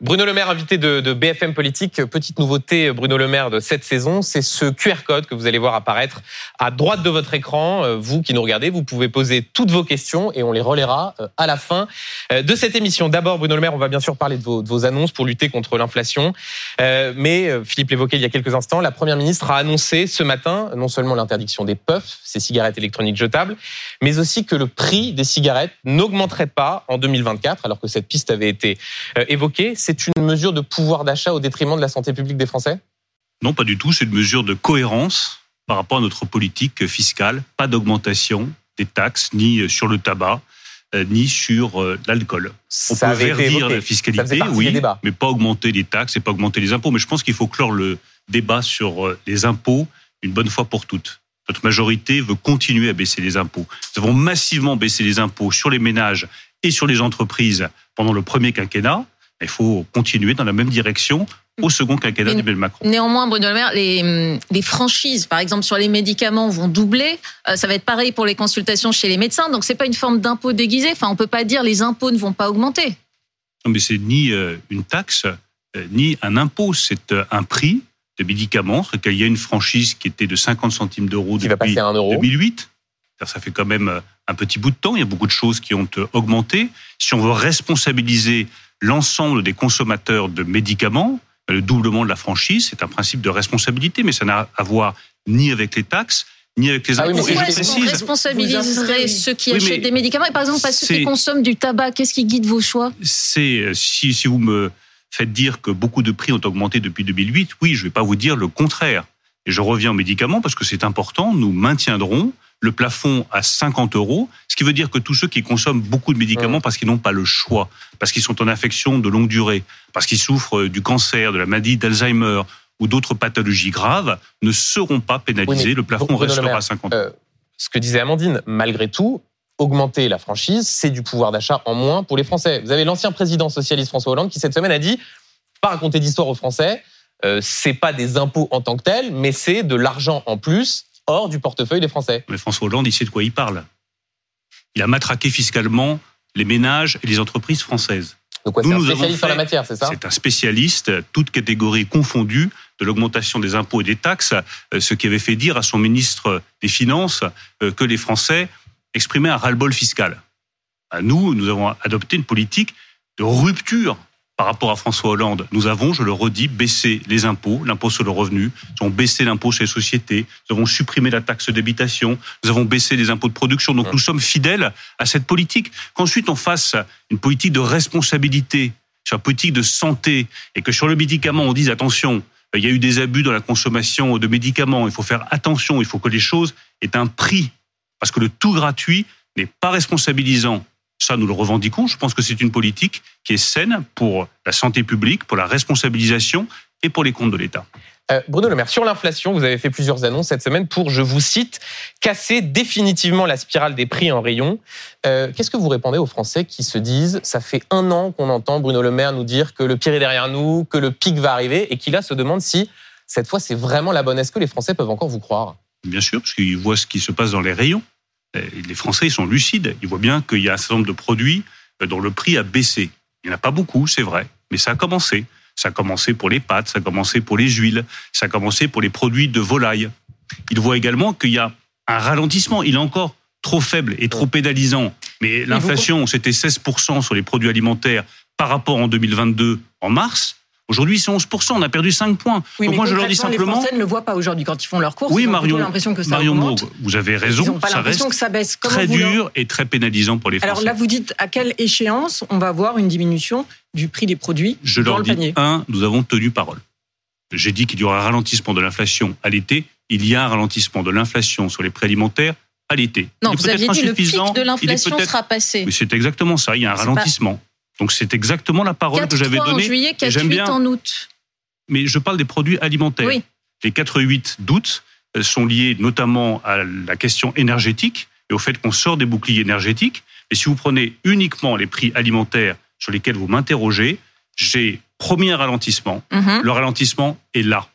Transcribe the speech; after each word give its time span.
Bruno 0.00 0.26
Le 0.26 0.32
Maire, 0.32 0.50
invité 0.50 0.76
de, 0.76 1.12
BFM 1.12 1.54
Politique. 1.54 2.04
Petite 2.06 2.40
nouveauté, 2.40 2.90
Bruno 2.90 3.16
Le 3.16 3.28
Maire, 3.28 3.48
de 3.48 3.60
cette 3.60 3.84
saison, 3.84 4.22
c'est 4.22 4.42
ce 4.42 4.64
QR 4.64 5.04
code 5.06 5.26
que 5.26 5.36
vous 5.36 5.46
allez 5.46 5.58
voir 5.58 5.74
apparaître 5.74 6.20
à 6.58 6.72
droite 6.72 7.04
de 7.04 7.10
votre 7.10 7.32
écran. 7.32 7.84
Euh, 7.84 7.96
vous 7.96 8.20
qui 8.20 8.34
nous 8.34 8.42
regardez, 8.42 8.70
vous 8.70 8.82
pouvez 8.82 9.08
poser 9.08 9.42
toutes 9.42 9.70
vos 9.70 9.84
questions 9.84 10.32
et 10.32 10.42
on 10.42 10.50
les 10.50 10.60
relaiera 10.60 11.14
euh, 11.20 11.28
à 11.36 11.46
la 11.46 11.56
fin 11.56 11.86
euh, 12.32 12.42
de 12.42 12.56
cette 12.56 12.74
émission. 12.74 13.08
D'abord, 13.08 13.38
Bruno 13.38 13.54
Le 13.54 13.60
Maire, 13.60 13.72
on 13.72 13.78
va 13.78 13.86
bien 13.86 14.00
sûr 14.00 14.16
parler 14.16 14.36
de 14.36 14.42
vos, 14.42 14.84
annonces 14.84 15.12
pour 15.12 15.26
lutter 15.26 15.48
contre 15.48 15.78
l'inflation. 15.78 16.32
Mais 16.80 17.64
Philippe 17.64 17.90
l'évoquait 17.90 18.16
il 18.16 18.22
y 18.22 18.24
a 18.24 18.28
quelques 18.28 18.54
instants, 18.54 18.80
la 18.80 18.90
Première 18.90 19.16
ministre 19.16 19.50
a 19.50 19.58
annoncé 19.58 20.08
ce 20.08 20.24
matin 20.24 20.70
non 20.76 20.88
seulement 20.88 21.14
l'interdiction 21.14 21.64
des 21.64 21.76
puffs, 21.76 22.18
ces 22.24 22.40
cigarettes 22.40 22.76
électroniques 22.76 23.16
jetables, 23.16 23.56
mais 24.02 24.18
aussi 24.18 24.44
que 24.44 24.56
le 24.56 24.66
prix 24.66 25.12
des 25.12 25.24
cigarettes 25.24 25.70
n'augmenterait 25.84 26.48
pas 26.48 26.84
en 26.88 26.98
2024, 26.98 27.64
alors 27.64 27.78
que 27.78 27.86
cette 27.86 28.08
piste 28.08 28.30
avait 28.30 28.48
été 28.48 28.76
évoquée 29.28 29.76
c'est 29.84 30.06
une 30.06 30.24
mesure 30.24 30.54
de 30.54 30.62
pouvoir 30.62 31.04
d'achat 31.04 31.34
au 31.34 31.40
détriment 31.40 31.76
de 31.76 31.80
la 31.82 31.88
santé 31.88 32.14
publique 32.14 32.38
des 32.38 32.46
Français? 32.46 32.80
Non, 33.42 33.52
pas 33.52 33.64
du 33.64 33.76
tout. 33.76 33.92
C'est 33.92 34.06
une 34.06 34.14
mesure 34.14 34.42
de 34.42 34.54
cohérence 34.54 35.40
par 35.66 35.76
rapport 35.76 35.98
à 35.98 36.00
notre 36.00 36.24
politique 36.24 36.86
fiscale. 36.86 37.42
Pas 37.58 37.66
d'augmentation 37.66 38.50
des 38.78 38.86
taxes, 38.86 39.30
ni 39.34 39.68
sur 39.68 39.86
le 39.86 39.98
tabac, 39.98 40.40
euh, 40.94 41.04
ni 41.04 41.28
sur 41.28 41.82
euh, 41.82 41.98
l'alcool. 42.06 42.52
On 42.90 42.96
peut 42.96 43.12
verdir 43.12 43.68
la 43.68 43.82
fiscalité, 43.82 44.40
oui, 44.52 44.80
mais 45.02 45.12
pas 45.12 45.26
augmenter 45.26 45.70
les 45.70 45.84
taxes 45.84 46.16
et 46.16 46.20
pas 46.20 46.30
augmenter 46.30 46.60
les 46.60 46.72
impôts. 46.72 46.90
Mais 46.90 46.98
je 46.98 47.06
pense 47.06 47.22
qu'il 47.22 47.34
faut 47.34 47.46
clore 47.46 47.72
le 47.72 47.98
débat 48.28 48.62
sur 48.62 49.06
euh, 49.06 49.18
les 49.26 49.44
impôts 49.44 49.86
une 50.22 50.32
bonne 50.32 50.48
fois 50.48 50.64
pour 50.64 50.86
toutes. 50.86 51.20
Notre 51.46 51.62
majorité 51.62 52.22
veut 52.22 52.36
continuer 52.36 52.88
à 52.88 52.94
baisser 52.94 53.20
les 53.20 53.36
impôts. 53.36 53.66
Nous 53.96 54.02
avons 54.02 54.14
massivement 54.14 54.76
baissé 54.76 55.04
les 55.04 55.18
impôts 55.18 55.52
sur 55.52 55.68
les 55.68 55.78
ménages 55.78 56.26
et 56.62 56.70
sur 56.70 56.86
les 56.86 57.02
entreprises 57.02 57.68
pendant 57.94 58.14
le 58.14 58.22
premier 58.22 58.52
quinquennat. 58.52 59.04
Il 59.40 59.48
faut 59.48 59.84
continuer 59.92 60.34
dans 60.34 60.44
la 60.44 60.52
même 60.52 60.70
direction 60.70 61.26
au 61.62 61.70
second 61.70 61.96
quinquennat 61.96 62.30
d'Emmanuel 62.30 62.56
Macron. 62.56 62.88
Néanmoins, 62.88 63.26
Bruno 63.26 63.48
Le 63.48 63.54
Maire, 63.54 63.72
les, 63.74 64.38
les, 64.50 64.62
franchises, 64.62 65.26
par 65.26 65.38
exemple 65.38 65.62
sur 65.62 65.76
les 65.76 65.88
médicaments, 65.88 66.48
vont 66.48 66.68
doubler. 66.68 67.18
Euh, 67.48 67.56
ça 67.56 67.66
va 67.66 67.74
être 67.74 67.84
pareil 67.84 68.12
pour 68.12 68.26
les 68.26 68.34
consultations 68.34 68.92
chez 68.92 69.08
les 69.08 69.16
médecins. 69.16 69.48
Donc 69.50 69.64
c'est 69.64 69.74
pas 69.74 69.86
une 69.86 69.94
forme 69.94 70.20
d'impôt 70.20 70.52
déguisé. 70.52 70.90
Enfin, 70.92 71.08
on 71.08 71.16
peut 71.16 71.26
pas 71.26 71.44
dire 71.44 71.62
les 71.62 71.82
impôts 71.82 72.10
ne 72.10 72.18
vont 72.18 72.32
pas 72.32 72.48
augmenter. 72.48 72.96
Non, 73.64 73.72
mais 73.72 73.78
c'est 73.78 73.98
ni 73.98 74.32
euh, 74.32 74.56
une 74.70 74.84
taxe 74.84 75.26
euh, 75.76 75.86
ni 75.90 76.18
un 76.22 76.36
impôt. 76.36 76.74
C'est 76.74 77.14
un 77.30 77.42
prix 77.44 77.82
de 78.18 78.24
médicaments. 78.24 78.86
Il 79.04 79.12
y 79.14 79.22
a 79.22 79.26
une 79.26 79.36
franchise 79.36 79.94
qui 79.94 80.08
était 80.08 80.26
de 80.26 80.36
50 80.36 80.72
centimes 80.72 81.08
d'euros 81.08 81.38
depuis 81.38 81.74
2008. 81.74 82.68
Ça 83.24 83.40
fait 83.40 83.52
quand 83.52 83.64
même 83.64 84.02
un 84.26 84.34
petit 84.34 84.58
bout 84.58 84.70
de 84.70 84.76
temps. 84.76 84.96
Il 84.96 84.98
y 84.98 85.02
a 85.02 85.06
beaucoup 85.06 85.26
de 85.26 85.32
choses 85.32 85.58
qui 85.58 85.72
ont 85.72 85.88
augmenté. 86.12 86.68
Si 86.98 87.14
on 87.14 87.20
veut 87.20 87.30
responsabiliser 87.30 88.48
l'ensemble 88.80 89.42
des 89.42 89.52
consommateurs 89.52 90.28
de 90.28 90.42
médicaments, 90.42 91.20
le 91.48 91.62
doublement 91.62 92.04
de 92.04 92.08
la 92.08 92.16
franchise, 92.16 92.68
c'est 92.70 92.82
un 92.82 92.88
principe 92.88 93.20
de 93.20 93.28
responsabilité, 93.28 94.02
mais 94.02 94.12
ça 94.12 94.24
n'a 94.24 94.48
à 94.56 94.62
voir 94.62 94.94
ni 95.26 95.52
avec 95.52 95.76
les 95.76 95.82
taxes, 95.82 96.26
ni 96.56 96.70
avec 96.70 96.86
les 96.88 97.00
ah 97.00 97.04
impôts. 97.04 97.26
Est-ce 97.26 97.74
qu'on 97.74 97.86
responsabiliserait 97.86 99.08
ceux 99.08 99.34
qui 99.34 99.52
achètent 99.52 99.82
des 99.82 99.90
médicaments 99.90 100.26
et 100.26 100.32
par 100.32 100.42
exemple 100.42 100.60
pas 100.60 100.72
ceux 100.72 100.86
qui 100.86 101.04
consomment 101.04 101.42
du 101.42 101.56
tabac 101.56 101.92
Qu'est-ce 101.92 102.14
qui 102.14 102.24
guide 102.24 102.46
vos 102.46 102.60
choix? 102.60 102.92
C'est 103.02 103.58
euh, 103.58 103.74
si, 103.74 104.14
si 104.14 104.28
vous 104.28 104.38
me 104.38 104.70
faites 105.10 105.32
dire 105.32 105.60
que 105.60 105.70
beaucoup 105.70 106.02
de 106.02 106.12
prix 106.12 106.32
ont 106.32 106.40
augmenté 106.44 106.80
depuis 106.80 107.04
2008, 107.04 107.50
oui, 107.62 107.74
je 107.74 107.80
ne 107.80 107.84
vais 107.84 107.92
pas 107.92 108.02
vous 108.02 108.16
dire 108.16 108.36
le 108.36 108.48
contraire. 108.48 109.04
Et 109.46 109.52
je 109.52 109.60
reviens 109.60 109.90
aux 109.90 109.94
médicaments 109.94 110.40
parce 110.40 110.54
que 110.54 110.64
c'est 110.64 110.84
important. 110.84 111.34
Nous 111.34 111.52
maintiendrons 111.52 112.32
le 112.64 112.72
plafond 112.72 113.26
à 113.30 113.42
50 113.42 113.94
euros, 113.94 114.28
ce 114.48 114.56
qui 114.56 114.64
veut 114.64 114.72
dire 114.72 114.88
que 114.90 114.98
tous 114.98 115.14
ceux 115.14 115.28
qui 115.28 115.42
consomment 115.42 115.82
beaucoup 115.82 116.14
de 116.14 116.18
médicaments 116.18 116.60
parce 116.60 116.78
qu'ils 116.78 116.88
n'ont 116.88 116.98
pas 116.98 117.12
le 117.12 117.24
choix, 117.24 117.68
parce 117.98 118.10
qu'ils 118.10 118.22
sont 118.22 118.40
en 118.42 118.48
affection 118.48 118.98
de 118.98 119.08
longue 119.08 119.28
durée, 119.28 119.62
parce 119.92 120.06
qu'ils 120.06 120.18
souffrent 120.18 120.64
du 120.64 120.80
cancer, 120.80 121.32
de 121.32 121.38
la 121.38 121.46
maladie 121.46 121.76
d'Alzheimer 121.76 122.42
ou 122.80 122.88
d'autres 122.88 123.14
pathologies 123.14 123.70
graves, 123.70 124.18
ne 124.42 124.50
seront 124.50 125.00
pas 125.00 125.18
pénalisés. 125.18 125.74
le 125.74 125.82
plafond 125.82 126.16
restera 126.16 126.56
à 126.56 126.60
50 126.60 126.92
euros. 126.92 127.04
Euh, 127.04 127.10
ce 127.58 127.68
que 127.68 127.78
disait 127.78 128.00
Amandine, 128.00 128.40
malgré 128.46 128.88
tout, 128.88 129.22
augmenter 129.58 130.08
la 130.08 130.18
franchise, 130.18 130.66
c'est 130.66 130.90
du 130.90 131.02
pouvoir 131.02 131.30
d'achat 131.30 131.62
en 131.66 131.74
moins 131.74 132.02
pour 132.02 132.16
les 132.16 132.24
Français. 132.24 132.60
Vous 132.64 132.72
avez 132.72 132.84
l'ancien 132.84 133.12
président 133.12 133.48
socialiste 133.48 133.90
François 133.90 134.12
Hollande 134.12 134.30
qui 134.30 134.40
cette 134.40 134.54
semaine 134.54 134.72
a 134.72 134.78
dit 134.78 134.98
pas 135.60 135.68
raconter 135.68 136.00
d'histoire 136.00 136.28
aux 136.28 136.34
Français, 136.34 136.82
euh, 137.24 137.40
c'est 137.42 137.74
pas 137.74 137.92
des 137.92 138.16
impôts 138.16 138.48
en 138.50 138.60
tant 138.60 138.76
que 138.76 138.82
tels, 138.82 139.12
mais 139.12 139.32
c'est 139.32 139.62
de 139.62 139.76
l'argent 139.76 140.22
en 140.26 140.36
plus 140.36 140.86
hors 141.06 141.28
du 141.28 141.38
portefeuille 141.38 141.80
des 141.80 141.88
Français. 141.88 142.24
Mais 142.28 142.38
François 142.38 142.66
Hollande, 142.66 142.86
il 142.86 142.92
sait 142.92 143.04
de 143.04 143.10
quoi 143.10 143.22
il 143.22 143.32
parle. 143.32 143.64
Il 144.74 144.82
a 144.82 144.86
matraqué 144.86 145.30
fiscalement 145.30 146.00
les 146.34 146.44
ménages 146.44 146.98
et 147.02 147.06
les 147.06 147.20
entreprises 147.20 147.62
françaises. 147.62 148.16
Donc 148.44 148.58
c'est 148.62 148.72
un 148.72 148.80
spécialiste 148.80 149.18
sur 149.18 149.28
la 149.28 149.34
matière, 149.36 149.64
c'est 149.64 149.76
ça 149.76 149.88
C'est 149.90 150.04
un 150.04 150.10
spécialiste, 150.10 150.92
toute 151.12 151.30
catégorie 151.30 151.86
confondue, 151.86 152.50
de 152.78 152.84
l'augmentation 152.84 153.38
des 153.38 153.54
impôts 153.54 153.80
et 153.80 153.84
des 153.84 153.96
taxes, 153.96 154.34
euh, 154.74 154.80
ce 154.80 154.94
qui 154.94 155.06
avait 155.06 155.18
fait 155.18 155.36
dire 155.36 155.56
à 155.56 155.62
son 155.62 155.78
ministre 155.78 156.42
des 156.60 156.68
Finances 156.68 157.22
euh, 157.62 157.70
que 157.70 157.84
les 157.84 157.96
Français 157.96 158.48
exprimaient 158.92 159.30
un 159.30 159.36
ras-le-bol 159.36 159.72
fiscal. 159.72 160.20
Nous, 161.00 161.34
nous 161.34 161.48
avons 161.48 161.68
adopté 161.80 162.16
une 162.16 162.24
politique 162.24 162.74
de 163.18 163.24
rupture 163.24 163.96
par 164.36 164.46
rapport 164.46 164.70
à 164.72 164.76
François 164.76 165.10
Hollande, 165.10 165.46
nous 165.52 165.68
avons, 165.68 165.92
je 165.92 166.02
le 166.02 166.12
redis, 166.12 166.48
baissé 166.48 167.00
les 167.06 167.24
impôts, 167.24 167.62
l'impôt 167.64 167.88
sur 167.88 168.02
le 168.02 168.10
revenu, 168.10 168.50
nous 168.80 168.86
avons 168.86 168.90
baissé 168.90 169.24
l'impôt 169.24 169.52
sur 169.52 169.62
les 169.62 169.68
sociétés, 169.68 170.26
nous 170.50 170.56
avons 170.56 170.66
supprimé 170.66 171.08
la 171.10 171.20
taxe 171.20 171.50
d'habitation, 171.50 172.18
nous 172.42 172.50
avons 172.50 172.64
baissé 172.64 172.96
les 172.96 173.10
impôts 173.10 173.28
de 173.28 173.32
production. 173.32 173.74
Donc 173.74 173.92
nous 173.92 173.98
sommes 173.98 174.20
fidèles 174.20 174.72
à 174.98 175.06
cette 175.06 175.24
politique. 175.24 175.70
Qu'ensuite 175.94 176.28
on 176.28 176.34
fasse 176.34 176.74
une 177.10 177.18
politique 177.18 177.52
de 177.52 177.60
responsabilité, 177.60 178.72
sur 179.04 179.16
la 179.16 179.20
politique 179.20 179.52
de 179.52 179.62
santé, 179.62 180.26
et 180.56 180.62
que 180.62 180.72
sur 180.72 180.88
le 180.88 180.96
médicament 180.96 181.44
on 181.44 181.52
dise 181.52 181.70
attention, 181.70 182.22
il 182.56 182.64
y 182.64 182.66
a 182.66 182.70
eu 182.70 182.78
des 182.78 182.98
abus 182.98 183.22
dans 183.22 183.32
la 183.32 183.40
consommation 183.40 184.18
de 184.18 184.26
médicaments, 184.26 184.88
il 184.88 184.92
faut 184.92 185.02
faire 185.02 185.26
attention, 185.30 185.80
il 185.80 185.86
faut 185.86 185.98
que 185.98 186.08
les 186.08 186.20
choses 186.20 186.54
aient 186.82 186.96
un 186.96 187.06
prix, 187.06 187.50
parce 188.00 188.10
que 188.10 188.20
le 188.20 188.28
tout 188.28 188.52
gratuit 188.52 189.06
n'est 189.36 189.48
pas 189.60 189.70
responsabilisant 189.70 190.64
ça, 191.04 191.16
nous 191.16 191.26
le 191.26 191.32
revendiquons. 191.32 191.86
Je 191.86 191.96
pense 191.96 192.14
que 192.14 192.22
c'est 192.22 192.40
une 192.40 192.50
politique 192.50 193.02
qui 193.24 193.34
est 193.34 193.38
saine 193.38 193.84
pour 193.94 194.28
la 194.46 194.52
santé 194.52 194.82
publique, 194.82 195.24
pour 195.24 195.36
la 195.36 195.46
responsabilisation 195.46 196.46
et 196.82 196.88
pour 196.88 197.04
les 197.04 197.12
comptes 197.12 197.30
de 197.30 197.36
l'État. 197.36 197.66
Euh, 198.10 198.20
Bruno 198.28 198.50
Le 198.50 198.54
Maire, 198.54 198.68
sur 198.68 198.84
l'inflation, 198.84 199.32
vous 199.32 199.44
avez 199.44 199.56
fait 199.56 199.70
plusieurs 199.70 200.04
annonces 200.04 200.28
cette 200.28 200.42
semaine 200.42 200.68
pour, 200.68 200.90
je 200.90 201.00
vous 201.00 201.20
cite, 201.20 201.60
casser 202.00 202.42
définitivement 202.42 203.24
la 203.24 203.38
spirale 203.38 203.74
des 203.74 203.86
prix 203.86 204.12
en 204.12 204.20
rayon. 204.20 204.58
Euh, 205.06 205.32
qu'est-ce 205.34 205.50
que 205.50 205.56
vous 205.56 205.70
répondez 205.70 205.96
aux 205.96 206.06
Français 206.06 206.44
qui 206.44 206.64
se 206.64 206.76
disent, 206.76 207.20
ça 207.22 207.40
fait 207.40 207.62
un 207.70 207.90
an 207.90 208.12
qu'on 208.12 208.28
entend 208.28 208.60
Bruno 208.60 208.82
Le 208.82 208.90
Maire 208.90 209.12
nous 209.12 209.24
dire 209.24 209.54
que 209.54 209.62
le 209.62 209.76
pire 209.78 209.94
est 209.94 210.00
derrière 210.00 210.28
nous, 210.28 210.64
que 210.64 210.76
le 210.76 210.90
pic 210.90 211.16
va 211.16 211.32
arriver, 211.32 211.72
et 211.72 211.78
qui 211.78 211.90
là 211.90 212.02
se 212.02 212.12
demande 212.12 212.42
si 212.42 212.68
cette 213.06 213.26
fois 213.26 213.40
c'est 213.40 213.54
vraiment 213.54 213.92
la 213.92 214.02
bonne? 214.02 214.18
Est-ce 214.18 214.32
que 214.32 214.38
les 214.38 214.46
Français 214.46 214.74
peuvent 214.74 214.90
encore 214.90 215.08
vous 215.08 215.20
croire? 215.20 215.56
Bien 215.86 216.00
sûr, 216.00 216.20
parce 216.20 216.34
qu'ils 216.34 216.58
voient 216.58 216.76
ce 216.76 216.86
qui 216.86 217.00
se 217.00 217.12
passe 217.12 217.30
dans 217.30 217.40
les 217.40 217.52
rayons. 217.52 217.82
Euh, 218.36 218.42
les 218.66 218.74
Français 218.74 219.08
sont 219.10 219.26
lucides. 219.26 219.76
Ils 219.82 219.88
voient 219.88 219.98
bien 219.98 220.22
qu'il 220.22 220.40
y 220.40 220.48
a 220.48 220.54
un 220.54 220.56
certain 220.56 220.74
nombre 220.74 220.86
de 220.86 220.92
produits 220.92 221.42
euh, 221.82 221.86
dont 221.86 222.00
le 222.00 222.10
prix 222.10 222.36
a 222.36 222.42
baissé. 222.42 222.90
Il 223.22 223.28
n'y 223.28 223.32
en 223.32 223.36
a 223.36 223.38
pas 223.38 223.50
beaucoup, 223.50 223.86
c'est 223.86 224.02
vrai, 224.02 224.28
mais 224.50 224.58
ça 224.58 224.72
a 224.72 224.74
commencé. 224.74 225.24
Ça 225.56 225.68
a 225.68 225.70
commencé 225.70 226.14
pour 226.14 226.30
les 226.30 226.40
pâtes, 226.40 226.68
ça 226.68 226.78
a 226.80 226.82
commencé 226.82 227.20
pour 227.20 227.38
les 227.38 227.48
huiles, 227.48 227.84
ça 228.12 228.26
a 228.26 228.28
commencé 228.28 228.66
pour 228.66 228.82
les 228.82 228.90
produits 228.90 229.28
de 229.28 229.40
volaille. 229.40 229.88
Ils 230.50 230.58
voient 230.58 230.76
également 230.76 231.12
qu'il 231.12 231.30
y 231.30 231.38
a 231.38 231.52
un 231.86 231.98
ralentissement. 231.98 232.62
Il 232.62 232.74
est 232.74 232.78
encore 232.78 233.14
trop 233.40 233.60
faible 233.60 233.94
et 233.98 234.08
trop 234.08 234.26
pénalisant. 234.26 234.92
Mais 235.20 235.44
l'inflation, 235.44 236.06
c'était 236.06 236.30
16% 236.30 237.02
sur 237.02 237.14
les 237.14 237.22
produits 237.22 237.48
alimentaires 237.48 238.04
par 238.36 238.48
rapport 238.48 238.78
en 238.78 238.88
2022 238.88 239.60
en 239.80 239.90
mars. 239.90 240.36
Aujourd'hui, 240.68 240.98
c'est 240.98 241.10
11%. 241.10 241.52
On 241.52 241.62
a 241.62 241.68
perdu 241.68 241.92
5 241.92 242.16
points. 242.16 242.42
Oui, 242.58 242.66
Donc 242.66 242.76
moi, 242.76 242.86
je 242.86 242.94
leur 242.94 243.06
dis 243.06 243.16
simplement. 243.16 243.52
Les 243.52 243.52
Français 243.52 243.74
ne 243.74 243.78
le 243.78 243.84
voient 243.84 244.04
pas 244.04 244.14
aujourd'hui 244.14 244.44
quand 244.44 244.62
ils 244.62 244.66
font 244.66 244.78
leurs 244.78 244.94
courses. 244.94 245.12
Oui, 245.12 245.26
Marion. 245.26 245.58
l'impression 245.58 245.94
que 245.94 246.02
ça 246.02 246.10
Marion 246.10 246.56
vous 246.82 246.96
avez 246.96 247.16
raison. 247.16 247.44
Ils 247.44 247.46
n'ont 247.48 247.58
pas 247.58 247.70
l'impression 247.70 248.08
que 248.08 248.14
ça 248.14 248.28
baisse. 248.30 248.58
très 248.60 248.86
dur 248.86 249.30
et 249.34 249.46
très 249.46 249.66
pénalisant 249.66 250.18
pour 250.18 250.30
les 250.30 250.38
Français. 250.38 250.50
Alors 250.50 250.62
là, 250.62 250.72
vous 250.72 250.86
dites 250.86 251.14
à 251.18 251.28
quelle 251.28 251.54
échéance 251.58 252.24
on 252.30 252.38
va 252.38 252.48
avoir 252.48 252.78
une 252.78 252.88
diminution 252.88 253.46
du 253.74 253.88
prix 253.88 254.06
des 254.06 254.16
produits 254.16 254.56
je 254.62 254.80
dans 254.80 254.92
leur 254.92 254.98
le 254.98 255.04
dis, 255.04 255.10
panier 255.10 255.32
Un, 255.36 255.64
nous 255.68 255.82
avons 255.82 256.02
tenu 256.02 256.30
parole. 256.30 256.58
J'ai 257.32 257.52
dit 257.52 257.66
qu'il 257.66 257.80
y 257.80 257.84
aura 257.84 258.00
un 258.00 258.02
ralentissement 258.02 258.54
de 258.54 258.60
l'inflation 258.60 259.16
à 259.22 259.28
l'été. 259.28 259.64
Il 259.90 260.06
y 260.06 260.14
a 260.14 260.24
un 260.24 260.28
ralentissement 260.28 260.82
de 260.82 260.90
l'inflation 260.90 261.48
sur 261.48 261.62
les 261.62 261.70
prix 261.70 261.86
alimentaires 261.86 262.34
à 262.68 262.76
l'été. 262.76 263.08
Non, 263.22 263.32
vous 263.32 263.48
aviez 263.48 263.68
dit 263.68 263.82
le 263.82 263.92
pic 263.92 264.12
de 264.12 264.40
l'inflation 264.40 264.98
sera 264.98 265.22
passé. 265.22 265.64
Mais 265.66 265.72
c'est 265.72 265.92
exactement 265.92 266.36
ça. 266.36 266.56
Il 266.56 266.62
y 266.62 266.66
a 266.66 266.72
un 266.72 266.76
ralentissement. 266.76 267.40
Donc 267.80 267.92
c'est 267.92 268.14
exactement 268.14 268.62
la 268.62 268.74
parole 268.74 269.08
que 269.08 269.16
j'avais 269.16 269.38
donnée. 269.38 269.52
en 269.52 269.58
juillet, 269.58 269.94
4 269.98 270.22
8 270.22 270.40
en 270.42 270.64
août 270.64 271.08
mais 271.68 271.86
je 271.86 271.98
parle 271.98 272.16
des 272.16 272.24
produits 272.24 272.58
alimentaires. 272.58 273.08
Les 273.62 273.70
4 273.70 274.00
et 274.00 274.04
8 274.04 274.36
d'août 274.40 274.82
euh, 275.16 275.22
sont 275.22 275.46
liés 275.46 275.76
notamment 275.78 276.42
à 276.44 276.58
la 276.64 276.96
question 276.96 277.32
énergétique 277.36 278.08
et 278.30 278.34
au 278.34 278.38
fait 278.38 278.60
qu'on 278.60 278.72
sort 278.72 278.96
des 278.96 279.06
boucliers 279.06 279.40
énergétiques. 279.40 280.02
Et 280.30 280.34
si 280.34 280.46
vous 280.46 280.54
prenez 280.54 280.96
uniquement 281.04 281.56
les 281.56 281.66
prix 281.66 281.92
alimentaires 281.94 282.56
sur 282.78 282.92
lesquels 282.92 283.16
vous 283.16 283.28
m'interrogez, 283.28 283.98
j'ai 284.36 284.80
promis 284.98 285.30
un 285.30 285.36
ralentissement. 285.36 286.02
Mhm. 286.12 286.42
Le 286.42 286.50
ralentissement 286.50 287.18
est 287.32 287.42
là. 287.42 287.68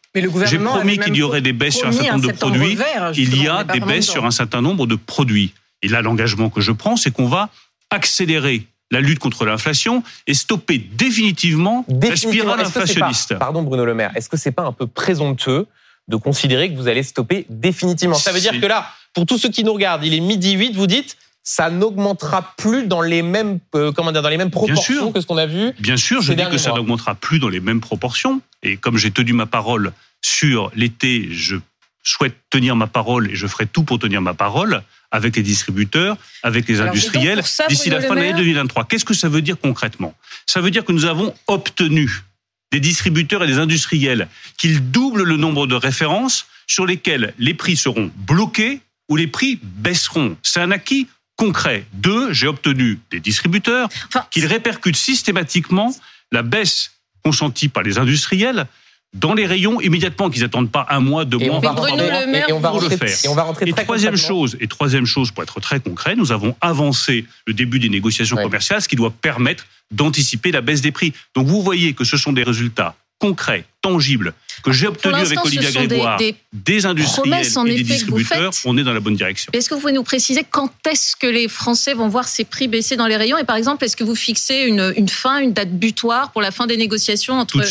J'ai 0.45 0.59
promis 0.59 0.97
qu'il 0.97 1.15
y 1.15 1.21
aurait 1.21 1.41
des 1.41 1.53
baisses 1.53 1.77
sur 1.77 1.87
un 1.87 1.91
certain 1.91 2.17
nombre 2.17 2.27
de 2.27 2.33
produits. 2.33 2.77
Il 3.15 3.41
y 3.41 3.47
a 3.47 3.63
des 3.63 3.79
baisses 3.79 4.09
sur 4.09 4.25
un 4.25 4.31
certain 4.31 4.61
nombre 4.61 4.87
de 4.87 4.95
produits. 4.95 5.53
Et 5.81 5.87
là, 5.87 6.01
l'engagement 6.01 6.49
que 6.49 6.61
je 6.61 6.71
prends, 6.71 6.97
c'est 6.97 7.11
qu'on 7.11 7.27
va 7.27 7.49
accélérer 7.89 8.65
la 8.91 9.01
lutte 9.01 9.19
contre 9.19 9.45
l'inflation 9.45 10.03
et 10.27 10.33
stopper 10.33 10.77
définitivement, 10.77 11.85
la 11.89 12.15
spirale 12.15 12.59
inflationniste. 12.61 13.37
pardon 13.37 13.61
Bruno 13.61 13.85
Le 13.85 13.93
Maire, 13.93 14.11
est-ce 14.15 14.29
que 14.29 14.37
c'est 14.37 14.51
pas 14.51 14.63
un 14.63 14.71
peu 14.71 14.87
présomptueux 14.87 15.67
de 16.07 16.15
considérer 16.15 16.71
que 16.71 16.75
vous 16.75 16.87
allez 16.87 17.03
stopper 17.03 17.45
définitivement? 17.49 18.15
Ça 18.15 18.31
veut 18.31 18.39
dire 18.39 18.59
que 18.59 18.65
là, 18.65 18.89
pour 19.13 19.25
tous 19.25 19.37
ceux 19.37 19.49
qui 19.49 19.63
nous 19.63 19.73
regardent, 19.73 20.03
il 20.03 20.13
est 20.13 20.19
midi 20.19 20.53
8, 20.53 20.75
vous 20.75 20.87
dites 20.87 21.17
ça 21.43 21.69
n'augmentera 21.69 22.53
plus 22.57 22.85
dans 22.85 23.01
les 23.01 23.21
mêmes 23.21 23.59
euh, 23.73 23.91
comment 23.91 24.11
dire 24.11 24.21
dans 24.21 24.29
les 24.29 24.37
mêmes 24.37 24.51
proportions 24.51 25.11
que 25.11 25.21
ce 25.21 25.25
qu'on 25.25 25.37
a 25.37 25.47
vu. 25.47 25.71
Bien 25.79 25.97
sûr, 25.97 26.21
je 26.21 26.33
dis 26.33 26.43
que 26.49 26.57
ça 26.57 26.73
n'augmentera 26.73 27.15
plus 27.15 27.39
dans 27.39 27.49
les 27.49 27.59
mêmes 27.59 27.81
proportions. 27.81 28.41
Et 28.61 28.77
comme 28.77 28.97
j'ai 28.97 29.09
tenu 29.11 29.33
ma 29.33 29.45
parole 29.45 29.93
sur 30.21 30.69
l'été, 30.75 31.27
je 31.31 31.55
souhaite 32.03 32.35
tenir 32.49 32.75
ma 32.75 32.87
parole 32.87 33.31
et 33.31 33.35
je 33.35 33.47
ferai 33.47 33.65
tout 33.65 33.83
pour 33.83 33.99
tenir 33.99 34.21
ma 34.21 34.33
parole 34.33 34.83
avec 35.11 35.35
les 35.35 35.43
distributeurs, 35.43 36.17
avec 36.43 36.67
les 36.67 36.81
industriels 36.81 37.41
d'ici 37.67 37.89
la 37.89 38.01
fin 38.01 38.15
de 38.15 38.19
l'année 38.19 38.33
2023. 38.33 38.85
Qu'est-ce 38.85 39.05
que 39.05 39.13
ça 39.13 39.29
veut 39.29 39.41
dire 39.41 39.59
concrètement? 39.59 40.15
Ça 40.45 40.61
veut 40.61 40.71
dire 40.71 40.85
que 40.85 40.91
nous 40.91 41.05
avons 41.05 41.33
obtenu 41.47 42.23
des 42.71 42.79
distributeurs 42.79 43.43
et 43.43 43.47
des 43.47 43.57
industriels 43.57 44.27
qu'ils 44.57 44.91
doublent 44.91 45.23
le 45.23 45.37
nombre 45.37 45.65
de 45.65 45.75
références 45.75 46.45
sur 46.67 46.85
lesquelles 46.85 47.33
les 47.39 47.53
prix 47.55 47.75
seront 47.75 48.11
bloqués 48.15 48.81
ou 49.09 49.15
les 49.15 49.27
prix 49.27 49.59
baisseront. 49.63 50.37
C'est 50.43 50.61
un 50.61 50.71
acquis 50.71 51.07
concret. 51.35 51.85
Deux, 51.93 52.31
j'ai 52.33 52.47
obtenu 52.47 52.99
des 53.09 53.19
distributeurs 53.19 53.89
qu'ils 54.29 54.45
répercutent 54.45 54.95
systématiquement 54.95 55.95
la 56.31 56.43
baisse 56.43 56.91
consentie 57.23 57.69
par 57.69 57.81
les 57.81 57.97
industriels 57.97 58.67
dans 59.13 59.33
les 59.33 59.45
rayons 59.45 59.81
immédiatement, 59.81 60.29
qu'ils 60.29 60.43
n'attendent 60.43 60.71
pas 60.71 60.85
un 60.89 60.99
mois, 60.99 61.25
deux 61.25 61.37
mois, 61.37 61.57
on 61.57 61.59
va, 61.59 61.69
et, 61.69 62.53
on 62.53 62.59
va 62.59 62.69
rentrer, 62.69 62.95
et 63.23 63.27
on 63.27 63.35
va 63.35 63.43
rentrer 63.43 63.67
et 63.67 63.73
troisième 63.73 64.15
chose, 64.15 64.55
et 64.59 64.67
troisième 64.67 65.05
chose, 65.05 65.31
pour 65.31 65.43
être 65.43 65.59
très 65.59 65.79
concret, 65.79 66.15
nous 66.15 66.31
avons 66.31 66.55
avancé 66.61 67.25
le 67.47 67.53
début 67.53 67.79
des 67.79 67.89
négociations 67.89 68.37
commerciales, 68.37 68.81
ce 68.81 68.87
qui 68.87 68.95
doit 68.95 69.11
permettre 69.11 69.65
d'anticiper 69.91 70.51
la 70.51 70.61
baisse 70.61 70.81
des 70.81 70.91
prix. 70.91 71.13
Donc 71.35 71.47
vous 71.47 71.63
voyez 71.63 71.93
que 71.93 72.03
ce 72.03 72.17
sont 72.17 72.33
des 72.33 72.43
résultats 72.43 72.95
concrets, 73.19 73.65
tangibles, 73.81 74.33
que 74.63 74.71
j'ai 74.71 74.87
obtenus 74.87 75.15
avec 75.15 75.45
Olivier 75.45 75.71
Grégoire, 75.71 76.17
des, 76.51 76.85
industriels 76.85 77.45
et 77.45 77.75
des 77.75 77.83
distributeurs, 77.83 78.51
on 78.65 78.77
est 78.77 78.83
dans 78.83 78.93
la 78.93 78.99
bonne 78.99 79.15
direction. 79.15 79.51
Est-ce 79.53 79.69
que 79.69 79.75
vous 79.75 79.81
pouvez 79.81 79.93
nous 79.93 80.03
préciser 80.03 80.43
quand 80.49 80.71
est-ce 80.87 81.15
que 81.15 81.27
les 81.27 81.47
Français 81.47 81.93
vont 81.93 82.07
voir 82.07 82.27
ces 82.27 82.45
prix 82.45 82.67
baisser 82.67 82.95
dans 82.95 83.07
les 83.07 83.17
rayons 83.17 83.37
Et 83.37 83.43
par 83.43 83.55
exemple, 83.55 83.83
est-ce 83.83 83.95
que 83.95 84.03
vous 84.03 84.15
fixez 84.15 84.63
une, 84.67 84.93
une, 84.95 85.09
fin, 85.09 85.39
une 85.39 85.53
date 85.53 85.71
butoir 85.71 86.31
pour 86.31 86.41
la 86.41 86.51
fin 86.51 86.65
des 86.65 86.77
négociations 86.77 87.35
entre 87.35 87.61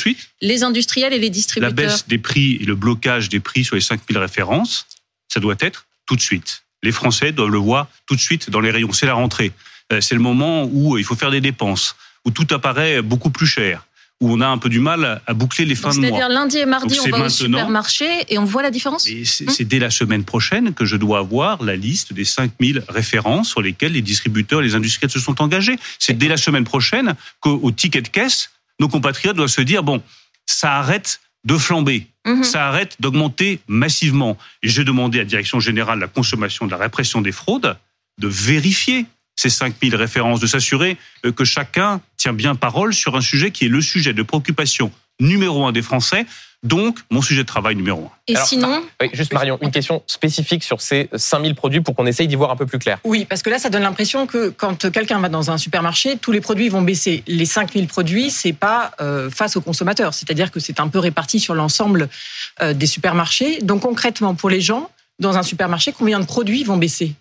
les 0.41 0.63
industriels 0.63 1.13
et 1.13 1.19
les 1.19 1.31
distributeurs 1.31 1.71
La 1.71 1.75
baisse 1.75 2.07
des 2.07 2.19
prix 2.19 2.59
et 2.61 2.65
le 2.65 2.75
blocage 2.75 3.29
des 3.29 3.41
prix 3.41 3.65
sur 3.65 3.75
les 3.75 3.81
5000 3.81 4.19
références, 4.19 4.87
ça 5.29 5.41
doit 5.41 5.57
être 5.61 5.87
tout 6.07 6.17
de 6.17 6.21
suite. 6.21 6.63
Les 6.83 6.93
Français 6.93 7.33
doivent 7.33 7.51
le 7.51 7.59
voir 7.59 7.89
tout 8.07 8.15
de 8.15 8.21
suite 8.21 8.51
dans 8.51 8.61
les 8.61 8.71
rayons. 8.71 8.93
C'est 8.93 9.07
la 9.07 9.15
rentrée. 9.15 9.53
Euh, 9.93 10.01
c'est 10.01 10.15
le 10.15 10.21
moment 10.21 10.65
où 10.71 10.99
il 10.99 11.05
faut 11.05 11.17
faire 11.17 11.31
des 11.31 11.41
dépenses, 11.41 11.97
où 12.25 12.31
tout 12.31 12.47
apparaît 12.51 13.03
beaucoup 13.03 13.31
plus 13.31 13.47
cher 13.47 13.85
où 14.21 14.33
on 14.33 14.41
a 14.41 14.47
un 14.49 14.59
peu 14.59 14.69
du 14.69 14.81
mal 14.81 15.21
à 15.27 15.35
boucler 15.35 15.65
les 15.65 15.75
fins 15.75 15.91
de 15.91 15.97
mois. 15.97 16.09
C'est-à-dire 16.09 16.29
lundi 16.29 16.59
et 16.59 16.67
mardi, 16.67 16.99
on 17.01 17.11
va 17.11 17.27
au 17.27 17.29
supermarché 17.29 18.07
et 18.29 18.39
on 18.39 18.45
voit 18.45 18.63
la 18.63 18.71
différence 18.71 19.09
hum 19.09 19.25
C'est 19.25 19.65
dès 19.65 19.79
la 19.79 19.91
semaine 19.91 20.25
prochaine 20.25 20.75
que 20.75 20.85
je 20.85 20.97
dois 20.97 21.19
avoir 21.19 21.63
la 21.63 21.77
liste 21.77 22.13
des 22.13 22.25
5000 22.25 22.85
références 22.89 23.49
sur 23.49 23.63
lesquelles 23.63 23.93
les 23.93 24.03
distributeurs 24.03 24.61
et 24.61 24.65
les 24.65 24.75
industriels 24.75 25.11
se 25.11 25.21
sont 25.21 25.41
engagés. 25.41 25.77
C'est 25.99 26.19
dès 26.19 26.29
la 26.29 26.37
semaine 26.37 26.65
prochaine 26.65 27.15
qu'au 27.41 27.71
ticket 27.71 28.03
de 28.03 28.09
caisse, 28.09 28.51
nos 28.81 28.89
compatriotes 28.89 29.37
doivent 29.37 29.49
se 29.49 29.61
dire, 29.61 29.83
bon, 29.83 30.03
ça 30.47 30.75
arrête 30.75 31.21
de 31.45 31.57
flamber. 31.57 32.07
Hum 32.25 32.43
ça 32.43 32.67
arrête 32.67 32.97
d'augmenter 33.01 33.61
massivement. 33.69 34.37
Et 34.63 34.69
j'ai 34.69 34.85
demandé 34.85 35.19
à 35.19 35.23
la 35.23 35.29
Direction 35.29 35.61
générale 35.61 35.99
de 35.99 36.03
la 36.03 36.09
consommation 36.09 36.67
de 36.67 36.73
la 36.73 36.77
répression 36.77 37.23
des 37.23 37.33
fraudes 37.33 37.77
de 38.19 38.27
vérifier 38.27 39.07
ces 39.39 39.51
5000 39.51 39.95
références, 39.95 40.41
de 40.41 40.49
s'assurer 40.49 40.97
euh, 41.25 41.31
que 41.31 41.45
chacun 41.45 42.01
tient 42.17 42.33
bien 42.33 42.57
parole 42.57 42.93
sur 42.93 43.15
un 43.17 43.21
sujet 43.21 43.53
qui 43.53 43.67
est 43.67 43.69
le 43.69 43.81
sujet 43.81 44.13
de 44.13 44.23
préoccupation 44.25 44.91
numéro 45.21 45.65
un 45.65 45.71
des 45.71 45.83
Français, 45.83 46.27
donc 46.65 46.99
mon 47.13 47.23
sujet 47.23 47.43
de 47.43 47.47
travail 47.47 47.77
numéro 47.77 48.07
un. 48.07 48.11
Et 48.27 48.35
sinon 48.45 48.83
oui, 49.01 49.11
Juste 49.13 49.33
Marion, 49.33 49.57
une 49.63 49.71
question 49.71 50.03
spécifique 50.09 50.65
sur 50.65 50.81
ces 50.81 51.09
5000 51.15 51.55
produits 51.55 51.81
pour 51.81 51.95
qu'on 51.95 52.07
essaye 52.07 52.27
d'y 52.27 52.35
voir 52.35 52.51
un 52.51 52.57
peu 52.57 52.67
plus 52.67 52.81
clair. 52.81 52.99
Oui, 53.05 53.27
parce 53.27 53.43
que 53.45 53.51
là, 53.51 53.61
ça 53.61 53.71
donne 53.71 53.83
l'impression 53.83 54.27
que 54.27 54.49
quand 54.49 54.91
quelqu'un 54.91 55.21
va 55.21 55.29
dans 55.29 55.53
un 55.53 55.57
supermarché, 55.57 56.17
tous 56.17 56.33
les 56.33 56.41
produits 56.41 56.69
vont 56.69 56.83
baisser. 56.83 57.23
Les 57.29 57.47
5000 57.47 57.87
produits, 57.87 58.31
c'est 58.33 58.53
pas 58.53 58.91
euh, 59.01 59.31
face 59.31 59.57
aux 59.57 59.61
consommateurs, 59.61 60.15
c'est-à-dire 60.15 60.51
que 60.51 60.59
c'est 60.59 60.81
un 60.81 60.89
peu 60.89 60.99
réparti 60.99 61.39
sur 61.39 61.55
l'ensemble 61.55 62.09
euh, 62.61 62.75
des 62.75 62.87
supermarchés. 62.87 63.61
Donc 63.63 63.83
concrètement, 63.83 64.35
pour 64.35 64.51
les 64.51 64.61
gens, 64.61 64.91
dans 65.21 65.37
un 65.37 65.45
supermarché, 65.45 65.95
combien 65.97 66.19
de 66.19 66.27
produits 66.27 66.65
vont 66.65 66.77
baisser? 66.77 67.15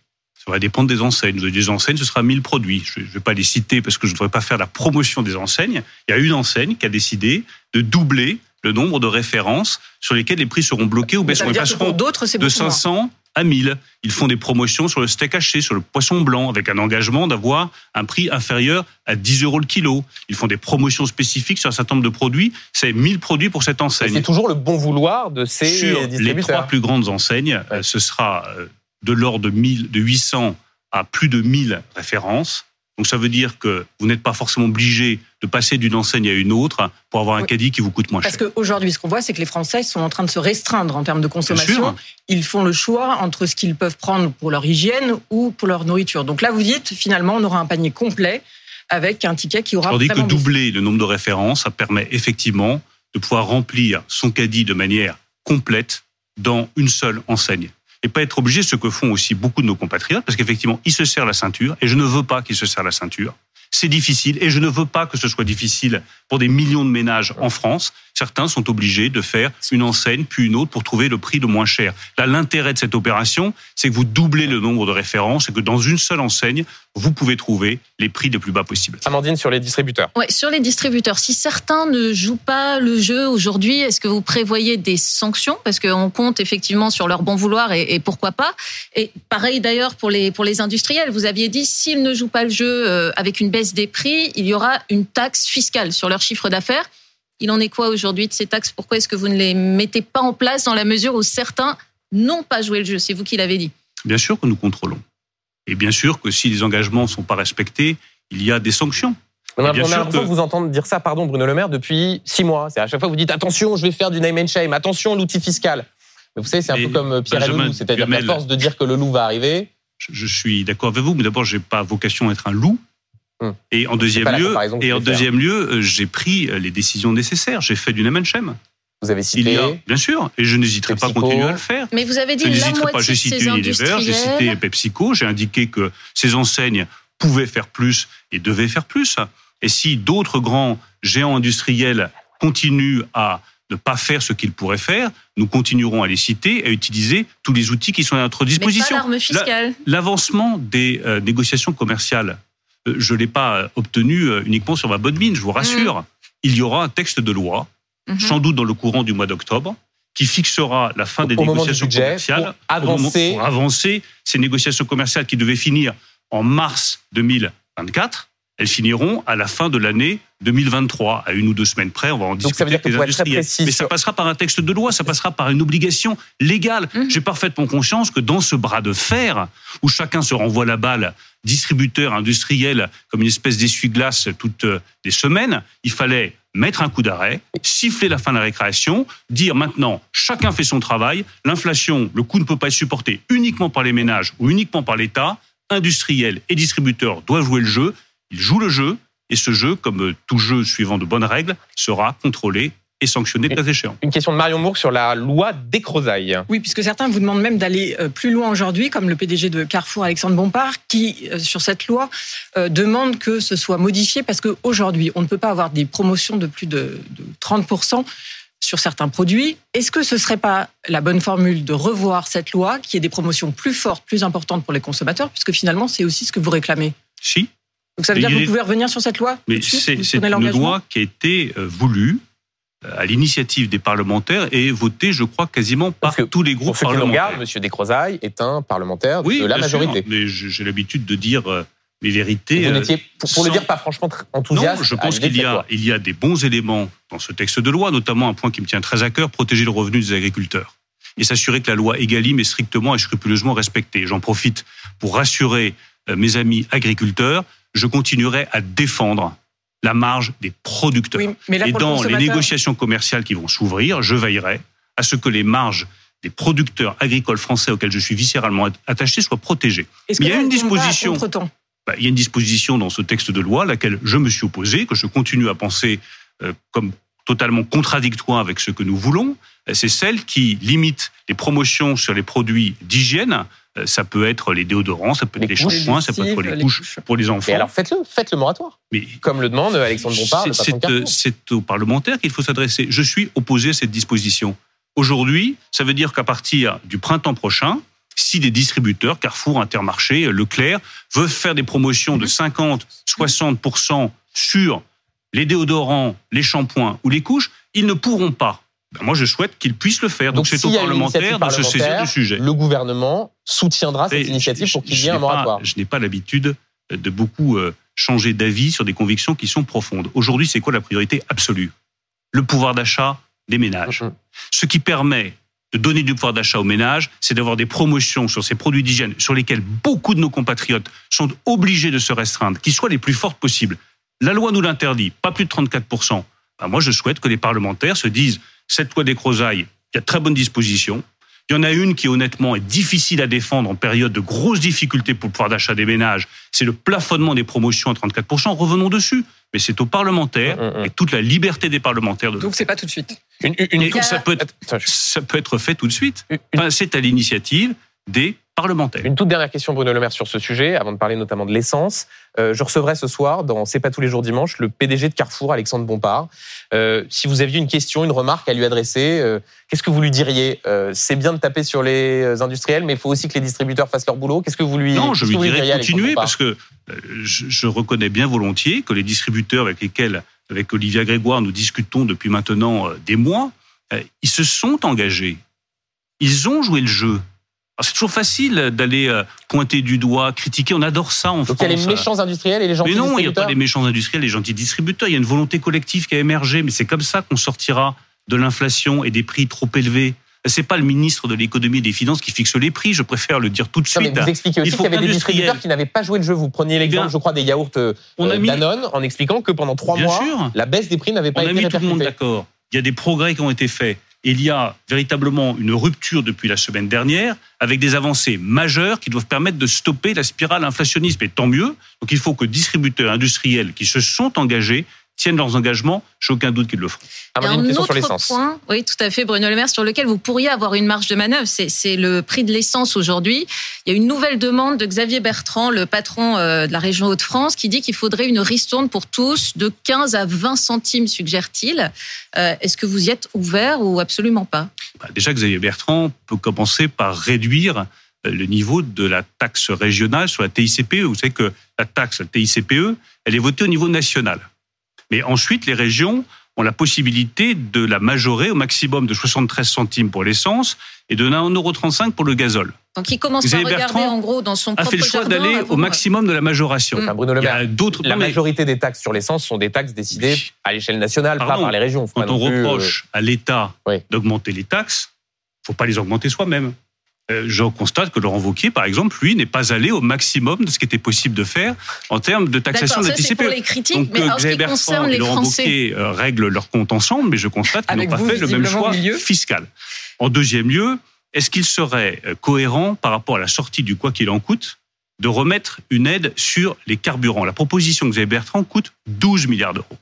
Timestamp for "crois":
235.24-235.48, 407.18-407.34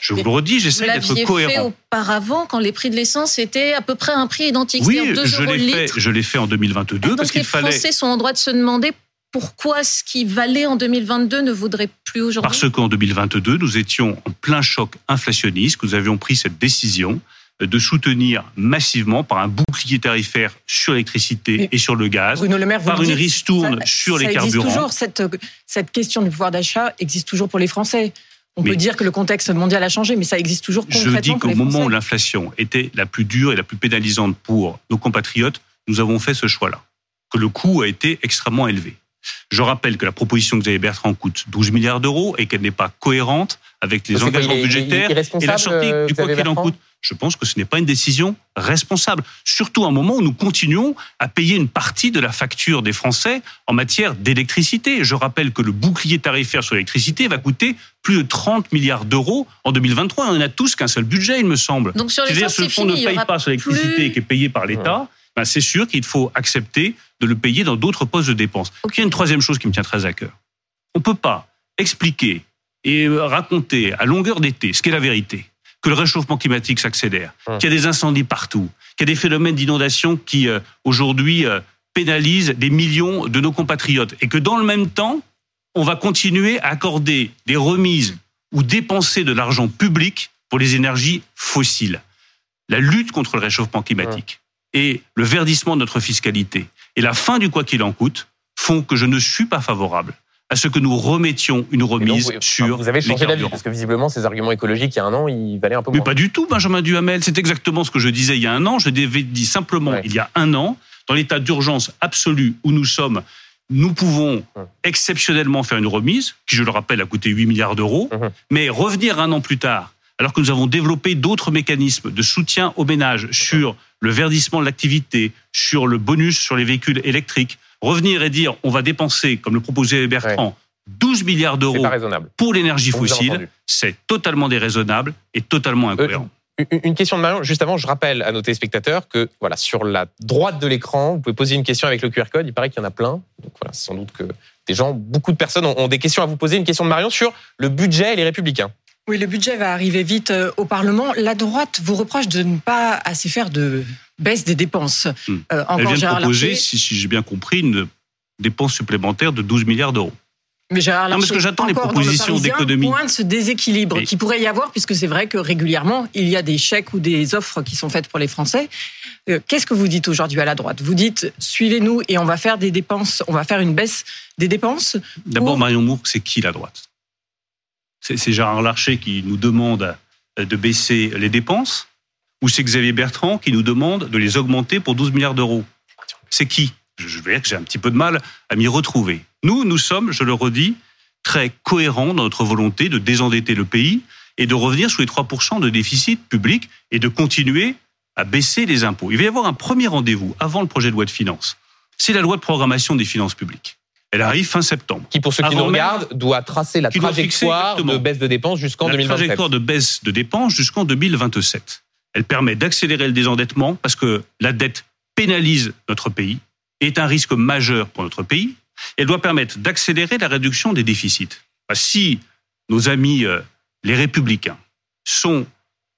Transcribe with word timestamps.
Je 0.00 0.14
vous 0.14 0.22
le 0.22 0.30
redis, 0.30 0.60
j'essaie 0.60 0.86
d'être 0.86 1.24
cohérent. 1.24 1.52
fait 1.52 1.58
auparavant, 1.58 2.46
quand 2.46 2.58
les 2.58 2.72
prix 2.72 2.90
de 2.90 2.96
l'essence 2.96 3.38
étaient 3.38 3.74
à 3.74 3.80
peu 3.80 3.94
près 3.94 4.12
un 4.12 4.26
prix 4.26 4.44
identique, 4.44 4.84
oui, 4.86 5.00
je 5.24 5.42
l'ai 5.42 5.72
fait, 5.72 5.90
je 5.96 6.10
l'ai 6.10 6.22
fait 6.22 6.38
en 6.38 6.46
2022 6.46 7.16
parce 7.16 7.30
qu'il 7.30 7.44
fallait. 7.44 7.66
Les 7.68 7.72
Français 7.72 7.92
sont 7.92 8.06
en 8.06 8.16
droit 8.16 8.32
de 8.32 8.38
se 8.38 8.50
demander 8.50 8.92
pourquoi 9.30 9.84
ce 9.84 10.02
qui 10.04 10.24
valait 10.24 10.66
en 10.66 10.76
2022 10.76 11.42
ne 11.42 11.52
vaudrait 11.52 11.90
plus 12.04 12.22
aujourd'hui. 12.22 12.48
Parce 12.48 12.70
qu'en 12.70 12.88
2022, 12.88 13.58
nous 13.58 13.76
étions 13.76 14.16
en 14.26 14.30
plein 14.30 14.62
choc 14.62 14.94
inflationniste, 15.06 15.76
que 15.76 15.86
nous 15.86 15.94
avions 15.94 16.16
pris 16.16 16.36
cette 16.36 16.58
décision 16.58 17.20
de 17.60 17.78
soutenir 17.78 18.44
massivement 18.56 19.24
par 19.24 19.38
un 19.38 19.48
bouclier 19.48 19.98
tarifaire 19.98 20.54
sur 20.66 20.92
l'électricité 20.92 21.68
et 21.72 21.78
sur 21.78 21.96
le 21.96 22.06
gaz, 22.06 22.38
Bruno 22.38 22.56
le 22.56 22.66
Maire, 22.66 22.82
par 22.82 23.02
une 23.02 23.12
ristourne 23.12 23.80
sur 23.84 24.16
les 24.16 24.32
carburants. 24.32 24.64
Toujours, 24.64 24.92
cette, 24.92 25.22
cette 25.66 25.90
question 25.90 26.22
du 26.22 26.30
pouvoir 26.30 26.52
d'achat 26.52 26.94
existe 27.00 27.26
toujours 27.26 27.48
pour 27.48 27.58
les 27.58 27.66
Français. 27.66 28.12
On 28.58 28.62
peut 28.64 28.76
dire 28.76 28.96
que 28.96 29.04
le 29.04 29.12
contexte 29.12 29.50
mondial 29.50 29.82
a 29.84 29.88
changé, 29.88 30.16
mais 30.16 30.24
ça 30.24 30.36
existe 30.36 30.64
toujours 30.64 30.84
concrètement. 30.84 31.12
Je 31.12 31.20
dis 31.20 31.38
qu'au 31.38 31.54
moment 31.54 31.84
où 31.84 31.88
l'inflation 31.88 32.52
était 32.58 32.90
la 32.94 33.06
plus 33.06 33.24
dure 33.24 33.52
et 33.52 33.56
la 33.56 33.62
plus 33.62 33.76
pénalisante 33.76 34.36
pour 34.36 34.80
nos 34.90 34.98
compatriotes, 34.98 35.60
nous 35.86 36.00
avons 36.00 36.18
fait 36.18 36.34
ce 36.34 36.48
choix-là, 36.48 36.82
que 37.32 37.38
le 37.38 37.48
coût 37.48 37.82
a 37.82 37.86
été 37.86 38.18
extrêmement 38.22 38.66
élevé. 38.66 38.96
Je 39.50 39.62
rappelle 39.62 39.96
que 39.96 40.04
la 40.04 40.12
proposition 40.12 40.58
que 40.58 40.62
Xavier 40.62 40.78
Bertrand 40.78 41.14
coûte 41.14 41.44
12 41.48 41.70
milliards 41.70 42.00
d'euros 42.00 42.34
et 42.38 42.46
qu'elle 42.46 42.60
n'est 42.60 42.70
pas 42.70 42.92
cohérente 43.00 43.58
avec 43.80 44.08
les 44.08 44.22
engagements 44.22 44.56
budgétaires 44.56 45.10
et 45.10 45.46
la 45.46 45.58
sortie 45.58 45.92
du 46.06 46.14
quoi 46.14 46.34
qu'il 46.34 46.48
en 46.48 46.54
coûte. 46.54 46.74
Je 47.00 47.14
pense 47.14 47.36
que 47.36 47.46
ce 47.46 47.56
n'est 47.56 47.64
pas 47.64 47.78
une 47.78 47.84
décision 47.84 48.34
responsable, 48.56 49.22
surtout 49.44 49.84
à 49.84 49.88
un 49.88 49.92
moment 49.92 50.16
où 50.16 50.22
nous 50.22 50.32
continuons 50.32 50.96
à 51.20 51.28
payer 51.28 51.54
une 51.54 51.68
partie 51.68 52.10
de 52.10 52.18
la 52.18 52.32
facture 52.32 52.82
des 52.82 52.92
Français 52.92 53.40
en 53.68 53.72
matière 53.72 54.16
d'électricité. 54.16 55.04
Je 55.04 55.14
rappelle 55.14 55.52
que 55.52 55.62
le 55.62 55.70
bouclier 55.70 56.18
tarifaire 56.18 56.64
sur 56.64 56.74
l'électricité 56.74 57.28
va 57.28 57.38
coûter 57.38 57.76
plus 58.02 58.16
de 58.16 58.22
30 58.22 58.72
milliards 58.72 59.04
d'euros 59.04 59.46
en 59.62 59.70
2023. 59.70 60.26
On 60.32 60.40
a 60.40 60.48
tous 60.48 60.74
qu'un 60.74 60.88
seul 60.88 61.04
budget, 61.04 61.38
il 61.38 61.46
me 61.46 61.56
semble. 61.56 61.92
Donc 61.92 62.10
sur 62.10 62.24
les 62.24 62.48
ce 62.48 62.68
fonds 62.68 62.84
ne 62.84 62.96
paye 62.96 63.20
pas 63.26 63.38
sur 63.38 63.50
l'électricité 63.50 64.10
qui 64.10 64.18
est 64.18 64.22
payé 64.22 64.48
par 64.48 64.66
l'État. 64.66 65.08
Ben 65.38 65.44
c'est 65.44 65.60
sûr 65.60 65.86
qu'il 65.86 66.04
faut 66.04 66.32
accepter 66.34 66.96
de 67.20 67.26
le 67.26 67.36
payer 67.36 67.62
dans 67.62 67.76
d'autres 67.76 68.04
postes 68.04 68.26
de 68.26 68.34
dépenses. 68.34 68.72
Il 68.84 68.98
y 68.98 69.00
a 69.02 69.04
une 69.04 69.10
troisième 69.10 69.40
chose 69.40 69.56
qui 69.56 69.68
me 69.68 69.72
tient 69.72 69.84
très 69.84 70.04
à 70.04 70.12
cœur. 70.12 70.32
On 70.96 70.98
ne 70.98 71.04
peut 71.04 71.14
pas 71.14 71.46
expliquer 71.78 72.42
et 72.82 73.08
raconter 73.08 73.92
à 73.92 74.04
longueur 74.04 74.40
d'été 74.40 74.72
ce 74.72 74.82
qu'est 74.82 74.90
la 74.90 74.98
vérité 74.98 75.46
que 75.80 75.90
le 75.90 75.94
réchauffement 75.94 76.36
climatique 76.36 76.80
s'accélère, 76.80 77.32
hum. 77.46 77.58
qu'il 77.58 77.70
y 77.70 77.72
a 77.72 77.76
des 77.76 77.86
incendies 77.86 78.24
partout, 78.24 78.68
qu'il 78.96 79.08
y 79.08 79.12
a 79.12 79.14
des 79.14 79.20
phénomènes 79.20 79.54
d'inondation 79.54 80.16
qui 80.16 80.48
euh, 80.48 80.58
aujourd'hui 80.82 81.46
euh, 81.46 81.60
pénalisent 81.94 82.50
des 82.50 82.70
millions 82.70 83.28
de 83.28 83.40
nos 83.40 83.52
compatriotes 83.52 84.16
et 84.20 84.26
que 84.26 84.38
dans 84.38 84.56
le 84.56 84.64
même 84.64 84.90
temps, 84.90 85.20
on 85.76 85.84
va 85.84 85.94
continuer 85.94 86.58
à 86.62 86.70
accorder 86.70 87.30
des 87.46 87.54
remises 87.54 88.18
ou 88.52 88.64
dépenser 88.64 89.22
de 89.22 89.32
l'argent 89.32 89.68
public 89.68 90.30
pour 90.48 90.58
les 90.58 90.74
énergies 90.74 91.22
fossiles. 91.36 92.02
La 92.68 92.80
lutte 92.80 93.12
contre 93.12 93.36
le 93.36 93.42
réchauffement 93.42 93.82
climatique. 93.82 94.40
Et 94.72 95.02
le 95.14 95.24
verdissement 95.24 95.76
de 95.76 95.80
notre 95.80 96.00
fiscalité 96.00 96.66
et 96.96 97.00
la 97.00 97.14
fin 97.14 97.38
du 97.38 97.50
quoi 97.50 97.64
qu'il 97.64 97.82
en 97.82 97.92
coûte 97.92 98.28
font 98.56 98.82
que 98.82 98.96
je 98.96 99.06
ne 99.06 99.18
suis 99.18 99.46
pas 99.46 99.60
favorable 99.60 100.14
à 100.50 100.56
ce 100.56 100.68
que 100.68 100.78
nous 100.78 100.96
remettions 100.96 101.66
une 101.70 101.82
remise 101.82 102.32
sur 102.40 102.76
Vous 102.76 102.88
avez 102.88 103.00
changé 103.00 103.26
d'avis 103.26 103.48
parce 103.48 103.62
que 103.62 103.68
visiblement 103.68 104.08
ces 104.08 104.24
arguments 104.24 104.52
écologiques 104.52 104.94
il 104.94 104.98
y 104.98 105.00
a 105.00 105.04
un 105.04 105.12
an, 105.12 105.28
ils 105.28 105.58
valaient 105.58 105.74
un 105.74 105.82
peu 105.82 105.90
moins. 105.90 105.98
Mais 105.98 106.04
pas 106.04 106.14
du 106.14 106.30
tout, 106.30 106.46
Benjamin 106.46 106.80
Duhamel. 106.80 107.22
C'est 107.22 107.38
exactement 107.38 107.84
ce 107.84 107.90
que 107.90 107.98
je 107.98 108.08
disais 108.08 108.36
il 108.36 108.42
y 108.42 108.46
a 108.46 108.52
un 108.52 108.64
an. 108.64 108.78
Je 108.78 108.88
dit 108.88 109.46
simplement 109.46 109.96
il 110.04 110.14
y 110.14 110.18
a 110.18 110.30
un 110.34 110.54
an, 110.54 110.78
dans 111.06 111.14
l'état 111.14 111.38
d'urgence 111.38 111.92
absolu 112.00 112.54
où 112.64 112.72
nous 112.72 112.84
sommes, 112.84 113.22
nous 113.70 113.92
pouvons 113.92 114.42
exceptionnellement 114.84 115.62
faire 115.62 115.78
une 115.78 115.86
remise, 115.86 116.34
qui, 116.46 116.56
je 116.56 116.62
le 116.62 116.70
rappelle, 116.70 117.00
a 117.00 117.06
coûté 117.06 117.30
8 117.30 117.46
milliards 117.46 117.76
d'euros, 117.76 118.08
mhm. 118.12 118.30
mais 118.50 118.68
revenir 118.70 119.20
un 119.20 119.30
an 119.32 119.40
plus 119.40 119.58
tard, 119.58 119.92
alors 120.18 120.32
que 120.32 120.40
nous 120.40 120.50
avons 120.50 120.66
développé 120.66 121.14
d'autres 121.14 121.50
mécanismes 121.50 122.10
de 122.10 122.22
soutien 122.22 122.72
aux 122.76 122.84
ménages 122.84 123.30
sur 123.30 123.76
le 124.00 124.10
verdissement 124.10 124.60
de 124.60 124.64
l'activité, 124.64 125.32
sur 125.52 125.86
le 125.86 125.98
bonus 125.98 126.38
sur 126.38 126.56
les 126.56 126.64
véhicules 126.64 127.00
électriques, 127.04 127.58
revenir 127.80 128.22
et 128.22 128.30
dire 128.30 128.54
on 128.62 128.70
va 128.70 128.82
dépenser, 128.82 129.36
comme 129.36 129.54
le 129.54 129.60
proposait 129.60 130.06
Bertrand, 130.06 130.56
12 130.88 131.24
milliards 131.24 131.58
d'euros 131.58 131.86
pour 132.36 132.54
l'énergie 132.54 132.90
fossile, 132.90 133.48
c'est 133.66 133.94
totalement 134.06 134.48
déraisonnable 134.48 135.14
et 135.34 135.42
totalement 135.42 135.90
euh, 135.90 135.92
incohérent. 135.92 136.28
une 136.70 136.94
question 136.94 137.18
de 137.18 137.22
Marion. 137.22 137.42
Juste 137.42 137.60
avant, 137.60 137.76
je 137.76 137.86
rappelle 137.86 138.22
à 138.22 138.32
nos 138.32 138.40
téléspectateurs 138.40 139.06
que 139.08 139.28
voilà, 139.40 139.56
sur 139.56 139.84
la 139.84 140.06
droite 140.20 140.58
de 140.60 140.66
l'écran, 140.66 141.14
vous 141.14 141.20
pouvez 141.20 141.34
poser 141.34 141.54
une 141.54 141.62
question 141.62 141.86
avec 141.86 142.00
le 142.02 142.08
QR 142.08 142.24
code. 142.32 142.46
Il 142.46 142.54
paraît 142.54 142.70
qu'il 142.70 142.80
y 142.80 142.82
en 142.82 142.88
a 142.88 142.90
plein. 142.90 143.20
Donc 143.42 143.52
voilà, 143.60 143.72
sans 143.72 143.94
doute 143.94 144.12
que 144.12 144.24
des 144.66 144.74
gens, 144.74 144.92
beaucoup 144.92 145.32
de 145.32 145.36
personnes 145.36 145.66
ont 145.66 145.88
des 145.88 145.98
questions 145.98 146.22
à 146.22 146.26
vous 146.26 146.36
poser. 146.36 146.56
Une 146.56 146.64
question 146.64 146.84
de 146.84 146.90
Marion 146.90 147.10
sur 147.10 147.32
le 147.58 147.68
budget 147.68 148.14
et 148.14 148.16
les 148.16 148.24
Républicains. 148.24 148.70
Oui, 149.08 149.16
le 149.16 149.26
budget 149.26 149.56
va 149.56 149.72
arriver 149.72 150.02
vite 150.02 150.30
euh, 150.30 150.50
au 150.58 150.66
Parlement. 150.66 151.14
La 151.16 151.34
droite 151.34 151.80
vous 151.82 151.94
reproche 151.94 152.28
de 152.28 152.42
ne 152.42 152.58
pas 152.58 153.00
assez 153.04 153.30
faire 153.30 153.48
de 153.48 153.82
baisse 154.18 154.44
des 154.44 154.54
dépenses. 154.54 155.08
Hmm. 155.26 155.38
Euh, 155.50 155.64
Elle 155.78 155.86
vient 155.86 156.10
de 156.10 156.16
proposer, 156.16 156.54
si, 156.54 156.76
j'ai 156.76 157.08
bien 157.08 157.22
compris, 157.22 157.60
une 157.60 157.88
dépense 158.38 158.74
supplémentaire 158.74 159.32
de 159.32 159.40
12 159.40 159.64
milliards 159.64 159.94
d'euros. 159.94 160.12
Mais 160.70 160.82
Gérard 160.82 161.08
non, 161.08 161.16
parce 161.16 161.30
que 161.30 161.38
j'attends 161.38 161.64
les 161.64 161.72
propositions 161.72 162.38
d'économie. 162.38 162.88
Point 162.88 163.06
de 163.06 163.10
ce 163.10 163.22
déséquilibre 163.22 164.02
qui 164.02 164.18
pourrait 164.18 164.42
y 164.42 164.46
avoir, 164.46 164.70
puisque 164.70 164.94
c'est 164.94 165.06
vrai 165.06 165.26
que 165.26 165.38
régulièrement 165.38 166.06
il 166.12 166.28
y 166.28 166.36
a 166.36 166.42
des 166.42 166.58
chèques 166.58 166.92
ou 166.92 167.00
des 167.00 167.34
offres 167.34 167.62
qui 167.62 167.74
sont 167.74 167.88
faites 167.88 168.08
pour 168.08 168.18
les 168.18 168.28
Français. 168.28 168.68
Euh, 169.30 169.40
qu'est-ce 169.48 169.64
que 169.64 169.72
vous 169.72 169.88
dites 169.88 170.08
aujourd'hui 170.08 170.42
à 170.42 170.44
la 170.44 170.54
droite? 170.54 170.82
Vous 170.82 170.92
dites 170.92 171.32
suivez-nous 171.38 172.02
et 172.08 172.18
on 172.18 172.26
va 172.26 172.36
faire 172.36 172.58
des 172.58 172.70
dépenses, 172.70 173.22
on 173.28 173.32
va 173.32 173.44
faire 173.44 173.60
une 173.60 173.74
baisse 173.74 174.04
des 174.36 174.46
dépenses. 174.48 174.98
D'abord, 175.24 175.56
Marion 175.56 175.80
Moore, 175.80 176.00
c'est 176.04 176.20
qui 176.20 176.42
la 176.42 176.52
droite? 176.52 176.88
C'est 178.00 178.32
Gérard 178.32 178.62
Larcher 178.62 178.98
qui 178.98 179.22
nous 179.22 179.36
demande 179.36 179.96
de 180.36 180.56
baisser 180.56 181.12
les 181.16 181.28
dépenses 181.28 181.88
ou 182.42 182.48
c'est 182.48 182.62
Xavier 182.62 182.92
Bertrand 182.92 183.38
qui 183.38 183.52
nous 183.52 183.62
demande 183.62 184.08
de 184.08 184.18
les 184.18 184.36
augmenter 184.36 184.80
pour 184.80 184.94
12 184.94 185.12
milliards 185.12 185.34
d'euros? 185.34 185.64
C'est 186.30 186.46
qui? 186.46 186.72
Je 186.98 187.18
veux 187.18 187.30
dire 187.30 187.42
que 187.42 187.48
j'ai 187.48 187.56
un 187.56 187.62
petit 187.62 187.78
peu 187.78 187.90
de 187.90 187.96
mal 187.96 188.20
à 188.48 188.56
m'y 188.56 188.66
retrouver. 188.66 189.24
Nous, 189.44 189.64
nous 189.64 189.78
sommes, 189.78 190.12
je 190.12 190.24
le 190.24 190.32
redis, 190.32 190.76
très 191.22 191.52
cohérents 191.62 192.14
dans 192.14 192.24
notre 192.24 192.44
volonté 192.44 192.88
de 192.88 192.98
désendetter 192.98 193.54
le 193.54 193.64
pays 193.64 194.02
et 194.36 194.46
de 194.46 194.54
revenir 194.54 194.90
sous 194.90 195.00
les 195.00 195.06
3% 195.06 195.60
de 195.60 195.68
déficit 195.68 196.28
public 196.28 196.68
et 196.90 196.98
de 196.98 197.08
continuer 197.08 197.74
à 198.16 198.24
baisser 198.24 198.66
les 198.66 198.84
impôts. 198.84 199.10
Il 199.10 199.16
va 199.16 199.24
y 199.24 199.26
avoir 199.26 199.46
un 199.46 199.52
premier 199.52 199.86
rendez-vous 199.86 200.34
avant 200.40 200.60
le 200.60 200.66
projet 200.66 200.88
de 200.88 200.94
loi 200.94 201.04
de 201.04 201.10
finances. 201.10 201.56
C'est 201.96 202.12
la 202.12 202.20
loi 202.20 202.36
de 202.36 202.40
programmation 202.40 202.96
des 202.96 203.04
finances 203.04 203.34
publiques. 203.34 203.77
Elle 204.10 204.22
arrive 204.22 204.46
fin 204.46 204.62
septembre. 204.62 205.06
Qui, 205.10 205.20
pour 205.20 205.34
ceux 205.34 205.42
qui 205.42 205.54
nous 205.54 205.64
regardent, 205.64 206.08
doit 206.14 206.42
tracer 206.42 206.80
la 206.80 206.90
trajectoire 206.90 207.76
de 207.76 207.98
baisse 207.98 208.18
de 208.18 208.26
dépenses 208.26 208.58
jusqu'en 208.58 208.86
2027. 208.86 209.08
La 209.08 209.16
trajectoire 209.16 209.50
de 209.50 209.58
baisse 209.58 210.02
de 210.02 210.10
dépenses 210.10 210.54
jusqu'en 210.54 210.84
2027. 210.84 211.82
Elle 212.14 212.24
permet 212.24 212.56
d'accélérer 212.56 213.06
le 213.06 213.12
désendettement 213.12 213.74
parce 213.74 213.96
que 213.96 214.22
la 214.40 214.52
dette 214.52 214.84
pénalise 215.14 215.72
notre 215.88 216.10
pays, 216.10 216.38
est 216.80 216.98
un 216.98 217.06
risque 217.06 217.32
majeur 217.32 217.88
pour 217.88 218.04
notre 218.04 218.22
pays. 218.22 218.54
Elle 218.96 219.06
doit 219.06 219.20
permettre 219.20 219.58
d'accélérer 219.58 220.18
la 220.18 220.28
réduction 220.28 220.72
des 220.72 220.84
déficits. 220.84 221.28
Si 221.72 222.20
nos 222.68 222.88
amis 222.88 223.24
euh, 223.24 223.40
les 223.82 223.94
républicains 223.94 224.58
sont 225.04 225.46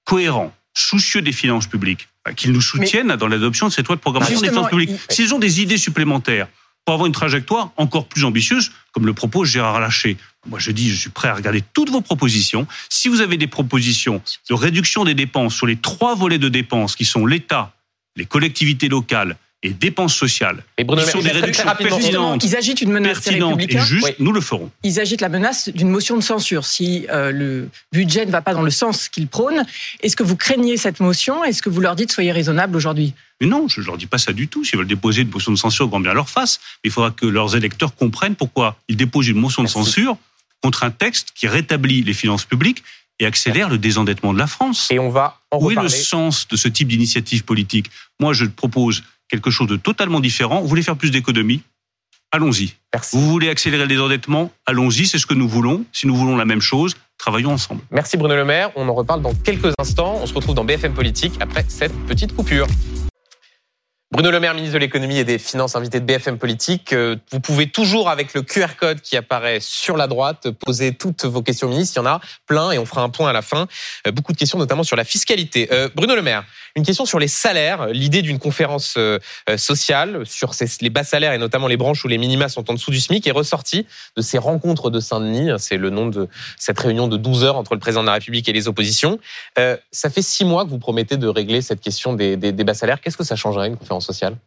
cohérents, 0.05 0.55
soucieux 0.73 1.21
des 1.21 1.31
finances 1.31 1.67
publiques, 1.67 2.07
qu'ils 2.35 2.51
nous 2.51 2.61
soutiennent 2.61 3.15
dans 3.15 3.27
l'adoption 3.27 3.67
de 3.67 3.71
cette 3.71 3.87
loi 3.87 3.95
de 3.95 4.01
programmation 4.01 4.41
des 4.41 4.49
finances 4.49 4.69
publiques. 4.69 4.91
S'ils 5.09 5.33
ont 5.33 5.39
des 5.39 5.61
idées 5.61 5.77
supplémentaires 5.77 6.47
pour 6.85 6.93
avoir 6.93 7.07
une 7.07 7.13
trajectoire 7.13 7.71
encore 7.77 8.07
plus 8.07 8.23
ambitieuse, 8.23 8.71
comme 8.91 9.05
le 9.05 9.13
propose 9.13 9.49
Gérard 9.49 9.79
Larcher. 9.79 10.17
Moi, 10.47 10.59
je 10.59 10.71
dis, 10.71 10.89
je 10.89 10.99
suis 10.99 11.09
prêt 11.09 11.27
à 11.27 11.35
regarder 11.35 11.61
toutes 11.73 11.89
vos 11.89 12.01
propositions. 12.01 12.67
Si 12.89 13.07
vous 13.07 13.21
avez 13.21 13.37
des 13.37 13.47
propositions 13.47 14.21
de 14.49 14.53
réduction 14.55 15.03
des 15.03 15.13
dépenses 15.13 15.55
sur 15.55 15.67
les 15.67 15.75
trois 15.75 16.15
volets 16.15 16.39
de 16.39 16.49
dépenses 16.49 16.95
qui 16.95 17.05
sont 17.05 17.25
l'État, 17.25 17.73
les 18.15 18.25
collectivités 18.25 18.89
locales 18.89 19.37
et 19.63 19.69
dépenses 19.71 20.15
sociales. 20.15 20.63
Et 20.77 20.83
Bruno 20.83 21.03
Qui 21.03 21.09
sont 21.11 21.19
des 21.21 21.29
réductions 21.29 21.65
rapidement. 21.65 21.97
pertinentes. 21.97 22.43
Ils 22.43 22.55
agitent 22.55 22.81
une 22.81 22.91
menace 22.91 23.17
des 23.19 23.23
pertinentes 23.37 23.61
et 23.61 23.79
justes, 23.79 24.05
Oui. 24.07 24.11
nous 24.19 24.31
le 24.31 24.41
ferons. 24.41 24.71
Ils 24.83 24.99
agitent 24.99 25.21
la 25.21 25.29
menace 25.29 25.69
d'une 25.69 25.89
motion 25.89 26.15
de 26.17 26.23
censure. 26.23 26.65
Si 26.65 27.05
euh, 27.11 27.31
le 27.31 27.69
budget 27.91 28.25
ne 28.25 28.31
va 28.31 28.41
pas 28.41 28.53
dans 28.55 28.63
le 28.63 28.71
sens 28.71 29.07
qu'ils 29.07 29.27
prônent, 29.27 29.63
est-ce 30.01 30.15
que 30.15 30.23
vous 30.23 30.35
craignez 30.35 30.77
cette 30.77 30.99
motion? 30.99 31.43
Est-ce 31.43 31.61
que 31.61 31.69
vous 31.69 31.79
leur 31.79 31.95
dites 31.95 32.11
soyez 32.11 32.31
raisonnables 32.31 32.75
aujourd'hui? 32.75 33.13
Mais 33.39 33.47
non, 33.47 33.67
je 33.67 33.81
ne 33.81 33.85
leur 33.85 33.97
dis 33.97 34.07
pas 34.07 34.17
ça 34.17 34.33
du 34.33 34.47
tout. 34.47 34.63
S'ils 34.65 34.77
veulent 34.79 34.87
déposer 34.87 35.21
une 35.21 35.29
motion 35.29 35.51
de 35.51 35.57
censure, 35.57 35.87
grand 35.87 35.99
bien 35.99 36.13
leur 36.13 36.29
face. 36.29 36.59
Mais 36.83 36.89
il 36.89 36.91
faudra 36.91 37.11
que 37.11 37.27
leurs 37.27 37.55
électeurs 37.55 37.93
comprennent 37.95 38.35
pourquoi 38.35 38.77
ils 38.87 38.95
déposent 38.97 39.27
une 39.27 39.37
motion 39.37 39.61
de 39.61 39.67
Merci. 39.67 39.73
censure 39.91 40.17
contre 40.63 40.83
un 40.83 40.91
texte 40.91 41.29
qui 41.35 41.47
rétablit 41.47 42.01
les 42.03 42.13
finances 42.13 42.45
publiques 42.45 42.83
et 43.19 43.25
accélère 43.27 43.69
le 43.69 43.77
désendettement 43.77 44.33
de 44.33 44.39
la 44.39 44.47
France. 44.47 44.87
Et 44.91 44.97
on 44.97 45.09
va 45.09 45.39
en 45.51 45.57
Où 45.59 45.69
est 45.69 45.75
le 45.75 45.81
reparler. 45.81 45.89
sens 46.03 46.47
de 46.47 46.55
ce 46.55 46.67
type 46.67 46.87
d'initiative 46.87 47.43
politique? 47.43 47.91
Moi, 48.19 48.33
je 48.33 48.45
propose 48.45 49.03
quelque 49.31 49.49
chose 49.49 49.67
de 49.67 49.77
totalement 49.77 50.19
différent. 50.19 50.61
Vous 50.61 50.67
voulez 50.67 50.83
faire 50.83 50.97
plus 50.97 51.09
d'économies? 51.09 51.61
Allons-y. 52.31 52.75
Vous 53.11 53.29
voulez 53.29 53.49
accélérer 53.49 53.83
le 53.83 53.89
désendettement 53.89 54.51
Allons-y, 54.65 55.05
c'est 55.05 55.17
ce 55.17 55.25
que 55.25 55.33
nous 55.33 55.47
voulons. 55.47 55.85
Si 55.91 56.07
nous 56.07 56.15
voulons 56.15 56.37
la 56.37 56.45
même 56.45 56.61
chose, 56.61 56.95
travaillons 57.17 57.51
ensemble. 57.51 57.81
Merci 57.91 58.17
Bruno 58.17 58.35
Le 58.35 58.45
Maire. 58.45 58.71
On 58.75 58.87
en 58.87 58.93
reparle 58.93 59.21
dans 59.21 59.33
quelques 59.33 59.73
instants. 59.79 60.19
On 60.21 60.25
se 60.25 60.33
retrouve 60.33 60.55
dans 60.55 60.63
BFM 60.63 60.93
Politique 60.93 61.33
après 61.39 61.65
cette 61.67 61.93
petite 62.05 62.35
coupure. 62.35 62.67
Bruno 64.13 64.29
Le 64.29 64.41
Maire, 64.41 64.53
ministre 64.55 64.73
de 64.73 64.79
l'économie 64.79 65.19
et 65.19 65.23
des 65.23 65.39
finances, 65.39 65.77
invité 65.77 66.01
de 66.01 66.05
BFM 66.05 66.37
Politique. 66.37 66.91
Euh, 66.91 67.15
Vous 67.31 67.39
pouvez 67.39 67.67
toujours, 67.67 68.09
avec 68.09 68.33
le 68.33 68.41
QR 68.41 68.75
code 68.77 68.99
qui 68.99 69.15
apparaît 69.15 69.59
sur 69.61 69.95
la 69.95 70.07
droite, 70.07 70.49
poser 70.51 70.93
toutes 70.93 71.23
vos 71.23 71.41
questions 71.41 71.69
ministre. 71.69 71.93
Il 71.95 72.03
y 72.03 72.05
en 72.05 72.11
a 72.11 72.19
plein 72.45 72.71
et 72.71 72.77
on 72.77 72.85
fera 72.85 73.03
un 73.03 73.09
point 73.09 73.29
à 73.29 73.33
la 73.33 73.41
fin. 73.41 73.69
Euh, 74.05 74.11
Beaucoup 74.11 74.33
de 74.33 74.37
questions, 74.37 74.57
notamment 74.57 74.83
sur 74.83 74.97
la 74.97 75.05
fiscalité. 75.05 75.69
Euh, 75.71 75.87
Bruno 75.95 76.13
Le 76.13 76.21
Maire, 76.23 76.43
une 76.75 76.83
question 76.83 77.05
sur 77.05 77.19
les 77.19 77.29
salaires. 77.29 77.87
L'idée 77.87 78.21
d'une 78.21 78.37
conférence 78.37 78.97
sociale 79.57 80.23
sur 80.25 80.51
les 80.81 80.89
bas 80.89 81.03
salaires 81.05 81.31
et 81.33 81.37
notamment 81.37 81.67
les 81.67 81.77
branches 81.77 82.03
où 82.03 82.07
les 82.09 82.17
minima 82.17 82.49
sont 82.49 82.69
en 82.69 82.73
dessous 82.73 82.91
du 82.91 82.99
SMIC 82.99 83.27
est 83.27 83.31
ressortie 83.31 83.85
de 84.17 84.21
ces 84.21 84.37
rencontres 84.37 84.89
de 84.89 84.99
Saint-Denis. 84.99 85.51
C'est 85.57 85.77
le 85.77 85.89
nom 85.89 86.07
de 86.07 86.27
cette 86.57 86.79
réunion 86.79 87.07
de 87.07 87.17
12 87.17 87.43
heures 87.43 87.57
entre 87.57 87.73
le 87.73 87.79
président 87.79 88.01
de 88.01 88.07
la 88.07 88.13
République 88.13 88.47
et 88.47 88.53
les 88.53 88.67
oppositions. 88.67 89.19
Ça 89.57 90.09
fait 90.09 90.21
six 90.21 90.45
mois 90.45 90.63
que 90.65 90.69
vous 90.69 90.79
promettez 90.79 91.17
de 91.17 91.27
régler 91.27 91.61
cette 91.61 91.81
question 91.81 92.13
des, 92.13 92.37
des, 92.37 92.51
des 92.51 92.63
bas 92.63 92.73
salaires. 92.73 93.01
Qu'est-ce 93.01 93.17
que 93.17 93.25
ça 93.25 93.35
changerait 93.35 93.67
une 93.67 93.77
conférence 93.77 94.00
sociale 94.01 94.37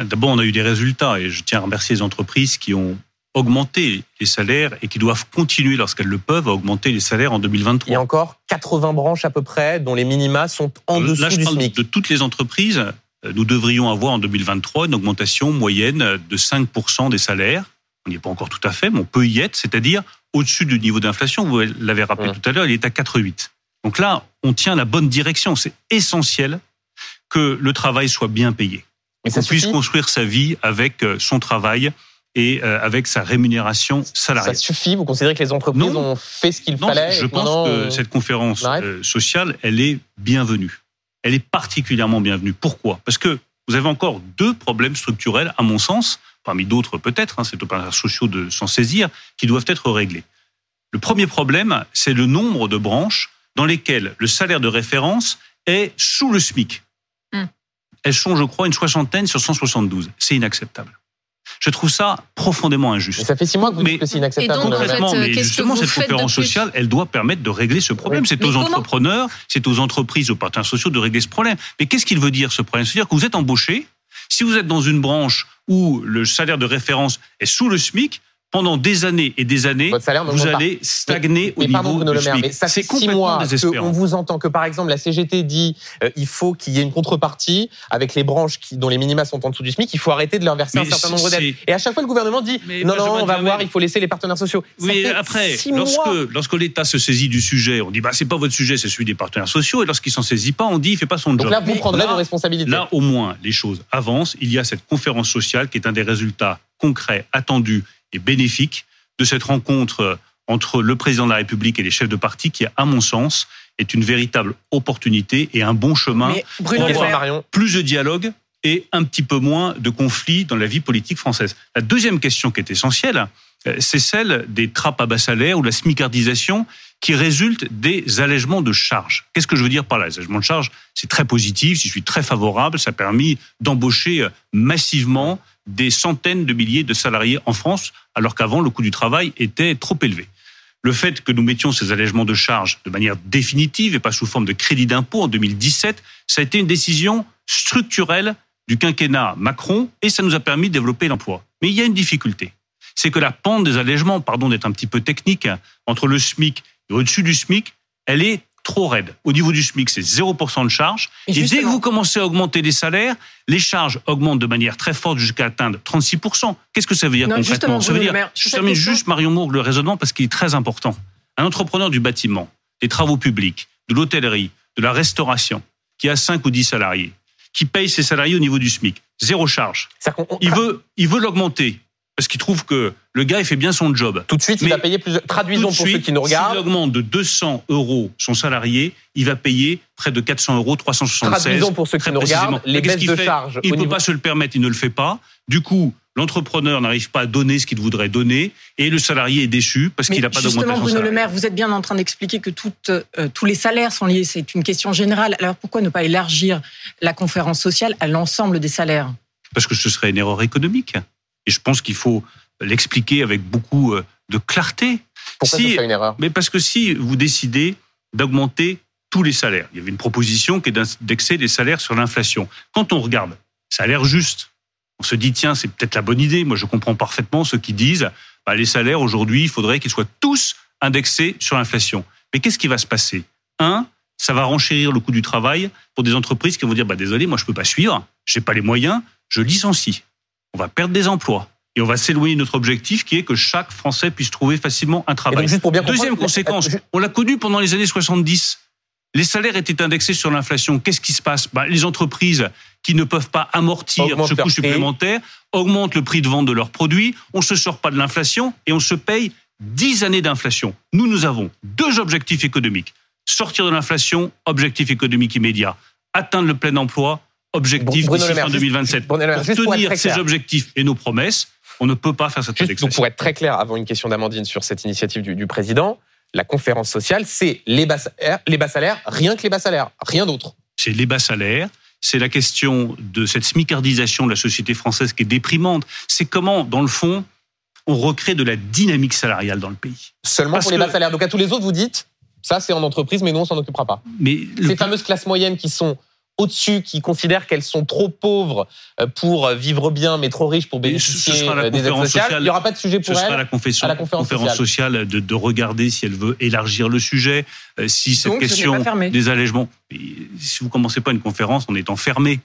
D'abord, 0.00 0.30
on 0.30 0.38
a 0.38 0.44
eu 0.44 0.52
des 0.52 0.62
résultats 0.62 1.18
et 1.18 1.28
je 1.28 1.42
tiens 1.42 1.58
à 1.58 1.62
remercier 1.62 1.96
les 1.96 2.02
entreprises 2.02 2.56
qui 2.56 2.72
ont 2.72 2.96
augmenté 3.34 4.04
les 4.20 4.26
salaires 4.26 4.76
et 4.80 4.86
qui 4.88 4.98
doivent 5.00 5.26
continuer, 5.34 5.76
lorsqu'elles 5.76 6.06
le 6.06 6.18
peuvent, 6.18 6.48
à 6.48 6.52
augmenter 6.52 6.92
les 6.92 7.00
salaires 7.00 7.32
en 7.32 7.38
Il 7.38 7.42
y 7.42 7.46
a 7.46 7.48
2023. 7.48 7.98
encore 7.98 8.40
80 8.48 8.92
branches 8.92 9.24
à 9.24 9.30
peu 9.30 9.42
près 9.42 9.80
dont 9.80 9.94
les 9.96 10.04
minima 10.04 10.46
sont 10.48 10.72
en 10.86 11.00
dessous 11.00 11.20
Là, 11.22 11.30
je 11.30 11.38
du 11.38 11.44
parle 11.44 11.56
SMIC. 11.56 11.74
de 11.76 11.82
toutes 11.82 12.08
les 12.08 12.22
entreprises. 12.22 12.78
Euh, 12.78 13.32
Nous 13.34 13.44
devrions 13.44 13.90
avoir 13.90 14.12
en 14.12 14.18
2023 14.18 14.86
une 14.86 14.94
augmentation 14.94 15.52
moyenne 15.52 16.18
de 16.28 16.36
5% 16.36 17.10
des 17.10 17.18
salaires. 17.18 17.64
On 18.06 18.10
n'y 18.10 18.16
est 18.16 18.20
pas 18.20 18.30
encore 18.30 18.48
tout 18.48 18.60
à 18.62 18.70
fait, 18.70 18.90
mais 18.90 19.00
on 19.00 19.04
peut 19.04 19.26
y 19.26 19.40
être, 19.40 19.56
c'est-à-dire 19.56 20.02
au-dessus 20.32 20.64
du 20.64 20.78
niveau 20.78 21.00
d'inflation. 21.00 21.44
Vous 21.44 21.58
l'avez 21.80 22.04
rappelé 22.04 22.30
Mmh. 22.30 22.40
tout 22.40 22.48
à 22.48 22.52
l'heure, 22.52 22.66
il 22.66 22.72
est 22.72 22.84
à 22.84 22.90
4,8. 22.90 23.50
Donc 23.84 23.98
là, 23.98 24.24
on 24.44 24.52
tient 24.52 24.76
la 24.76 24.84
bonne 24.84 25.08
direction. 25.08 25.56
C'est 25.56 25.72
essentiel 25.90 26.60
que 27.28 27.58
le 27.60 27.72
travail 27.72 28.08
soit 28.08 28.28
bien 28.28 28.52
payé. 28.52 28.84
Ça 29.28 29.40
qu'on 29.40 29.46
puisse 29.46 29.66
construire 29.66 30.08
sa 30.08 30.24
vie 30.24 30.56
avec 30.62 31.02
euh, 31.02 31.18
son 31.18 31.38
travail 31.38 31.92
et 32.34 32.60
euh, 32.62 32.80
avec 32.80 33.06
sa 33.06 33.22
rémunération 33.22 34.04
ça 34.04 34.12
salariale. 34.14 34.56
suffit 34.56 34.96
Vous 34.96 35.04
considérez 35.04 35.34
que 35.34 35.42
les 35.42 35.52
entreprises 35.52 35.82
Non. 35.92 36.12
ont 36.12 36.16
fait 36.16 36.52
ce 36.52 36.62
qu'il 36.62 36.76
Non, 36.76 36.88
fallait 36.88 37.12
je 37.12 37.26
pense 37.26 37.44
que 37.44 37.70
euh, 37.70 37.90
cette 37.90 38.08
conférence 38.08 38.64
sociale, 39.02 39.56
elle 39.62 39.80
est 39.80 39.98
bienvenue. 40.16 40.78
Elle 41.22 41.34
est 41.34 41.44
particulièrement 41.44 42.20
bienvenue. 42.20 42.52
Pourquoi? 42.52 43.00
Parce 43.04 43.18
que 43.18 43.38
vous 43.66 43.74
avez 43.74 43.88
encore 43.88 44.20
deux 44.38 44.54
problèmes 44.54 44.96
structurels, 44.96 45.52
à 45.58 45.62
mon 45.62 45.78
sens, 45.78 46.20
parmi 46.44 46.64
d'autres 46.64 46.96
peut-être, 46.96 47.38
hein, 47.38 47.44
c'est 47.44 47.62
aux 47.62 47.66
partenaires 47.66 47.92
sociaux 47.92 48.28
de 48.28 48.48
s'en 48.48 48.66
saisir, 48.66 49.08
qui 49.36 49.46
doivent 49.46 49.66
être 49.66 49.90
réglés. 49.90 50.22
Le 50.90 50.98
premier 50.98 51.26
problème, 51.26 51.84
c'est 51.92 52.14
le 52.14 52.24
nombre 52.24 52.68
de 52.68 52.78
branches 52.78 53.30
dans 53.56 53.66
lesquelles 53.66 54.14
le 54.16 54.26
salaire 54.26 54.60
de 54.60 54.68
référence 54.68 55.38
est 55.66 55.92
sous 55.98 56.32
le 56.32 56.40
SMIC. 56.40 56.82
Elles 58.08 58.14
sont, 58.14 58.36
je 58.36 58.44
crois, 58.44 58.66
une 58.66 58.72
soixantaine 58.72 59.26
sur 59.26 59.38
172. 59.38 60.10
C'est 60.18 60.34
inacceptable. 60.34 60.98
Je 61.60 61.68
trouve 61.68 61.90
ça 61.90 62.16
profondément 62.34 62.94
injuste. 62.94 63.18
mais 63.18 63.24
ça 63.26 63.36
fait 63.36 63.44
six 63.44 63.58
mois 63.58 63.70
que 63.70 63.76
vous 63.76 63.82
Mais- 63.82 63.92
dites 63.92 64.00
que 64.00 64.06
c'est 64.06 64.16
inacceptable. 64.16 64.60
Et 64.60 64.62
donc. 64.64 64.72
Concrètement, 64.72 65.10
fait, 65.10 65.16
euh, 65.16 65.20
mais 65.20 65.32
justement, 65.34 65.74
vous 65.74 65.84
cette 65.84 66.06
conférence 66.06 66.32
sociale, 66.32 66.70
elle 66.72 66.88
doit 66.88 67.04
permettre 67.04 67.42
de 67.42 67.50
régler 67.50 67.80
ce 67.82 67.92
problème. 67.92 68.24
C'est 68.24 68.42
aux 68.42 68.56
entrepreneurs, 68.56 69.28
c'est 69.46 69.66
aux 69.66 69.78
entreprises, 69.78 70.30
aux 70.30 70.36
partenaires 70.36 70.64
sociaux 70.66 70.88
de 70.88 70.98
régler 70.98 71.20
ce 71.20 71.28
problème. 71.28 71.56
Mais 71.78 71.84
qu'est-ce 71.84 72.06
qu'il 72.06 72.18
veut 72.18 72.30
dire 72.30 72.50
ce 72.50 72.62
problème? 72.62 72.86
C'est-à-dire 72.86 73.08
que 73.08 73.14
vous 73.14 73.26
êtes 73.26 73.34
embauché, 73.34 73.86
si 74.30 74.42
vous 74.42 74.56
êtes 74.56 74.66
dans 74.66 74.80
une 74.80 75.02
branche 75.02 75.46
où 75.68 76.00
le 76.02 76.24
salaire 76.24 76.56
de 76.56 76.64
référence 76.64 77.20
est 77.40 77.46
sous 77.46 77.68
le 77.68 77.76
SMIC, 77.76 78.22
pendant 78.50 78.78
des 78.78 79.04
années 79.04 79.34
et 79.36 79.44
des 79.44 79.66
années, 79.66 79.90
vous 80.30 80.46
allez 80.46 80.78
stagner 80.80 81.52
au 81.56 81.60
Mais 81.60 81.68
pardon, 81.68 81.90
niveau 81.90 82.04
Bruno 82.04 82.12
du 82.12 82.18
Le 82.18 82.24
Maire, 82.24 82.34
SMIC. 82.34 82.46
mais 82.46 82.52
ça 82.52 82.68
fait 82.68 82.82
six 82.82 83.08
mois 83.08 83.42
qu'on 83.78 83.92
vous 83.92 84.14
entend 84.14 84.38
que, 84.38 84.48
par 84.48 84.64
exemple, 84.64 84.88
la 84.88 84.96
CGT 84.96 85.42
dit 85.42 85.76
euh, 86.02 86.10
il 86.16 86.26
faut 86.26 86.54
qu'il 86.54 86.72
y 86.72 86.78
ait 86.78 86.82
une 86.82 86.92
contrepartie 86.92 87.68
avec 87.90 88.14
les 88.14 88.24
branches 88.24 88.58
qui, 88.58 88.76
dont 88.78 88.88
les 88.88 88.96
minima 88.96 89.24
sont 89.26 89.44
en 89.44 89.50
dessous 89.50 89.62
du 89.62 89.70
SMIC, 89.70 89.92
il 89.92 89.98
faut 90.00 90.12
arrêter 90.12 90.38
de 90.38 90.44
leur 90.46 90.56
verser 90.56 90.78
Mais 90.78 90.86
un 90.86 90.90
certain 90.96 91.10
nombre 91.14 91.28
d'aides. 91.28 91.54
Et 91.66 91.72
à 91.72 91.78
chaque 91.78 91.92
fois, 91.92 92.02
le 92.02 92.08
gouvernement 92.08 92.40
dit 92.40 92.60
Mais 92.66 92.84
non, 92.84 92.96
non, 92.96 93.18
on 93.20 93.26
va 93.26 93.38
voir, 93.40 93.60
il 93.60 93.68
faut 93.68 93.78
laisser 93.78 94.00
les 94.00 94.08
partenaires 94.08 94.38
sociaux. 94.38 94.64
Oui, 94.80 95.02
fait 95.02 95.14
après, 95.14 95.56
six 95.56 95.70
lorsque, 95.70 95.98
lorsque 96.30 96.54
l'État 96.54 96.84
se 96.84 96.98
saisit 96.98 97.28
du 97.28 97.42
sujet, 97.42 97.82
on 97.82 97.90
dit 97.90 98.00
bah 98.00 98.10
c'est 98.12 98.24
pas 98.24 98.36
votre 98.36 98.54
sujet, 98.54 98.76
c'est 98.78 98.88
celui 98.88 99.04
des 99.04 99.14
partenaires 99.14 99.48
sociaux. 99.48 99.82
Et 99.82 99.86
lorsqu'il 99.86 100.12
s'en 100.12 100.22
saisit 100.22 100.52
pas, 100.52 100.64
on 100.64 100.78
dit 100.78 100.92
il 100.92 100.96
fait 100.96 101.06
pas 101.06 101.18
son 101.18 101.32
Donc 101.34 101.42
job. 101.42 101.50
là, 101.50 101.60
vous 101.60 101.74
Mais 101.74 101.78
prendrez 101.78 102.06
vos 102.06 102.16
responsabilités. 102.16 102.70
Là, 102.70 102.88
au 102.92 103.00
moins, 103.00 103.36
les 103.42 103.52
choses 103.52 103.82
avancent. 103.92 104.36
Il 104.40 104.50
y 104.50 104.58
a 104.58 104.64
cette 104.64 104.86
conférence 104.86 105.28
sociale 105.28 105.68
qui 105.68 105.76
est 105.78 105.86
un 105.86 105.92
des 105.92 106.02
résultats 106.02 106.60
concrets, 106.78 107.26
attendus 107.32 107.84
et 108.12 108.18
bénéfiques 108.18 108.86
de 109.18 109.24
cette 109.24 109.42
rencontre 109.42 110.00
euh, 110.00 110.16
entre 110.46 110.82
le 110.82 110.96
président 110.96 111.26
de 111.26 111.30
la 111.30 111.36
République 111.36 111.78
et 111.78 111.82
les 111.82 111.90
chefs 111.90 112.08
de 112.08 112.16
parti 112.16 112.50
qui, 112.50 112.64
à 112.76 112.84
mon 112.84 113.00
sens, 113.00 113.48
est 113.78 113.94
une 113.94 114.02
véritable 114.02 114.54
opportunité 114.70 115.50
et 115.52 115.62
un 115.62 115.74
bon 115.74 115.94
chemin. 115.94 116.34
Marion. 117.10 117.44
Plus 117.50 117.74
de 117.74 117.82
dialogue 117.82 118.32
et 118.64 118.86
un 118.92 119.04
petit 119.04 119.22
peu 119.22 119.38
moins 119.38 119.74
de 119.78 119.90
conflits 119.90 120.44
dans 120.44 120.56
la 120.56 120.66
vie 120.66 120.80
politique 120.80 121.18
française. 121.18 121.54
La 121.76 121.82
deuxième 121.82 122.18
question 122.18 122.50
qui 122.50 122.60
est 122.60 122.70
essentielle, 122.70 123.28
euh, 123.66 123.76
c'est 123.78 123.98
celle 123.98 124.46
des 124.48 124.70
trappes 124.70 125.00
à 125.00 125.06
bas 125.06 125.18
salaire 125.18 125.58
ou 125.58 125.62
la 125.62 125.72
smicardisation 125.72 126.66
qui 127.00 127.14
résulte 127.14 127.66
des 127.70 128.20
allègements 128.20 128.62
de 128.62 128.72
charges. 128.72 129.26
Qu'est-ce 129.32 129.46
que 129.46 129.54
je 129.54 129.62
veux 129.62 129.68
dire 129.68 129.84
par 129.84 129.98
là 129.98 130.08
Les 130.08 130.18
allègements 130.18 130.40
de 130.40 130.44
charges, 130.44 130.72
c'est 130.94 131.08
très 131.08 131.24
positif, 131.24 131.78
j'y 131.78 131.88
suis 131.88 132.02
très 132.02 132.22
favorable, 132.22 132.78
ça 132.78 132.90
a 132.90 132.92
permis 132.92 133.38
d'embaucher 133.60 134.22
euh, 134.22 134.28
massivement 134.52 135.40
des 135.68 135.90
centaines 135.90 136.46
de 136.46 136.52
milliers 136.52 136.82
de 136.82 136.94
salariés 136.94 137.38
en 137.46 137.52
France, 137.52 137.92
alors 138.14 138.34
qu'avant, 138.34 138.60
le 138.60 138.70
coût 138.70 138.82
du 138.82 138.90
travail 138.90 139.32
était 139.36 139.74
trop 139.74 139.98
élevé. 140.02 140.26
Le 140.82 140.92
fait 140.92 141.20
que 141.20 141.32
nous 141.32 141.42
mettions 141.42 141.72
ces 141.72 141.92
allègements 141.92 142.24
de 142.24 142.34
charges 142.34 142.78
de 142.84 142.90
manière 142.90 143.16
définitive 143.26 143.94
et 143.94 143.98
pas 143.98 144.12
sous 144.12 144.26
forme 144.26 144.46
de 144.46 144.52
crédit 144.52 144.86
d'impôt 144.86 145.22
en 145.22 145.28
2017, 145.28 146.02
ça 146.26 146.40
a 146.40 146.44
été 146.44 146.58
une 146.58 146.66
décision 146.66 147.26
structurelle 147.46 148.34
du 148.68 148.78
quinquennat 148.78 149.34
Macron 149.36 149.90
et 150.02 150.08
ça 150.10 150.22
nous 150.22 150.34
a 150.34 150.40
permis 150.40 150.68
de 150.68 150.74
développer 150.74 151.08
l'emploi. 151.08 151.44
Mais 151.60 151.68
il 151.68 151.74
y 151.74 151.80
a 151.80 151.84
une 151.84 151.94
difficulté. 151.94 152.52
C'est 152.94 153.10
que 153.10 153.18
la 153.18 153.32
pente 153.32 153.64
des 153.64 153.76
allègements, 153.76 154.20
pardon 154.20 154.48
d'être 154.48 154.66
un 154.66 154.72
petit 154.72 154.86
peu 154.86 155.00
technique, 155.00 155.48
entre 155.86 156.06
le 156.06 156.18
SMIC 156.18 156.62
et 156.90 156.94
au-dessus 156.94 157.22
du 157.22 157.34
SMIC, 157.34 157.74
elle 158.06 158.22
est 158.22 158.40
trop 158.68 158.86
raide. 158.86 159.14
Au 159.24 159.32
niveau 159.32 159.50
du 159.50 159.62
SMIC, 159.62 159.88
c'est 159.88 160.02
0% 160.02 160.62
de 160.62 160.68
charge. 160.68 161.08
Et 161.26 161.38
Et, 161.38 161.42
dès 161.42 161.62
que 161.62 161.66
vous 161.66 161.80
commencez 161.80 162.20
à 162.20 162.26
augmenter 162.26 162.60
les 162.60 162.70
salaires, 162.70 163.16
les 163.48 163.58
charges 163.58 163.98
augmentent 164.06 164.40
de 164.40 164.46
manière 164.46 164.76
très 164.76 164.92
forte 164.92 165.16
jusqu'à 165.16 165.46
atteindre 165.46 165.78
36%. 165.86 166.54
Qu'est-ce 166.74 166.86
que 166.86 166.94
ça 166.94 167.08
veut 167.08 167.16
dire 167.16 167.28
Non, 167.28 167.36
concrètement? 167.36 167.80
Ça 167.80 167.94
veut 167.94 168.00
dire, 168.00 168.12
Maire, 168.12 168.30
je 168.34 168.50
termine 168.50 168.74
juste 168.74 169.06
Marion 169.06 169.30
Mourgue 169.30 169.52
le 169.52 169.62
raisonnement 169.62 169.96
parce 169.96 170.12
qu'il 170.12 170.26
est 170.26 170.32
très 170.32 170.54
important. 170.54 170.94
Un 171.38 171.46
entrepreneur 171.46 171.88
du 171.88 171.98
bâtiment, 171.98 172.50
des 172.82 172.88
travaux 172.88 173.16
publics, 173.16 173.68
de 173.88 173.94
l'hôtellerie, 173.94 174.50
de 174.76 174.82
la 174.82 174.92
restauration, 174.92 175.62
qui 175.96 176.10
a 176.10 176.16
5 176.16 176.44
ou 176.44 176.50
10 176.50 176.64
salariés, 176.64 177.12
qui 177.54 177.64
paye 177.64 177.88
ses 177.88 178.02
salariés 178.02 178.36
au 178.36 178.38
niveau 178.38 178.58
du 178.58 178.68
SMIC, 178.68 179.02
zéro 179.18 179.46
charge. 179.46 179.88
Il 180.42 180.50
veut, 180.50 180.84
il 180.98 181.08
veut 181.08 181.20
l'augmenter 181.20 181.80
parce 182.18 182.26
qu'il 182.26 182.40
trouve 182.40 182.64
que 182.64 182.92
le 183.12 183.22
gars 183.22 183.38
il 183.38 183.44
fait 183.44 183.54
bien 183.54 183.70
son 183.70 183.94
job. 183.94 184.24
Tout 184.26 184.36
de 184.36 184.42
suite, 184.42 184.60
il 184.60 184.68
va 184.68 184.78
payer 184.78 184.98
plus. 184.98 185.12
Traduisons 185.28 185.68
Tout 185.68 185.72
de 185.74 185.76
pour 185.76 185.86
ceux 185.86 185.98
qui 185.98 186.10
nous 186.10 186.26
S'il 186.26 186.36
regardent. 186.36 186.56
augmente 186.58 186.90
de 186.90 187.00
200 187.00 187.62
euros 187.68 188.10
son 188.18 188.34
salarié, 188.34 188.92
il 189.14 189.24
va 189.24 189.36
payer 189.36 189.78
près 189.94 190.10
de 190.10 190.20
400 190.20 190.56
euros, 190.56 190.74
376. 190.74 191.42
Traduisons 191.42 191.72
pour 191.72 191.86
ceux 191.86 191.98
qui 191.98 192.10
nous 192.10 192.18
regardent 192.18 192.60
précisément. 192.60 192.60
les 192.64 192.80
baisses 192.80 193.06
de 193.06 193.24
charges 193.24 193.60
Il 193.62 193.68
ne 193.70 193.74
peut 193.76 193.80
niveau. 193.82 193.92
pas 193.92 194.00
se 194.00 194.10
le 194.10 194.18
permettre, 194.18 194.56
il 194.56 194.62
ne 194.62 194.66
le 194.66 194.74
fait 194.74 194.90
pas. 194.90 195.20
Du 195.46 195.60
coup, 195.60 195.94
l'entrepreneur 196.16 196.80
n'arrive 196.80 197.08
pas 197.10 197.20
à 197.20 197.26
donner 197.26 197.60
ce 197.60 197.66
qu'il 197.66 197.78
voudrait 197.80 198.08
donner 198.08 198.50
et 198.78 198.90
le 198.90 198.98
salarié 198.98 199.44
est 199.44 199.46
déçu 199.46 199.88
parce 199.94 200.08
qu'il 200.08 200.20
n'a 200.20 200.28
pas 200.28 200.40
justement, 200.40 200.62
d'augmentation 200.62 200.86
Bruno 200.94 201.00
Le. 201.02 201.12
Maire, 201.12 201.30
vous 201.30 201.46
êtes 201.46 201.54
bien 201.54 201.70
en 201.70 201.80
train 201.82 201.94
d'expliquer 201.94 202.40
que 202.40 202.50
toutes, 202.50 202.90
euh, 202.90 203.28
tous 203.32 203.44
les 203.44 203.54
salaires 203.54 203.92
sont 203.92 204.06
liés. 204.06 204.24
C'est 204.24 204.56
une 204.56 204.64
question 204.64 204.92
générale. 204.92 205.36
Alors 205.38 205.54
pourquoi 205.54 205.82
ne 205.82 205.88
pas 205.88 206.02
élargir 206.02 206.62
la 207.00 207.12
conférence 207.12 207.60
sociale 207.60 207.94
à 208.00 208.08
l'ensemble 208.08 208.58
des 208.58 208.66
salaires? 208.66 209.14
Parce 209.54 209.68
que 209.68 209.76
ce 209.76 209.88
serait 209.88 210.10
une 210.10 210.18
erreur 210.18 210.42
économique. 210.42 210.94
Et 211.48 211.50
je 211.50 211.60
pense 211.60 211.80
qu'il 211.80 211.94
faut 211.94 212.22
l'expliquer 212.60 213.22
avec 213.22 213.40
beaucoup 213.42 213.94
euh, 213.94 214.04
de 214.28 214.36
clarté. 214.38 215.00
Pourquoi 215.38 215.58
Si- 215.58 215.74
une 215.76 215.90
erreur? 215.90 216.14
Mais 216.18 216.28
parce 216.30 216.50
que 216.50 216.58
si 216.58 216.92
vous 216.92 217.16
décidez 217.16 217.74
d'augmenter 218.12 218.78
tous 219.10 219.22
les 219.22 219.32
salaires, 219.32 219.66
il 219.72 219.78
y 219.78 219.80
avait 219.80 219.90
une 219.90 219.96
proposition 219.96 220.60
qui 220.60 220.68
est 220.68 220.72
d'indexer 220.72 221.38
les 221.38 221.48
salaires 221.48 221.80
sur 221.80 221.94
l'inflation. 221.94 222.48
Quand 222.72 222.92
on 222.92 223.00
regarde 223.00 223.36
Ça 223.70 223.84
a 223.84 223.86
l'air 223.86 224.04
juste. 224.04 224.50
On 224.98 225.02
se 225.04 225.14
dit, 225.14 225.32
tiens, 225.32 225.54
c'est 225.54 225.68
peut-être 225.68 225.94
la 225.94 226.02
bonne 226.02 226.20
idée. 226.20 226.44
Moi, 226.44 226.56
je 226.56 226.66
comprends 226.66 226.94
parfaitement 226.94 227.44
ceux 227.44 227.58
qui 227.58 227.72
disent, 227.74 228.10
bah, 228.46 228.54
les 228.54 228.64
salaires 228.66 229.00
aujourd'hui, 229.00 229.42
il 229.42 229.48
faudrait 229.48 229.78
qu'ils 229.78 229.90
soient 229.90 230.08
tous 230.20 230.56
indexés 230.80 231.36
sur 231.38 231.56
l'inflation. 231.56 232.04
Mais 232.32 232.40
qu'est-ce 232.40 232.58
qui 232.58 232.66
va 232.68 232.78
se 232.78 232.86
passer? 232.86 233.24
Un, 233.58 233.86
ça 234.16 234.32
va 234.32 234.44
renchérir 234.44 234.90
le 234.90 235.00
coût 235.00 235.12
du 235.12 235.22
travail 235.22 235.70
pour 235.94 236.02
des 236.02 236.14
entreprises 236.14 236.56
qui 236.56 236.64
vont 236.66 236.74
dire, 236.74 236.86
bah, 236.86 236.96
désolé, 236.96 237.26
moi, 237.26 237.38
je 237.38 237.44
peux 237.44 237.52
pas 237.54 237.64
suivre, 237.64 238.04
j'ai 238.26 238.40
pas 238.40 238.52
les 238.54 238.60
moyens, 238.62 239.00
je 239.28 239.40
licencie. 239.42 240.02
On 240.54 240.58
va 240.58 240.68
perdre 240.68 240.92
des 240.92 241.08
emplois. 241.08 241.48
Et 241.76 241.80
on 241.80 241.86
va 241.86 241.96
s'éloigner 241.96 242.34
de 242.34 242.40
notre 242.40 242.56
objectif 242.56 243.04
qui 243.04 243.18
est 243.18 243.22
que 243.22 243.36
chaque 243.36 243.70
Français 243.70 244.10
puisse 244.10 244.30
trouver 244.30 244.56
facilement 244.56 245.04
un 245.06 245.14
travail. 245.14 245.46
Deuxième 245.86 246.16
conséquence, 246.16 246.68
on 246.92 246.98
l'a 246.98 247.08
connu 247.08 247.38
pendant 247.38 247.60
les 247.60 247.74
années 247.74 247.86
70. 247.86 248.58
Les 249.14 249.24
salaires 249.24 249.56
étaient 249.56 249.80
indexés 249.80 250.12
sur 250.12 250.30
l'inflation. 250.30 250.80
Qu'est-ce 250.80 251.00
qui 251.00 251.12
se 251.12 251.22
passe? 251.22 251.48
Bah, 251.52 251.66
Les 251.66 251.84
entreprises 251.84 252.48
qui 252.82 252.94
ne 252.94 253.04
peuvent 253.04 253.30
pas 253.30 253.48
amortir 253.52 254.06
ce 254.26 254.34
coût 254.34 254.50
supplémentaire 254.50 255.20
augmentent 255.52 255.94
le 255.94 256.02
prix 256.02 256.20
de 256.20 256.28
vente 256.28 256.46
de 256.46 256.52
leurs 256.52 256.70
produits. 256.70 257.14
On 257.32 257.38
ne 257.38 257.44
se 257.44 257.54
sort 257.54 257.78
pas 257.78 257.90
de 257.90 257.96
l'inflation 257.96 258.52
et 258.66 258.72
on 258.72 258.80
se 258.80 258.94
paye 258.94 259.32
10 259.60 260.04
années 260.04 260.22
d'inflation. 260.22 260.74
Nous, 260.92 261.06
nous 261.06 261.24
avons 261.24 261.50
deux 261.62 261.98
objectifs 261.98 262.44
économiques. 262.44 262.94
Sortir 263.24 263.64
de 263.66 263.70
l'inflation, 263.70 264.30
objectif 264.46 264.90
économique 264.90 265.34
immédiat. 265.34 265.76
Atteindre 266.12 266.48
le 266.48 266.54
plein 266.54 266.76
emploi, 266.76 267.20
objectif 267.52 268.08
d'ici 268.08 268.34
fin 268.34 268.48
2027. 268.48 269.06
pour 269.06 269.18
tenir 269.18 269.96
ces 269.96 270.18
objectifs 270.18 270.70
et 270.76 270.84
nos 270.84 270.94
promesses, 270.94 271.48
on 271.80 271.86
ne 271.86 271.94
peut 271.94 272.12
pas 272.12 272.30
faire 272.30 272.44
cette 272.44 272.60
indexation. 272.60 272.88
pour 272.94 273.06
être 273.06 273.16
très 273.16 273.34
clair, 273.34 273.58
avant 273.58 273.76
une 273.76 273.84
question 273.84 274.08
d'Amandine 274.08 274.44
sur 274.44 274.64
cette 274.64 274.84
initiative 274.84 275.22
du, 275.22 275.46
président, 275.46 275.98
la 276.34 276.44
conférence 276.44 276.90
sociale, 276.90 277.24
c'est 277.26 277.62
les 277.66 277.86
bas, 277.86 277.98
salaires, 277.98 278.40
les 278.46 278.58
bas 278.58 278.68
salaires, 278.68 279.00
rien 279.06 279.36
que 279.36 279.42
les 279.42 279.48
bas 279.48 279.58
salaires, 279.58 279.90
rien 280.06 280.26
d'autre. 280.26 280.54
C'est 280.76 280.90
les 280.90 281.06
bas 281.06 281.18
salaires, 281.18 281.68
c'est 282.00 282.18
la 282.18 282.28
question 282.28 282.96
de 282.98 283.26
cette 283.26 283.44
smicardisation 283.44 284.26
de 284.26 284.30
la 284.30 284.36
société 284.36 284.74
française 284.74 285.12
qui 285.12 285.22
est 285.22 285.26
déprimante. 285.26 285.84
C'est 286.06 286.26
comment, 286.26 286.64
dans 286.64 286.82
le 286.82 286.88
fond, 286.88 287.24
on 287.86 287.96
recrée 287.96 288.34
de 288.34 288.44
la 288.44 288.56
dynamique 288.56 289.14
salariale 289.14 289.60
dans 289.60 289.70
le 289.70 289.76
pays. 289.76 290.12
Seulement 290.24 290.58
pour 290.58 290.70
les 290.70 290.78
bas 290.78 290.90
salaires. 290.90 291.10
Donc 291.10 291.22
à 291.22 291.28
tous 291.28 291.38
les 291.38 291.52
autres, 291.52 291.62
vous 291.62 291.72
dites, 291.72 292.06
ça 292.42 292.60
c'est 292.60 292.72
en 292.72 292.82
entreprise, 292.82 293.22
mais 293.22 293.32
nous 293.32 293.40
on 293.40 293.44
s'en 293.44 293.56
occupera 293.56 293.86
pas. 293.86 294.02
Mais 294.20 294.40
Ces 294.64 294.76
fameuses 294.76 295.02
classes 295.02 295.26
moyennes 295.26 295.56
qui 295.56 295.68
sont 295.68 295.96
au-dessus 296.38 296.82
qui 296.82 297.00
considèrent 297.00 297.46
qu'elles 297.46 297.62
sont 297.62 297.84
trop 297.84 298.08
pauvres 298.08 298.66
euh, 299.00 299.06
pour 299.06 299.48
vivre 299.50 299.90
bien, 299.90 300.16
mais 300.16 300.28
trop 300.28 300.46
riches 300.46 300.68
pour 300.68 300.80
bénéficier 300.80 301.48
euh, 301.48 301.68
des 301.68 301.80
aides 301.80 301.96
sociales. 301.96 302.36
il 302.38 302.44
n'y 302.44 302.48
aura 302.48 302.62
pas 302.62 302.70
de 302.70 302.76
sujet 302.76 303.00
pour 303.00 303.06
ce 303.06 303.20
elle. 303.20 303.26
Sera 303.26 303.36
la, 303.36 303.44
conférence, 303.44 304.08
conférence 304.08 304.56
sociale, 304.56 305.06
de, 305.06 305.20
de, 305.20 305.34
regarder 305.34 305.90
si 305.90 306.06
elle 306.06 306.14
veut 306.14 306.36
élargir 306.40 306.88
le 306.88 307.00
sujet, 307.00 307.44
euh, 307.78 307.88
si 307.88 308.14
cette 308.14 308.38
question 308.38 308.80
des 309.10 309.28
allègements. 309.28 309.68
Si 310.38 310.62
vous 310.62 310.68
commencez 310.68 311.00
pas 311.00 311.10
une 311.10 311.20
conférence 311.20 311.66
en 311.68 311.74
étant 311.74 311.96
fermé, 311.96 312.40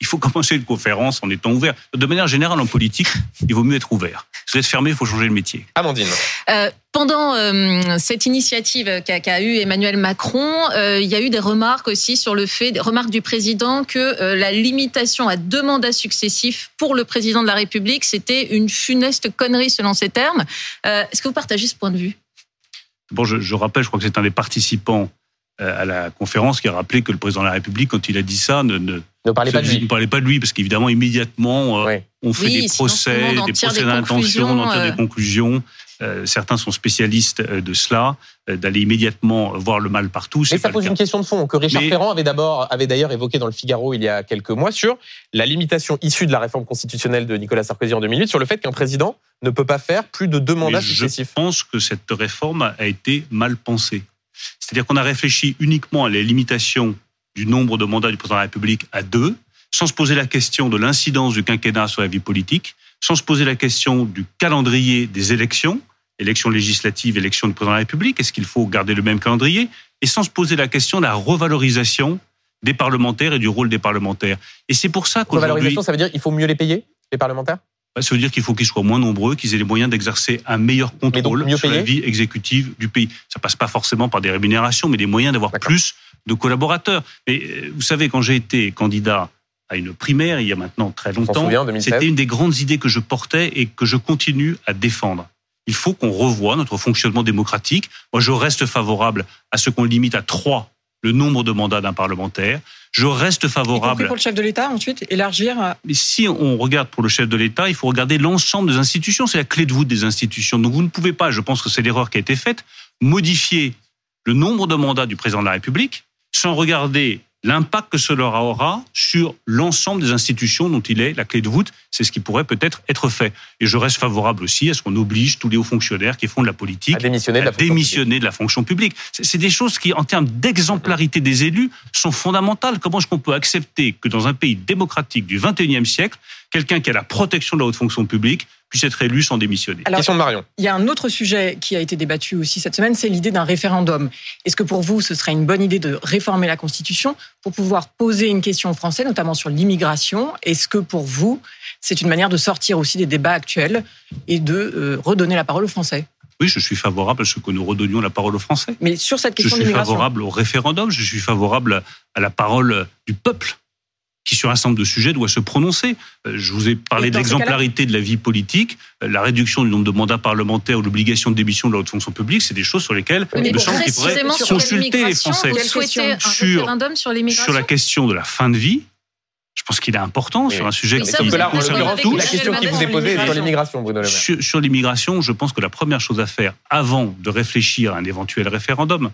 il 0.00 0.06
faut 0.06 0.18
commencer 0.18 0.56
une 0.56 0.64
conférence 0.64 1.20
en 1.22 1.30
étant 1.30 1.50
ouvert. 1.52 1.74
De 1.94 2.06
manière 2.06 2.26
générale, 2.26 2.60
en 2.60 2.66
politique, 2.66 3.08
il 3.46 3.54
vaut 3.54 3.64
mieux 3.64 3.76
être 3.76 3.92
ouvert. 3.92 4.26
Si 4.46 4.52
vous 4.56 4.60
êtes 4.60 4.66
fermé, 4.66 4.90
il 4.90 4.96
faut 4.96 5.06
changer 5.06 5.26
le 5.26 5.32
métier. 5.32 5.66
Amandine. 5.74 6.06
Euh, 6.50 6.70
pendant 6.92 7.34
euh, 7.34 7.98
cette 7.98 8.26
initiative 8.26 9.02
qu'a 9.04 9.42
eu 9.42 9.56
Emmanuel 9.56 9.96
Macron, 9.96 10.54
euh, 10.74 11.00
il 11.00 11.08
y 11.08 11.14
a 11.14 11.20
eu 11.20 11.30
des 11.30 11.38
remarques 11.38 11.88
aussi 11.88 12.16
sur 12.16 12.34
le 12.34 12.46
fait, 12.46 12.72
des 12.72 12.80
remarques 12.80 13.10
du 13.10 13.22
président 13.22 13.84
que 13.84 14.34
la 14.34 14.52
limitation 14.52 15.28
à 15.28 15.36
deux 15.36 15.62
mandats 15.62 15.92
successifs 15.92 16.70
pour 16.78 16.94
le 16.94 17.04
président 17.04 17.42
de 17.42 17.46
la 17.46 17.54
République, 17.54 18.04
c'était 18.04 18.56
une 18.56 18.68
funeste 18.68 19.30
connerie 19.36 19.70
selon 19.70 19.94
ses 19.94 20.08
termes. 20.08 20.44
Est-ce 20.84 21.22
que 21.22 21.28
vous 21.28 21.34
partagez 21.34 21.66
ce 21.66 21.74
point 21.74 21.90
de 21.90 21.98
vue? 21.98 22.16
Bon, 23.10 23.24
je, 23.24 23.40
je 23.40 23.54
rappelle, 23.54 23.82
je 23.82 23.88
crois 23.88 24.00
que 24.00 24.06
c'est 24.06 24.18
un 24.18 24.22
des 24.22 24.30
participants 24.30 25.10
à 25.58 25.84
la 25.84 26.10
conférence 26.10 26.60
qui 26.60 26.68
a 26.68 26.72
rappelé 26.72 27.02
que 27.02 27.10
le 27.10 27.18
président 27.18 27.40
de 27.40 27.46
la 27.46 27.52
République, 27.52 27.90
quand 27.90 28.08
il 28.08 28.16
a 28.16 28.22
dit 28.22 28.36
ça, 28.36 28.62
ne, 28.62 28.78
ne 28.78 29.00
ne 29.28 29.32
parlez 29.32 29.52
pas 29.52 29.62
de 29.62 29.68
lui. 29.68 29.82
Ne 29.82 29.86
parlez 29.86 30.06
pas 30.06 30.20
de 30.20 30.26
lui, 30.26 30.40
parce 30.40 30.52
qu'évidemment, 30.52 30.88
immédiatement, 30.88 31.86
euh, 31.86 31.98
on 32.22 32.32
fait 32.32 32.48
des 32.48 32.68
procès, 32.68 33.34
des 33.46 33.52
procès 33.52 33.84
d'intention, 33.84 34.50
on 34.50 34.58
en 34.60 34.70
tire 34.70 34.82
des 34.82 34.88
euh. 34.90 34.92
conclusions. 34.92 35.62
Euh, 36.00 36.24
certains 36.26 36.56
sont 36.56 36.70
spécialistes 36.70 37.42
de 37.42 37.74
cela, 37.74 38.16
d'aller 38.46 38.80
immédiatement 38.80 39.58
voir 39.58 39.80
le 39.80 39.90
mal 39.90 40.10
partout. 40.10 40.44
Mais 40.52 40.58
ça 40.58 40.68
pose 40.68 40.86
une 40.86 40.94
question 40.94 41.18
de 41.18 41.24
fond 41.24 41.46
que 41.48 41.56
Richard 41.56 41.82
Ferrand 41.82 42.12
avait 42.12 42.22
d'abord, 42.22 42.68
avait 42.70 42.86
d'ailleurs 42.86 43.10
évoqué 43.10 43.38
dans 43.38 43.46
le 43.46 43.52
Figaro 43.52 43.94
il 43.94 44.02
y 44.02 44.08
a 44.08 44.22
quelques 44.22 44.50
mois 44.50 44.70
sur 44.70 44.96
la 45.32 45.44
limitation 45.44 45.98
issue 46.00 46.26
de 46.26 46.32
la 46.32 46.38
réforme 46.38 46.64
constitutionnelle 46.64 47.26
de 47.26 47.36
Nicolas 47.36 47.64
Sarkozy 47.64 47.94
en 47.94 48.00
2008 48.00 48.28
sur 48.28 48.38
le 48.38 48.46
fait 48.46 48.58
qu'un 48.58 48.70
président 48.70 49.16
ne 49.42 49.50
peut 49.50 49.64
pas 49.64 49.78
faire 49.78 50.04
plus 50.04 50.28
de 50.28 50.38
deux 50.38 50.54
mandats 50.54 50.80
successifs. 50.80 51.30
Je 51.30 51.34
pense 51.34 51.64
que 51.64 51.80
cette 51.80 52.10
réforme 52.12 52.72
a 52.78 52.86
été 52.86 53.24
mal 53.32 53.56
pensée. 53.56 54.04
C'est-à-dire 54.60 54.86
qu'on 54.86 54.96
a 54.96 55.02
réfléchi 55.02 55.56
uniquement 55.60 56.04
à 56.04 56.10
la 56.10 56.22
limitation 56.22 56.96
du 57.34 57.46
nombre 57.46 57.78
de 57.78 57.84
mandats 57.84 58.10
du 58.10 58.16
président 58.16 58.36
de 58.36 58.38
la 58.40 58.42
République 58.42 58.86
à 58.92 59.02
deux, 59.02 59.36
sans 59.70 59.86
se 59.86 59.92
poser 59.92 60.14
la 60.14 60.26
question 60.26 60.68
de 60.68 60.76
l'incidence 60.76 61.34
du 61.34 61.44
quinquennat 61.44 61.88
sur 61.88 62.02
la 62.02 62.08
vie 62.08 62.20
politique, 62.20 62.74
sans 63.00 63.14
se 63.14 63.22
poser 63.22 63.44
la 63.44 63.54
question 63.54 64.04
du 64.04 64.24
calendrier 64.38 65.06
des 65.06 65.32
élections, 65.32 65.80
élections 66.18 66.50
législatives, 66.50 67.16
élections 67.16 67.48
du 67.48 67.54
président 67.54 67.72
de 67.72 67.76
la 67.76 67.80
République, 67.80 68.18
est-ce 68.18 68.32
qu'il 68.32 68.44
faut 68.44 68.66
garder 68.66 68.94
le 68.94 69.02
même 69.02 69.20
calendrier, 69.20 69.68
et 70.00 70.06
sans 70.06 70.22
se 70.22 70.30
poser 70.30 70.56
la 70.56 70.68
question 70.68 70.98
de 70.98 71.04
la 71.04 71.14
revalorisation 71.14 72.18
des 72.62 72.74
parlementaires 72.74 73.32
et 73.32 73.38
du 73.38 73.48
rôle 73.48 73.68
des 73.68 73.78
parlementaires. 73.78 74.38
Et 74.68 74.74
c'est 74.74 74.88
pour 74.88 75.06
ça 75.06 75.24
qu'aujourd'hui... 75.24 75.50
Revalorisation, 75.50 75.82
ça 75.82 75.92
veut 75.92 75.98
dire 75.98 76.10
qu'il 76.10 76.20
faut 76.20 76.32
mieux 76.32 76.46
les 76.46 76.56
payer, 76.56 76.84
les 77.12 77.18
parlementaires? 77.18 77.58
Bah, 77.98 78.02
ça 78.02 78.14
veut 78.14 78.20
dire 78.20 78.30
qu'il 78.30 78.44
faut 78.44 78.54
qu'ils 78.54 78.66
soient 78.66 78.84
moins 78.84 79.00
nombreux, 79.00 79.34
qu'ils 79.34 79.54
aient 79.54 79.58
les 79.58 79.64
moyens 79.64 79.90
d'exercer 79.90 80.40
un 80.46 80.56
meilleur 80.56 80.96
contrôle 80.96 81.44
sur 81.56 81.68
la 81.68 81.82
vie 81.82 82.00
exécutive 82.04 82.70
du 82.78 82.88
pays. 82.88 83.08
Ça 83.28 83.40
passe 83.40 83.56
pas 83.56 83.66
forcément 83.66 84.08
par 84.08 84.20
des 84.20 84.30
rémunérations, 84.30 84.88
mais 84.88 84.96
des 84.96 85.06
moyens 85.06 85.32
d'avoir 85.32 85.50
plus 85.50 85.96
de 86.24 86.34
collaborateurs. 86.34 87.02
Mais 87.26 87.42
euh, 87.42 87.72
vous 87.74 87.80
savez, 87.80 88.08
quand 88.08 88.22
j'ai 88.22 88.36
été 88.36 88.70
candidat 88.70 89.30
à 89.68 89.76
une 89.76 89.92
primaire, 89.92 90.38
il 90.38 90.46
y 90.46 90.52
a 90.52 90.56
maintenant 90.56 90.92
très 90.92 91.12
longtemps, 91.12 91.50
c'était 91.80 92.06
une 92.06 92.14
des 92.14 92.26
grandes 92.26 92.56
idées 92.58 92.78
que 92.78 92.88
je 92.88 93.00
portais 93.00 93.50
et 93.56 93.66
que 93.66 93.84
je 93.84 93.96
continue 93.96 94.56
à 94.66 94.74
défendre. 94.74 95.28
Il 95.66 95.74
faut 95.74 95.92
qu'on 95.92 96.12
revoie 96.12 96.54
notre 96.54 96.76
fonctionnement 96.78 97.24
démocratique. 97.24 97.90
Moi, 98.12 98.20
je 98.20 98.30
reste 98.30 98.64
favorable 98.64 99.26
à 99.50 99.58
ce 99.58 99.70
qu'on 99.70 99.84
limite 99.84 100.14
à 100.14 100.22
trois 100.22 100.70
le 101.02 101.10
nombre 101.10 101.42
de 101.42 101.50
mandats 101.50 101.80
d'un 101.80 101.92
parlementaire. 101.92 102.60
Je 102.92 103.06
reste 103.06 103.48
favorable. 103.48 104.06
pour 104.06 104.16
le 104.16 104.20
chef 104.20 104.34
de 104.34 104.42
l'État, 104.42 104.70
ensuite, 104.70 105.04
élargir. 105.10 105.56
Mais 105.84 105.94
si 105.94 106.28
on 106.28 106.56
regarde 106.56 106.88
pour 106.88 107.02
le 107.02 107.08
chef 107.08 107.28
de 107.28 107.36
l'État, 107.36 107.68
il 107.68 107.74
faut 107.74 107.86
regarder 107.86 108.18
l'ensemble 108.18 108.70
des 108.70 108.78
institutions. 108.78 109.26
C'est 109.26 109.38
la 109.38 109.44
clé 109.44 109.66
de 109.66 109.72
voûte 109.72 109.88
des 109.88 110.04
institutions. 110.04 110.58
Donc 110.58 110.72
vous 110.72 110.82
ne 110.82 110.88
pouvez 110.88 111.12
pas, 111.12 111.30
je 111.30 111.40
pense 111.40 111.62
que 111.62 111.68
c'est 111.68 111.82
l'erreur 111.82 112.10
qui 112.10 112.18
a 112.18 112.20
été 112.20 112.36
faite, 112.36 112.64
modifier 113.00 113.74
le 114.24 114.32
nombre 114.32 114.66
de 114.66 114.74
mandats 114.74 115.06
du 115.06 115.16
président 115.16 115.40
de 115.40 115.46
la 115.46 115.52
République 115.52 116.04
sans 116.32 116.54
regarder 116.54 117.20
l'impact 117.44 117.90
que 117.90 117.98
cela 117.98 118.24
aura 118.24 118.82
sur 118.92 119.34
l'ensemble 119.46 120.02
des 120.02 120.10
institutions 120.10 120.68
dont 120.68 120.80
il 120.80 121.00
est 121.00 121.14
la 121.16 121.24
clé 121.24 121.40
de 121.40 121.48
voûte. 121.48 121.72
C'est 121.90 122.02
ce 122.04 122.10
qui 122.10 122.20
pourrait 122.20 122.44
peut-être 122.44 122.82
être 122.88 123.08
fait. 123.08 123.32
Et 123.60 123.66
je 123.66 123.76
reste 123.76 123.98
favorable 123.98 124.42
aussi 124.42 124.68
à 124.70 124.74
ce 124.74 124.82
qu'on 124.82 124.96
oblige 124.96 125.38
tous 125.38 125.48
les 125.48 125.56
hauts 125.56 125.62
fonctionnaires 125.62 126.16
qui 126.16 126.26
font 126.26 126.42
de 126.42 126.46
la 126.46 126.52
politique 126.52 126.96
à 126.96 126.98
démissionner, 126.98 127.40
de, 128.18 128.24
la 128.24 128.32
fonction 128.32 128.64
publique. 128.64 128.94
C'est 129.12 129.38
des 129.38 129.50
choses 129.50 129.78
qui, 129.78 129.92
en 129.92 130.04
termes 130.04 130.26
d'exemplarité 130.26 131.20
des 131.20 131.44
élus, 131.44 131.70
sont 131.92 132.12
fondamentales. 132.12 132.80
Comment 132.80 132.98
est-ce 132.98 133.06
qu'on 133.06 133.18
peut 133.18 133.34
accepter 133.34 133.92
que 133.92 134.08
dans 134.08 134.26
un 134.26 134.34
pays 134.34 134.56
démocratique 134.56 135.26
du 135.26 135.38
XXIe 135.38 135.86
siècle, 135.86 136.18
quelqu'un 136.50 136.80
qui 136.80 136.90
a 136.90 136.92
la 136.92 137.04
protection 137.04 137.56
de 137.56 137.62
la 137.62 137.68
haute 137.68 137.76
fonction 137.76 138.04
publique 138.04 138.48
puisse 138.68 138.84
être 138.84 139.00
élu 139.02 139.22
sans 139.22 139.38
démissionner. 139.38 139.82
Question 139.84 140.14
de 140.14 140.18
Marion. 140.18 140.44
Il 140.58 140.64
y 140.64 140.68
a 140.68 140.74
un 140.74 140.88
autre 140.88 141.08
sujet 141.08 141.58
qui 141.60 141.76
a 141.76 141.80
été 141.80 141.96
débattu 141.96 142.36
aussi 142.36 142.60
cette 142.60 142.76
semaine, 142.76 142.94
c'est 142.94 143.08
l'idée 143.08 143.30
d'un 143.30 143.44
référendum. 143.44 144.10
Est-ce 144.44 144.56
que 144.56 144.62
pour 144.62 144.82
vous, 144.82 145.00
ce 145.00 145.14
serait 145.14 145.32
une 145.32 145.46
bonne 145.46 145.62
idée 145.62 145.78
de 145.78 145.98
réformer 146.02 146.46
la 146.46 146.56
Constitution 146.56 147.16
pour 147.42 147.52
pouvoir 147.52 147.88
poser 147.88 148.28
une 148.28 148.40
question 148.40 148.70
aux 148.70 148.74
Français, 148.74 149.04
notamment 149.04 149.34
sur 149.34 149.50
l'immigration? 149.50 150.32
Est-ce 150.42 150.68
que 150.68 150.78
pour 150.78 151.04
vous, 151.04 151.40
c'est 151.80 152.00
une 152.00 152.08
manière 152.08 152.28
de 152.28 152.36
sortir 152.36 152.78
aussi 152.78 152.98
des 152.98 153.06
débats 153.06 153.32
actuels 153.32 153.84
et 154.26 154.38
de 154.38 154.54
euh, 154.54 155.00
redonner 155.04 155.34
la 155.34 155.44
parole 155.44 155.64
aux 155.64 155.68
Français? 155.68 156.06
Oui, 156.40 156.46
je 156.46 156.60
suis 156.60 156.76
favorable 156.76 157.22
à 157.22 157.24
ce 157.24 157.40
que 157.40 157.50
nous 157.50 157.64
redonnions 157.64 158.00
la 158.00 158.10
parole 158.10 158.36
aux 158.36 158.40
Français. 158.40 158.76
Mais 158.80 158.94
sur 158.96 159.18
cette 159.18 159.34
question 159.34 159.56
Je 159.56 159.62
suis 159.62 159.72
favorable 159.72 160.22
au 160.22 160.30
référendum, 160.30 160.90
je 160.90 161.02
suis 161.02 161.18
favorable 161.18 161.82
à 162.14 162.20
la 162.20 162.30
parole 162.30 162.86
du 163.06 163.14
peuple 163.14 163.58
qui, 164.28 164.36
sur 164.36 164.50
un 164.50 164.56
certain 164.56 164.68
nombre 164.68 164.80
de 164.80 164.84
sujets, 164.84 165.14
doit 165.14 165.26
se 165.26 165.40
prononcer. 165.40 165.96
Euh, 166.26 166.34
je 166.36 166.52
vous 166.52 166.68
ai 166.68 166.76
parlé 166.76 167.10
de 167.10 167.16
l'exemplarité 167.16 167.86
de 167.86 167.94
la 167.94 168.00
vie 168.00 168.18
politique, 168.18 168.76
euh, 169.02 169.08
la 169.08 169.22
réduction 169.22 169.64
du 169.64 169.70
nombre 169.70 169.84
de 169.84 169.90
mandats 169.90 170.18
parlementaires 170.18 170.78
ou 170.78 170.82
l'obligation 170.82 171.30
de 171.30 171.36
démission 171.36 171.68
de 171.68 171.72
la 171.72 171.80
haute 171.80 171.88
fonction 171.88 172.12
publique, 172.12 172.42
c'est 172.42 172.52
des 172.52 172.62
choses 172.62 172.84
sur 172.84 172.92
lesquelles 172.92 173.26
il 173.34 173.54
me 173.54 173.58
semble 173.58 173.82
qu'il 173.82 173.92
faudrait 173.94 174.22
consulter 174.46 175.06
les 175.06 175.14
Français. 175.14 175.50
sur, 175.64 175.82
sur 177.30 177.52
la 177.54 177.62
question 177.62 178.06
de 178.06 178.12
la 178.12 178.24
fin 178.24 178.50
de 178.50 178.58
vie, 178.58 178.82
je 179.54 179.62
pense 179.62 179.80
qu'il 179.80 179.94
est 179.94 179.98
important 179.98 180.50
sur 180.50 180.66
un 180.66 180.72
sujet 180.72 181.00
comme 181.00 181.30
là, 181.30 181.50
La 181.50 182.26
question 182.26 182.52
qui 182.52 182.66
vous 182.66 182.82
est 182.82 182.86
posée 182.88 183.12
est 183.14 183.24
sur 183.24 183.34
l'immigration, 183.34 183.80
Bruno 183.80 184.00
Le 184.00 184.06
Maire. 184.06 184.10
Sur, 184.10 184.42
sur 184.42 184.60
l'immigration, 184.60 185.22
je 185.22 185.32
pense 185.32 185.54
que 185.54 185.62
la 185.62 185.70
première 185.70 186.02
chose 186.02 186.20
à 186.20 186.26
faire 186.26 186.52
avant 186.68 187.16
de 187.18 187.30
réfléchir 187.30 187.94
à 187.94 187.96
un 187.96 188.04
éventuel 188.04 188.46
référendum, 188.46 189.10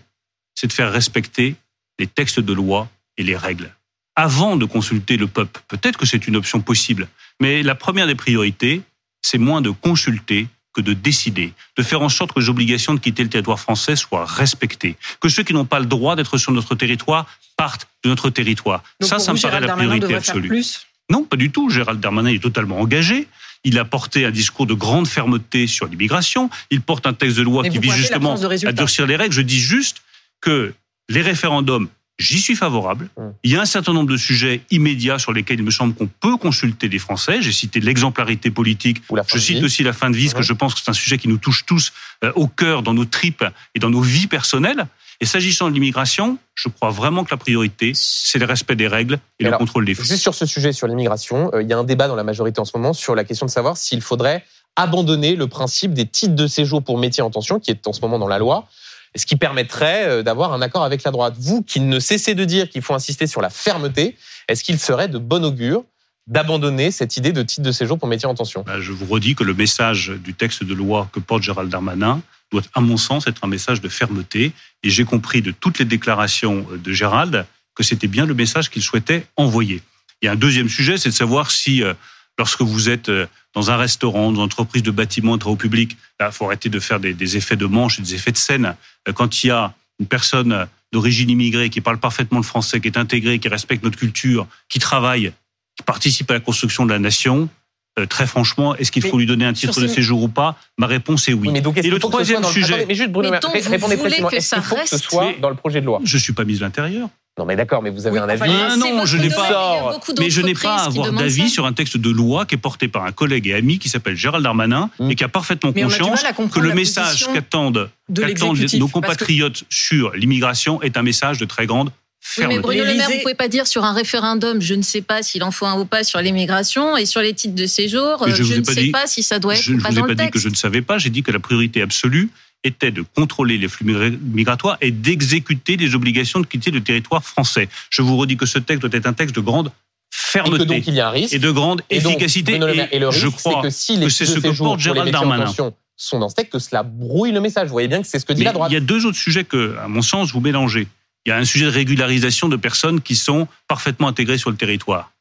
c'est 0.55 0.67
de 0.67 0.73
faire 0.73 0.91
respecter 0.91 1.55
les 1.99 2.07
textes 2.07 2.41
de 2.41 2.51
loi 2.51 2.89
et 3.17 3.23
les 3.23 3.37
règles 3.37 3.71
avant 4.15 4.55
de 4.55 4.65
consulter 4.65 5.17
le 5.17 5.27
peuple. 5.27 5.61
Peut-être 5.67 5.97
que 5.97 6.05
c'est 6.05 6.27
une 6.27 6.35
option 6.35 6.61
possible. 6.61 7.07
Mais 7.39 7.63
la 7.63 7.75
première 7.75 8.07
des 8.07 8.15
priorités, 8.15 8.81
c'est 9.21 9.37
moins 9.37 9.61
de 9.61 9.69
consulter 9.69 10.47
que 10.73 10.81
de 10.81 10.93
décider, 10.93 11.53
de 11.77 11.83
faire 11.83 12.01
en 12.01 12.09
sorte 12.09 12.33
que 12.33 12.39
les 12.39 12.49
obligations 12.49 12.93
de 12.93 12.99
quitter 12.99 13.23
le 13.23 13.29
territoire 13.29 13.59
français 13.59 13.95
soient 13.95 14.25
respectées, 14.25 14.97
que 15.21 15.29
ceux 15.29 15.43
qui 15.43 15.53
n'ont 15.53 15.65
pas 15.65 15.79
le 15.79 15.85
droit 15.85 16.15
d'être 16.15 16.37
sur 16.37 16.51
notre 16.51 16.75
territoire 16.75 17.25
partent 17.55 17.87
de 18.03 18.09
notre 18.09 18.29
territoire. 18.29 18.83
ça, 18.99 19.19
ça 19.19 19.33
me 19.33 19.39
paraît 19.39 19.61
la 19.61 19.75
priorité 19.75 20.15
absolue. 20.15 20.63
Non, 21.09 21.23
pas 21.23 21.37
du 21.37 21.51
tout. 21.51 21.69
Gérald 21.69 21.99
Darmanin 21.99 22.29
est 22.29 22.41
totalement 22.41 22.79
engagé. 22.79 23.27
Il 23.63 23.79
a 23.79 23.85
porté 23.85 24.25
un 24.25 24.31
discours 24.31 24.65
de 24.65 24.73
grande 24.73 25.07
fermeté 25.07 25.67
sur 25.67 25.87
l'immigration. 25.87 26.49
Il 26.71 26.81
porte 26.81 27.07
un 27.07 27.13
texte 27.13 27.37
de 27.37 27.43
loi 27.43 27.63
Mais 27.63 27.69
qui 27.69 27.79
vise 27.79 27.93
justement 27.93 28.35
à 28.65 28.71
durcir 28.71 29.07
les 29.07 29.15
règles. 29.15 29.33
Je 29.33 29.41
dis 29.41 29.59
juste 29.59 30.01
que 30.41 30.73
les 31.09 31.21
référendums, 31.21 31.87
j'y 32.17 32.39
suis 32.39 32.55
favorable. 32.55 33.09
Hum. 33.17 33.33
Il 33.43 33.51
y 33.51 33.55
a 33.55 33.61
un 33.61 33.65
certain 33.65 33.93
nombre 33.93 34.09
de 34.09 34.17
sujets 34.17 34.61
immédiats 34.71 35.19
sur 35.19 35.33
lesquels 35.33 35.59
il 35.59 35.65
me 35.65 35.71
semble 35.71 35.93
qu'on 35.93 36.07
peut 36.07 36.37
consulter 36.37 36.87
les 36.87 36.99
Français. 36.99 37.41
J'ai 37.41 37.51
cité 37.51 37.79
l'exemplarité 37.79 38.51
politique. 38.51 39.01
Je 39.27 39.37
cite 39.37 39.63
aussi 39.63 39.83
la 39.83 39.93
fin 39.93 40.09
de 40.09 40.15
vie, 40.15 40.25
parce 40.25 40.35
que 40.35 40.43
je 40.43 40.53
pense 40.53 40.73
que 40.73 40.81
c'est 40.83 40.89
un 40.89 40.93
sujet 40.93 41.17
qui 41.17 41.27
nous 41.27 41.37
touche 41.37 41.65
tous 41.65 41.93
euh, 42.23 42.31
au 42.35 42.47
cœur, 42.47 42.83
dans 42.83 42.93
nos 42.93 43.05
tripes 43.05 43.45
et 43.73 43.79
dans 43.79 43.89
nos 43.89 44.01
vies 44.01 44.27
personnelles. 44.27 44.87
Et 45.21 45.25
s'agissant 45.25 45.69
de 45.69 45.73
l'immigration, 45.73 46.37
je 46.55 46.67
crois 46.67 46.89
vraiment 46.89 47.23
que 47.23 47.31
la 47.31 47.37
priorité, 47.37 47.93
c'est 47.95 48.39
le 48.39 48.45
respect 48.45 48.75
des 48.75 48.87
règles 48.87 49.19
et 49.39 49.43
le 49.43 49.49
Alors, 49.49 49.59
contrôle 49.59 49.85
des 49.85 49.95
flux. 49.95 50.05
Juste 50.05 50.21
sur 50.21 50.35
ce 50.35 50.45
sujet, 50.45 50.73
sur 50.73 50.87
l'immigration, 50.87 51.51
euh, 51.53 51.61
il 51.61 51.69
y 51.69 51.73
a 51.73 51.77
un 51.77 51.85
débat 51.85 52.07
dans 52.07 52.15
la 52.15 52.23
majorité 52.23 52.59
en 52.59 52.65
ce 52.65 52.75
moment 52.75 52.93
sur 52.93 53.15
la 53.15 53.23
question 53.23 53.45
de 53.45 53.51
savoir 53.51 53.77
s'il 53.77 54.01
faudrait 54.01 54.43
abandonner 54.75 55.35
le 55.35 55.47
principe 55.47 55.93
des 55.93 56.05
titres 56.05 56.35
de 56.35 56.47
séjour 56.47 56.83
pour 56.83 56.97
métiers 56.97 57.23
en 57.23 57.29
tension, 57.29 57.59
qui 57.59 57.71
est 57.71 57.87
en 57.87 57.93
ce 57.93 58.01
moment 58.01 58.19
dans 58.19 58.27
la 58.27 58.39
loi, 58.39 58.67
ce 59.15 59.25
qui 59.25 59.35
permettrait 59.35 60.07
euh, 60.07 60.23
d'avoir 60.23 60.53
un 60.53 60.61
accord 60.61 60.83
avec 60.83 61.03
la 61.03 61.11
droite. 61.11 61.35
Vous, 61.37 61.63
qui 61.63 61.79
ne 61.79 61.99
cessez 61.99 62.35
de 62.35 62.45
dire 62.45 62.69
qu'il 62.69 62.81
faut 62.81 62.93
insister 62.93 63.27
sur 63.27 63.41
la 63.41 63.49
fermeté, 63.49 64.15
est-ce 64.47 64.63
qu'il 64.63 64.79
serait 64.79 65.07
de 65.07 65.17
bon 65.17 65.43
augure 65.43 65.83
d'abandonner 66.27 66.91
cette 66.91 67.17
idée 67.17 67.31
de 67.31 67.43
titre 67.43 67.61
de 67.61 67.71
séjour 67.71 67.99
pour 67.99 68.07
métiers 68.07 68.27
en 68.27 68.35
tension? 68.35 68.63
Bah, 68.65 68.79
Je 68.79 68.91
vous 68.91 69.05
redis 69.05 69.35
que 69.35 69.43
le 69.43 69.53
message 69.53 70.11
du 70.23 70.33
texte 70.33 70.63
de 70.63 70.73
loi 70.73 71.07
que 71.11 71.19
porte 71.19 71.43
Gérald 71.43 71.69
Darmanin 71.69 72.21
doit, 72.51 72.61
à 72.73 72.81
mon 72.81 72.97
sens, 72.97 73.27
être 73.27 73.43
un 73.43 73.47
message 73.47 73.81
de 73.81 73.89
fermeté. 73.89 74.51
Et 74.83 74.89
j'ai 74.89 75.05
compris 75.05 75.41
de 75.41 75.51
toutes 75.51 75.79
les 75.79 75.85
déclarations 75.85 76.65
de 76.71 76.91
Gérald 76.91 77.45
que 77.75 77.83
c'était 77.83 78.07
bien 78.07 78.25
le 78.25 78.33
message 78.33 78.69
qu'il 78.69 78.81
souhaitait 78.81 79.27
envoyer. 79.35 79.81
Il 80.21 80.25
y 80.25 80.29
a 80.29 80.31
un 80.31 80.37
deuxième 80.37 80.69
sujet, 80.69 80.97
c'est 80.97 81.09
de 81.09 81.13
savoir 81.13 81.51
si, 81.51 81.83
euh, 81.83 81.93
lorsque 82.39 82.61
vous 82.61 82.89
êtes 82.89 83.09
euh, 83.09 83.27
dans 83.55 83.71
un 83.71 83.77
restaurant, 83.77 84.31
dans 84.31 84.39
une 84.39 84.45
entreprise 84.45 84.83
de 84.83 84.91
bâtiment, 84.91 85.35
de 85.35 85.39
travaux 85.39 85.55
publics, 85.55 85.97
il 86.19 86.31
faut 86.31 86.45
arrêter 86.45 86.69
de 86.69 86.79
faire 86.79 86.99
des, 86.99 87.13
des 87.13 87.37
effets 87.37 87.55
de 87.55 87.65
manche 87.65 87.99
et 87.99 88.01
des 88.01 88.13
effets 88.13 88.31
de 88.31 88.37
scène. 88.37 88.75
Euh, 89.07 89.13
Quand 89.13 89.43
il 89.43 89.47
y 89.47 89.51
a 89.51 89.73
une 89.99 90.07
personne 90.07 90.67
d'origine 90.91 91.29
immigrée 91.29 91.69
qui 91.69 91.81
parle 91.81 91.97
parfaitement 91.97 92.39
le 92.39 92.43
français, 92.43 92.79
qui 92.81 92.87
est 92.87 92.97
intégrée, 92.97 93.39
qui 93.39 93.47
respecte 93.47 93.83
notre 93.83 93.97
culture, 93.97 94.45
qui 94.69 94.79
travaille, 94.79 95.31
qui 95.75 95.83
participe 95.83 96.29
à 96.31 96.35
la 96.35 96.39
construction 96.41 96.85
de 96.85 96.91
la 96.91 96.99
nation, 96.99 97.49
euh, 97.97 98.05
très 98.05 98.27
franchement, 98.27 98.75
est-ce 98.75 98.91
qu'il 98.91 99.03
faut 99.03 99.17
lui 99.17 99.25
donner 99.25 99.45
un 99.45 99.53
titre 99.53 99.79
de 99.79 99.87
ces- 99.87 99.93
séjour 99.95 100.21
ou 100.23 100.27
pas? 100.27 100.57
Ma 100.77 100.87
réponse 100.87 101.27
est 101.29 101.33
oui. 101.33 101.49
mais 101.51 101.61
donc, 101.61 101.77
Et 101.77 101.81
le 101.83 101.99
troisième 101.99 102.41
le- 102.41 102.47
sujet, 102.47 102.73
Attendez, 102.73 102.85
mais 102.87 102.95
juste 102.95 103.11
Bruno, 103.11 103.31
Mais 103.31 103.39
donc, 103.39 103.53
ré- 103.53 103.61
vous 103.61 103.69
répondez 103.71 103.95
voulez 103.95 104.09
précisément. 104.21 104.29
que 104.29 104.35
Est-ce 104.35 104.55
qu'il 104.55 104.63
faut 104.63 104.75
que 104.75 104.85
ce 104.87 104.95
reste- 104.95 105.03
soit 105.05 105.33
dans 105.41 105.49
le 105.49 105.55
projet 105.55 105.79
de 105.81 105.85
loi? 105.85 106.01
Je 106.03 106.17
suis 106.17 106.33
pas 106.33 106.43
ministre 106.43 106.61
de 106.61 106.65
l'Intérieur. 106.65 107.07
Non, 107.37 107.43
mais 107.45 107.57
d'accord, 107.57 107.81
mais 107.81 107.89
vous 107.89 108.07
avez 108.07 108.17
Oui, 108.19 108.23
un 108.23 108.29
avis? 108.29 108.41
Ah 108.49 108.77
non, 108.77 109.05
je 109.05 109.17
n'ai 109.17 109.29
pas- 109.29 109.91
Mais 110.19 110.29
je 110.29 110.41
n'ai 110.41 110.53
pas 110.53 110.75
à 110.77 110.85
avoir 110.85 111.11
d'avis 111.11 111.49
sur 111.49 111.65
un 111.65 111.73
texte 111.73 111.97
de 111.97 112.09
loi 112.09 112.45
qui 112.45 112.55
est 112.55 112.57
porté 112.57 112.87
par 112.87 113.03
un 113.03 113.11
collègue 113.11 113.47
et 113.47 113.53
ami 113.53 113.77
qui 113.77 113.89
s'appelle 113.89 114.15
Gérald 114.15 114.41
Darmanin 114.43 114.89
Mm. 114.99 115.11
et 115.11 115.15
qui 115.15 115.23
a 115.25 115.27
parfaitement 115.27 115.71
Mais 115.75 115.81
conscience 115.83 116.23
que 116.53 116.59
le 116.61 116.73
message 116.73 117.27
qu'attendent 117.33 117.89
nos 118.09 118.87
que- 118.87 118.91
compatriotes 118.91 119.63
sur 119.69 120.11
l'immigration 120.13 120.81
est 120.81 120.95
un 120.95 121.01
message 121.03 121.37
de 121.37 121.45
très 121.45 121.65
grande 121.65 121.91
Oui, 122.37 122.45
mais. 122.47 122.59
Bruno 122.59 122.83
Le 122.83 122.93
Maire, 122.95 123.09
vous 123.09 123.19
pouvez 123.21 123.35
pas 123.35 123.47
dire 123.47 123.67
sur 123.67 123.83
un 123.83 123.93
référendum, 123.93 124.61
je 124.61 124.73
ne 124.73 124.81
sais 124.81 125.01
pas 125.01 125.21
s'il 125.23 125.43
en 125.43 125.51
faut 125.51 125.65
un 125.65 125.79
ou 125.79 125.85
pas 125.85 126.03
sur 126.03 126.19
l'immigration 126.21 126.97
et 126.97 127.05
sur 127.05 127.21
les 127.21 127.33
titres 127.33 127.55
de 127.55 127.65
séjour, 127.65 128.23
euh, 128.23 128.27
je 128.33 128.43
je, 128.43 128.53
ne 128.55 128.61
pas 128.61 128.73
sais 128.73 128.81
dit- 128.83 128.91
pas 128.91 129.07
si 129.07 129.23
ça 129.23 129.39
doit 129.39 129.53
être 129.55 129.61
Je 129.61 129.73
ou 129.73 129.77
ne 129.77 129.81
pas 129.81 129.89
vous 129.89 129.99
ai 129.99 130.15
pas 130.15 130.25
dit 130.25 130.31
que 130.31 130.39
je 130.39 130.49
ne 130.49 130.55
savais 130.55 130.81
pas, 130.81 130.97
j'ai 130.97 131.09
dit 131.09 131.23
que 131.23 131.31
la 131.31 131.39
priorité 131.39 131.81
absolue 131.81 132.29
était 132.63 132.89
de 132.91 133.03
contrôler 133.15 133.57
les 133.59 133.67
flux 133.67 133.85
migra- 133.85 134.17
migratoires 134.21 134.77
et 134.81 134.89
d'exécuter 134.91 135.77
les 135.77 135.93
obligations 135.93 136.39
de 136.39 136.47
quitter 136.47 136.71
le 136.71 136.81
territoire 136.81 137.23
français. 137.23 137.69
Je 137.91 138.01
vous 138.01 138.17
redis 138.17 138.37
que 138.37 138.45
ce 138.47 138.57
texte 138.59 138.81
doit 138.81 138.97
être 138.97 139.05
un 139.05 139.13
texte 139.13 139.35
de 139.35 139.41
grande 139.41 139.67
Et 139.67 139.69
que 139.69 139.73
fermeté 140.11 140.65
donc 140.65 140.87
il 140.87 140.93
y 140.95 140.99
a 140.99 141.07
un 141.09 141.11
risque. 141.11 141.33
et 141.33 141.39
de 141.39 141.51
grande 141.51 141.83
Et 141.91 141.99
donc, 141.99 142.13
efficacité. 142.13 142.51
Bruno 142.53 142.67
Le 142.67 142.73
Maire, 142.73 142.87
et 142.91 142.97
le 142.99 143.11
je 143.11 143.27
risque, 143.27 143.39
c'est 143.39 143.49
crois 143.51 143.61
que 143.61 143.69
si 143.69 143.97
les 143.97 144.07
que 144.07 144.11
c'est 144.11 144.25
ce 144.25 144.39
de 144.39 144.49
que 144.49 144.57
porte 144.57 144.79
Gérald 144.79 145.11
Darmanin. 145.11 145.53
sont 145.97 146.19
dans 146.19 146.27
ce 146.29 146.35
texte, 146.35 146.51
que 146.53 146.59
cela 146.59 146.81
brouille 146.81 147.31
le 147.31 147.39
message. 147.39 147.67
Vous 147.67 147.73
voyez 147.73 147.87
bien 147.87 148.01
que 148.01 148.07
c'est 148.07 148.17
ce 148.19 148.25
que 148.25 148.33
dit 148.33 148.39
Mais 148.39 148.45
la 148.45 148.53
droite. 148.53 148.71
il 148.71 148.73
y 148.73 148.77
a 148.77 148.81
deux 148.81 149.05
autres 149.05 149.17
sujets 149.17 149.43
que, 149.43 149.77
à 149.77 149.87
mon 149.87 150.01
sens, 150.01 150.31
vous 150.33 150.41
mélangez. 150.41 150.87
Il 151.25 151.29
y 151.29 151.31
a 151.31 151.37
un 151.37 151.45
sujet 151.45 151.65
de 151.65 151.71
régularisation 151.71 152.49
de 152.49 152.55
personnes 152.55 153.01
qui 153.01 153.15
sont 153.15 153.47
parfaitement 153.67 154.07
intégrées 154.07 154.37
sur 154.37 154.51
le 154.51 154.57
territoire. 154.57 155.11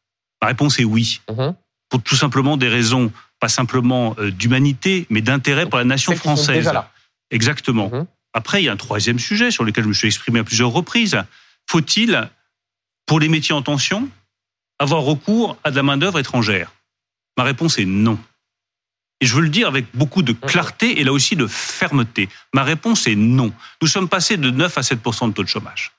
Ma 0.43 0.49
réponse 0.49 0.79
est 0.79 0.85
oui, 0.85 1.21
Mhm. 1.31 1.55
pour 1.89 2.03
tout 2.03 2.17
simplement 2.17 2.57
des 2.57 2.69
raisons, 2.69 3.11
pas 3.41 3.49
simplement 3.49 4.15
euh, 4.19 4.31
d'humanité, 4.31 5.07
mais 5.11 5.23
d'intérêt 5.23 5.67
pour 5.69 5.79
la 5.79 5.85
nation 5.85 6.13
Celles 6.13 6.19
qui 6.21 6.29
sont 6.29 6.37
française. 6.37 6.57
déjà 6.59 6.73
là. 6.73 6.93
Exactement. 7.31 7.89
Mhm. 7.91 8.07
Après, 8.35 8.61
il 8.63 8.67
y 8.67 8.69
a 8.69 8.73
un 8.73 8.77
troisième 8.77 9.19
sujet 9.19 9.51
sur 9.51 9.65
lequel 9.65 9.85
je 9.85 9.89
me 9.89 9.95
suis 9.95 10.09
exprimé 10.09 10.41
à 10.41 10.45
plusieurs 10.45 10.71
reprises. 10.71 11.23
Faut-il, 11.71 12.29
pour 13.07 13.21
les 13.21 13.29
métiers 13.29 13.55
en 13.55 13.63
tension, 13.63 14.09
avoir 14.79 15.03
recours 15.03 15.57
à 15.65 15.71
de 15.71 15.77
la 15.77 15.83
main-d'œuvre 15.83 16.19
étrangère? 16.19 16.73
Ma 17.39 17.45
réponse 17.45 17.79
est 17.79 17.85
non. 17.87 18.19
Et 19.25 19.27
je 19.27 19.35
veux 19.37 19.41
le 19.41 19.49
dire 19.49 19.69
avec 19.69 19.87
beaucoup 19.95 20.21
de 20.21 20.35
clarté 20.35 21.01
et 21.01 21.05
là 21.05 21.11
aussi 21.11 21.35
de 21.35 21.47
fermeté. 21.47 22.29
Ma 22.53 22.63
réponse 22.63 23.07
est 23.07 23.15
non. 23.15 23.53
Nous 23.81 23.89
sommes 23.89 24.07
passés 24.07 24.37
de 24.37 24.51
9 24.51 24.77
à 24.77 24.83
7% 24.83 25.29
de 25.29 25.33
taux 25.33 25.43
de 25.43 25.49
chômage. 25.49 25.93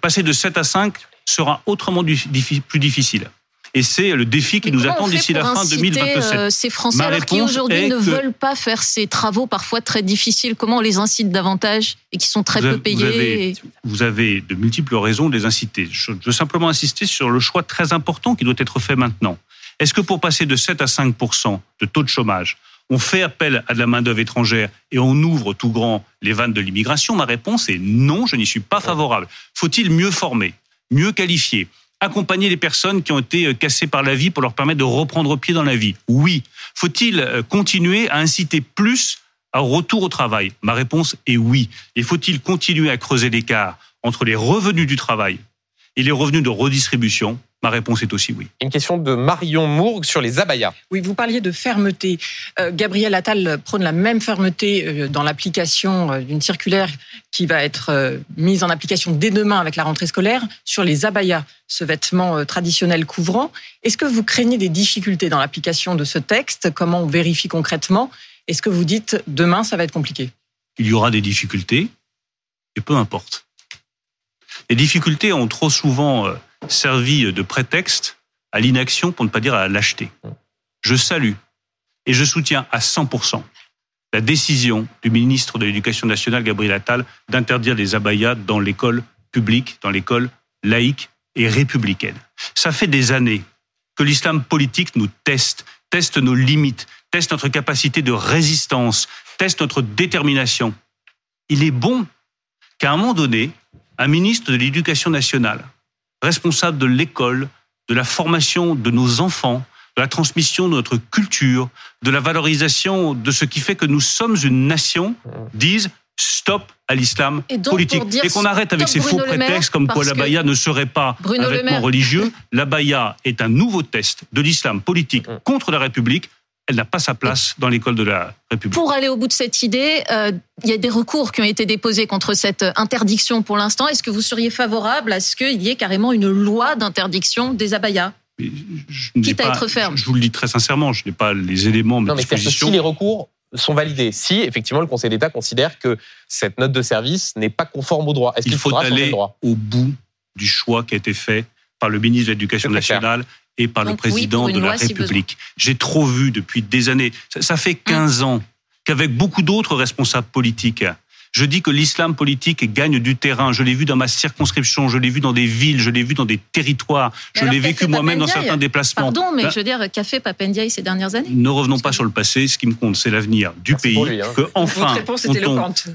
Passer 0.00 0.24
de 0.24 0.32
7 0.32 0.58
à 0.58 0.64
5 0.64 0.94
sera 1.24 1.62
autrement 1.66 2.02
plus 2.02 2.78
difficile. 2.80 3.30
Et 3.72 3.84
c'est 3.84 4.16
le 4.16 4.24
défi 4.24 4.60
qui 4.60 4.72
Mais 4.72 4.78
nous 4.78 4.86
attend 4.88 5.06
d'ici 5.06 5.32
la 5.32 5.42
fin 5.44 5.60
inciter, 5.60 5.76
2027. 5.76 6.32
euh, 6.34 6.50
ces 6.50 6.70
Français 6.70 6.98
Ma 6.98 7.04
alors 7.04 7.24
qui 7.24 7.40
aujourd'hui 7.40 7.88
ne 7.88 7.94
que- 7.94 8.00
veulent 8.02 8.32
pas 8.32 8.56
faire 8.56 8.82
ces 8.82 9.06
travaux 9.06 9.46
parfois 9.46 9.80
très 9.80 10.02
difficiles, 10.02 10.56
comment 10.56 10.78
on 10.78 10.80
les 10.80 10.96
incite 10.98 11.30
davantage 11.30 11.98
et 12.10 12.16
qui 12.18 12.26
sont 12.26 12.42
très 12.42 12.60
Vous 12.62 12.64
peu 12.66 12.68
avez- 12.70 12.76
vous 12.78 12.82
payés 12.82 13.06
avez- 13.06 13.48
et- 13.50 13.54
vous 13.84 14.02
avez 14.02 14.40
de 14.40 14.56
multiples 14.56 14.96
raisons 14.96 15.28
de 15.28 15.36
les 15.38 15.44
inciter. 15.44 15.88
Je 15.92 16.10
veux 16.26 16.32
simplement 16.32 16.68
insister 16.68 17.06
sur 17.06 17.30
le 17.30 17.38
choix 17.38 17.62
très 17.62 17.92
important 17.92 18.34
qui 18.34 18.42
doit 18.44 18.54
être 18.58 18.80
fait 18.80 18.96
maintenant. 18.96 19.38
Est-ce 19.78 19.94
que 19.94 20.00
pour 20.00 20.20
passer 20.20 20.46
de 20.46 20.56
7 20.56 20.82
à 20.82 20.86
5% 20.86 21.60
de 21.80 21.86
taux 21.86 22.02
de 22.02 22.08
chômage, 22.08 22.58
on 22.90 22.98
fait 22.98 23.22
appel 23.22 23.64
à 23.68 23.74
de 23.74 23.78
la 23.78 23.86
main-d'œuvre 23.86 24.18
étrangère 24.18 24.68
et 24.90 24.98
on 24.98 25.14
ouvre 25.14 25.54
tout 25.54 25.70
grand 25.70 26.04
les 26.20 26.32
vannes 26.32 26.52
de 26.52 26.60
l'immigration 26.60 27.16
Ma 27.16 27.24
réponse 27.24 27.68
est 27.68 27.78
non, 27.78 28.26
je 28.26 28.36
n'y 28.36 28.46
suis 28.46 28.60
pas 28.60 28.80
favorable. 28.80 29.28
Faut-il 29.54 29.90
mieux 29.90 30.10
former, 30.10 30.54
mieux 30.90 31.12
qualifier 31.12 31.68
Accompagner 32.00 32.48
les 32.48 32.56
personnes 32.56 33.02
qui 33.02 33.12
ont 33.12 33.20
été 33.20 33.46
euh, 33.46 33.54
cassées 33.54 33.86
par 33.86 34.02
la 34.02 34.16
vie 34.16 34.30
pour 34.30 34.42
leur 34.42 34.54
permettre 34.54 34.78
de 34.78 34.84
reprendre 34.84 35.36
pied 35.36 35.54
dans 35.54 35.62
la 35.62 35.76
vie? 35.76 35.94
Oui. 36.08 36.42
Faut-il 36.74 37.20
euh, 37.20 37.42
continuer 37.42 38.10
à 38.10 38.18
inciter 38.18 38.60
plus 38.60 39.18
au 39.54 39.62
retour 39.62 40.02
au 40.02 40.08
travail? 40.08 40.52
Ma 40.62 40.74
réponse 40.74 41.14
est 41.28 41.36
oui. 41.36 41.70
Et 41.94 42.02
faut-il 42.02 42.40
continuer 42.40 42.90
à 42.90 42.96
creuser 42.96 43.30
l'écart 43.30 43.78
entre 44.02 44.24
les 44.24 44.34
revenus 44.34 44.88
du 44.88 44.96
travail 44.96 45.38
et 45.96 46.02
les 46.02 46.10
revenus 46.10 46.42
de 46.42 46.48
redistribution 46.48 47.38
Ma 47.62 47.70
réponse 47.70 48.02
est 48.02 48.12
aussi 48.12 48.32
oui. 48.32 48.48
Une 48.60 48.70
question 48.70 48.98
de 48.98 49.14
Marion 49.14 49.68
Mourgue 49.68 50.04
sur 50.04 50.20
les 50.20 50.40
abayas. 50.40 50.74
Oui, 50.90 51.00
vous 51.00 51.14
parliez 51.14 51.40
de 51.40 51.52
fermeté. 51.52 52.18
Euh, 52.58 52.72
Gabriel 52.74 53.14
Attal 53.14 53.60
prône 53.64 53.84
la 53.84 53.92
même 53.92 54.20
fermeté 54.20 54.84
euh, 54.84 55.08
dans 55.08 55.22
l'application 55.22 56.10
euh, 56.10 56.20
d'une 56.22 56.40
circulaire 56.40 56.90
qui 57.30 57.46
va 57.46 57.62
être 57.62 57.90
euh, 57.90 58.18
mise 58.36 58.64
en 58.64 58.68
application 58.68 59.12
dès 59.12 59.30
demain 59.30 59.60
avec 59.60 59.76
la 59.76 59.84
rentrée 59.84 60.08
scolaire 60.08 60.42
sur 60.64 60.82
les 60.82 61.04
abayas, 61.04 61.44
ce 61.68 61.84
vêtement 61.84 62.36
euh, 62.36 62.44
traditionnel 62.44 63.06
couvrant. 63.06 63.52
Est-ce 63.84 63.96
que 63.96 64.06
vous 64.06 64.24
craignez 64.24 64.58
des 64.58 64.68
difficultés 64.68 65.28
dans 65.28 65.38
l'application 65.38 65.94
de 65.94 66.02
ce 66.02 66.18
texte? 66.18 66.72
Comment 66.74 67.02
on 67.02 67.06
vérifie 67.06 67.46
concrètement? 67.46 68.10
Est-ce 68.48 68.60
que 68.60 68.70
vous 68.70 68.84
dites 68.84 69.22
demain 69.28 69.62
ça 69.62 69.76
va 69.76 69.84
être 69.84 69.92
compliqué? 69.92 70.30
Il 70.78 70.86
y 70.88 70.92
aura 70.92 71.12
des 71.12 71.20
difficultés, 71.20 71.88
et 72.74 72.80
peu 72.80 72.96
importe. 72.96 73.46
Les 74.70 74.76
difficultés 74.76 75.32
ont 75.32 75.48
trop 75.48 75.70
souvent 75.70 76.26
euh, 76.26 76.34
servi 76.68 77.32
de 77.32 77.42
prétexte 77.42 78.18
à 78.52 78.60
l'inaction, 78.60 79.12
pour 79.12 79.24
ne 79.24 79.30
pas 79.30 79.40
dire 79.40 79.54
à 79.54 79.60
la 79.60 79.68
lâcheté. 79.68 80.10
Je 80.82 80.94
salue 80.94 81.34
et 82.06 82.12
je 82.12 82.24
soutiens 82.24 82.66
à 82.70 82.78
100% 82.78 83.42
la 84.12 84.20
décision 84.20 84.86
du 85.02 85.10
ministre 85.10 85.58
de 85.58 85.64
l'Éducation 85.64 86.06
nationale, 86.06 86.42
Gabriel 86.42 86.72
Attal, 86.72 87.04
d'interdire 87.30 87.74
les 87.74 87.94
abayas 87.94 88.34
dans 88.34 88.60
l'école 88.60 89.02
publique, 89.30 89.78
dans 89.82 89.90
l'école 89.90 90.28
laïque 90.62 91.08
et 91.34 91.48
républicaine. 91.48 92.16
Ça 92.54 92.72
fait 92.72 92.86
des 92.86 93.12
années 93.12 93.42
que 93.96 94.02
l'islam 94.02 94.44
politique 94.44 94.96
nous 94.96 95.08
teste, 95.24 95.64
teste 95.90 96.18
nos 96.18 96.34
limites, 96.34 96.86
teste 97.10 97.32
notre 97.32 97.48
capacité 97.48 98.02
de 98.02 98.12
résistance, 98.12 99.08
teste 99.38 99.60
notre 99.60 99.80
détermination. 99.80 100.74
Il 101.48 101.62
est 101.62 101.70
bon 101.70 102.06
qu'à 102.78 102.92
un 102.92 102.96
moment 102.96 103.14
donné, 103.14 103.50
un 104.02 104.08
ministre 104.08 104.50
de 104.50 104.56
l'Éducation 104.56 105.10
nationale, 105.10 105.64
responsable 106.22 106.76
de 106.76 106.86
l'école, 106.86 107.48
de 107.88 107.94
la 107.94 108.02
formation 108.02 108.74
de 108.74 108.90
nos 108.90 109.20
enfants, 109.20 109.64
de 109.96 110.02
la 110.02 110.08
transmission 110.08 110.68
de 110.68 110.74
notre 110.74 110.96
culture, 110.96 111.68
de 112.02 112.10
la 112.10 112.18
valorisation 112.18 113.14
de 113.14 113.30
ce 113.30 113.44
qui 113.44 113.60
fait 113.60 113.76
que 113.76 113.86
nous 113.86 114.00
sommes 114.00 114.36
une 114.42 114.66
nation, 114.66 115.14
dise 115.54 115.90
stop 116.16 116.72
à 116.88 116.94
l'islam 116.96 117.42
Et 117.48 117.58
donc, 117.58 117.70
politique. 117.72 118.02
Et 118.24 118.28
qu'on 118.28 118.44
arrête 118.44 118.72
avec 118.72 118.88
ces 118.88 119.00
faux 119.00 119.18
prétextes 119.18 119.70
comme 119.70 119.86
quoi 119.86 120.04
l'abaya 120.04 120.42
ne 120.42 120.54
serait 120.54 120.86
pas 120.86 121.16
Bruno 121.20 121.44
un 121.44 121.48
vêtement 121.48 121.80
religieux. 121.80 122.32
L'abaya 122.50 123.16
est 123.24 123.40
un 123.40 123.48
nouveau 123.48 123.82
test 123.82 124.24
de 124.32 124.40
l'islam 124.40 124.80
politique 124.82 125.28
Mm. 125.28 125.38
contre 125.44 125.70
la 125.70 125.78
République. 125.78 126.28
Elle 126.68 126.76
n'a 126.76 126.84
pas 126.84 127.00
sa 127.00 127.14
place 127.14 127.54
dans 127.58 127.68
l'école 127.68 127.96
de 127.96 128.04
la 128.04 128.34
République. 128.50 128.74
Pour 128.74 128.92
aller 128.92 129.08
au 129.08 129.16
bout 129.16 129.26
de 129.26 129.32
cette 129.32 129.62
idée, 129.64 130.04
euh, 130.12 130.30
il 130.62 130.70
y 130.70 130.72
a 130.72 130.78
des 130.78 130.88
recours 130.88 131.32
qui 131.32 131.40
ont 131.40 131.44
été 131.44 131.66
déposés 131.66 132.06
contre 132.06 132.34
cette 132.34 132.64
interdiction 132.76 133.42
pour 133.42 133.56
l'instant. 133.56 133.88
Est-ce 133.88 134.02
que 134.02 134.10
vous 134.10 134.22
seriez 134.22 134.48
favorable 134.50 135.12
à 135.12 135.18
ce 135.20 135.34
qu'il 135.34 135.60
y 135.60 135.70
ait 135.70 135.76
carrément 135.76 136.12
une 136.12 136.28
loi 136.30 136.76
d'interdiction 136.76 137.52
des 137.52 137.74
abayas 137.74 138.12
Je 138.38 139.10
Quitte 139.20 139.40
à 139.40 139.44
pas- 139.44 139.48
être 139.50 139.66
ferme. 139.66 139.96
Je 139.96 140.04
vous 140.04 140.14
le 140.14 140.20
dis 140.20 140.30
très 140.30 140.46
sincèrement, 140.46 140.92
je 140.92 141.02
n'ai 141.04 141.12
pas 141.12 141.34
les 141.34 141.66
éléments 141.68 141.98
à 141.98 142.00
ma 142.00 142.06
Non, 142.08 142.14
mais 142.14 142.24
que 142.24 142.36
si 142.36 142.70
les 142.70 142.78
recours 142.78 143.28
sont 143.54 143.74
validés, 143.74 144.12
si 144.12 144.40
effectivement 144.40 144.80
le 144.80 144.86
Conseil 144.86 145.10
d'État 145.10 145.30
considère 145.30 145.78
que 145.80 145.98
cette 146.28 146.58
note 146.58 146.72
de 146.72 146.80
service 146.82 147.34
n'est 147.36 147.50
pas 147.50 147.66
conforme 147.66 148.08
au 148.08 148.12
droit, 148.12 148.32
est-ce 148.36 148.46
Il 148.46 148.52
qu'il 148.52 148.58
faut 148.58 148.74
aller 148.76 149.10
droit? 149.10 149.36
au 149.42 149.54
bout 149.56 149.92
du 150.36 150.46
choix 150.46 150.84
qui 150.84 150.94
a 150.94 150.96
été 150.96 151.12
fait 151.12 151.44
par 151.78 151.90
le 151.90 151.98
ministre 151.98 152.28
de 152.28 152.32
l'Éducation 152.32 152.70
clair. 152.70 153.20
Et 153.58 153.68
par 153.68 153.84
Donc 153.84 153.92
le 153.92 153.96
président 153.98 154.48
de 154.48 154.52
la 154.54 154.58
loi, 154.58 154.78
si 154.78 154.88
République. 154.88 155.36
J'ai 155.56 155.74
trop 155.74 156.06
vu 156.06 156.30
depuis 156.30 156.62
des 156.62 156.88
années. 156.88 157.12
Ça, 157.28 157.42
ça 157.42 157.56
fait 157.56 157.74
15 157.74 158.22
ans 158.22 158.42
qu'avec 158.84 159.14
beaucoup 159.16 159.42
d'autres 159.42 159.76
responsables 159.76 160.26
politiques, 160.32 160.84
je 161.32 161.46
dis 161.46 161.62
que 161.62 161.70
l'islam 161.70 162.14
politique 162.14 162.70
gagne 162.74 162.98
du 162.98 163.16
terrain. 163.16 163.52
Je 163.52 163.62
l'ai 163.62 163.72
vu 163.74 163.86
dans 163.86 163.96
ma 163.96 164.06
circonscription, 164.08 164.88
je 164.90 164.98
l'ai 164.98 165.08
vu 165.08 165.20
dans 165.20 165.32
des 165.32 165.46
villes, 165.46 165.80
je 165.80 165.88
l'ai 165.88 166.02
vu 166.02 166.12
dans 166.12 166.26
des 166.26 166.38
territoires, 166.38 167.10
Mais 167.34 167.40
je 167.40 167.46
l'ai 167.46 167.58
vécu 167.58 167.86
moi-même 167.86 168.18
dans 168.18 168.26
certains 168.26 168.58
déplacements. 168.58 169.04
Pardon, 169.12 169.32
mais 169.34 169.44
Ben, 169.44 169.50
je 169.50 169.60
veux 169.60 169.64
dire, 169.64 169.78
qu'a 169.90 170.04
fait 170.04 170.20
Papendiaï 170.20 170.68
ces 170.70 170.82
dernières 170.82 171.14
années? 171.14 171.30
Ne 171.30 171.48
revenons 171.48 171.78
pas 171.78 171.92
sur 171.92 172.04
le 172.04 172.10
passé. 172.10 172.46
Ce 172.48 172.58
qui 172.58 172.66
me 172.66 172.74
compte, 172.74 172.96
c'est 172.96 173.08
l'avenir 173.08 173.52
du 173.64 173.72
Merci 173.72 173.82
pays. 173.94 174.04
lui, 174.04 174.20
hein. 174.20 174.26
Que 174.36 174.42
Votre 174.42 174.50
enfin, 174.56 174.86
réponse 174.88 175.24
on 175.26 175.32
est 175.32 175.40
tombe- 175.40 175.52
éloquente. 175.54 175.86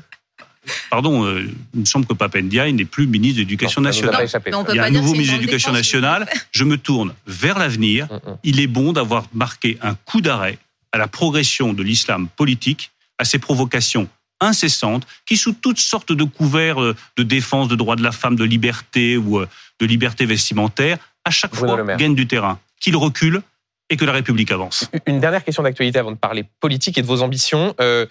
Pardon, 0.89 1.25
euh, 1.25 1.49
il 1.73 1.79
me 1.81 1.85
semble 1.85 2.05
que 2.05 2.13
Papendiaï 2.13 2.73
n'est 2.73 2.85
plus 2.85 3.07
ministre 3.07 3.37
de 3.37 3.41
l'Éducation 3.41 3.81
nationale. 3.81 4.27
Il 4.27 4.75
y 4.75 4.79
a 4.79 4.83
pas 4.83 4.87
un 4.87 4.91
nouveau 4.91 5.13
ministre 5.13 5.35
de 5.35 5.39
l'Éducation 5.39 5.71
nationale. 5.71 6.27
Je 6.51 6.63
me 6.63 6.77
tourne 6.77 7.13
vers 7.25 7.59
l'avenir. 7.59 8.05
Mm, 8.05 8.15
mm. 8.15 8.37
Il 8.43 8.59
est 8.59 8.67
bon 8.67 8.93
d'avoir 8.93 9.25
marqué 9.33 9.77
un 9.81 9.95
coup 9.95 10.21
d'arrêt 10.21 10.57
à 10.91 10.97
la 10.97 11.07
progression 11.07 11.73
de 11.73 11.83
l'islam 11.83 12.27
politique, 12.35 12.91
à 13.17 13.25
ses 13.25 13.39
provocations 13.39 14.07
incessantes, 14.39 15.05
qui 15.25 15.37
sous 15.37 15.53
toutes 15.53 15.79
sortes 15.79 16.11
de 16.11 16.23
couverts 16.23 16.81
euh, 16.81 16.95
de 17.17 17.23
défense 17.23 17.67
de 17.67 17.75
droits 17.75 17.95
de 17.95 18.03
la 18.03 18.11
femme, 18.11 18.35
de 18.35 18.43
liberté 18.43 19.17
ou 19.17 19.39
euh, 19.39 19.47
de 19.79 19.85
liberté 19.85 20.25
vestimentaire, 20.25 20.97
à 21.25 21.31
chaque 21.31 21.55
fois 21.55 21.83
gagnent 21.97 22.15
du 22.15 22.27
terrain, 22.27 22.59
qu'il 22.79 22.95
recule 22.95 23.41
et 23.89 23.95
que 23.95 24.05
la 24.05 24.11
République 24.11 24.51
avance. 24.51 24.89
Une 25.05 25.19
dernière 25.19 25.43
question 25.43 25.63
d'actualité 25.63 25.99
avant 25.99 26.11
de 26.11 26.17
parler 26.17 26.43
politique 26.59 26.97
et 26.97 27.01
de 27.01 27.07
vos 27.07 27.21
ambitions. 27.21 27.73
Euh, 27.79 28.05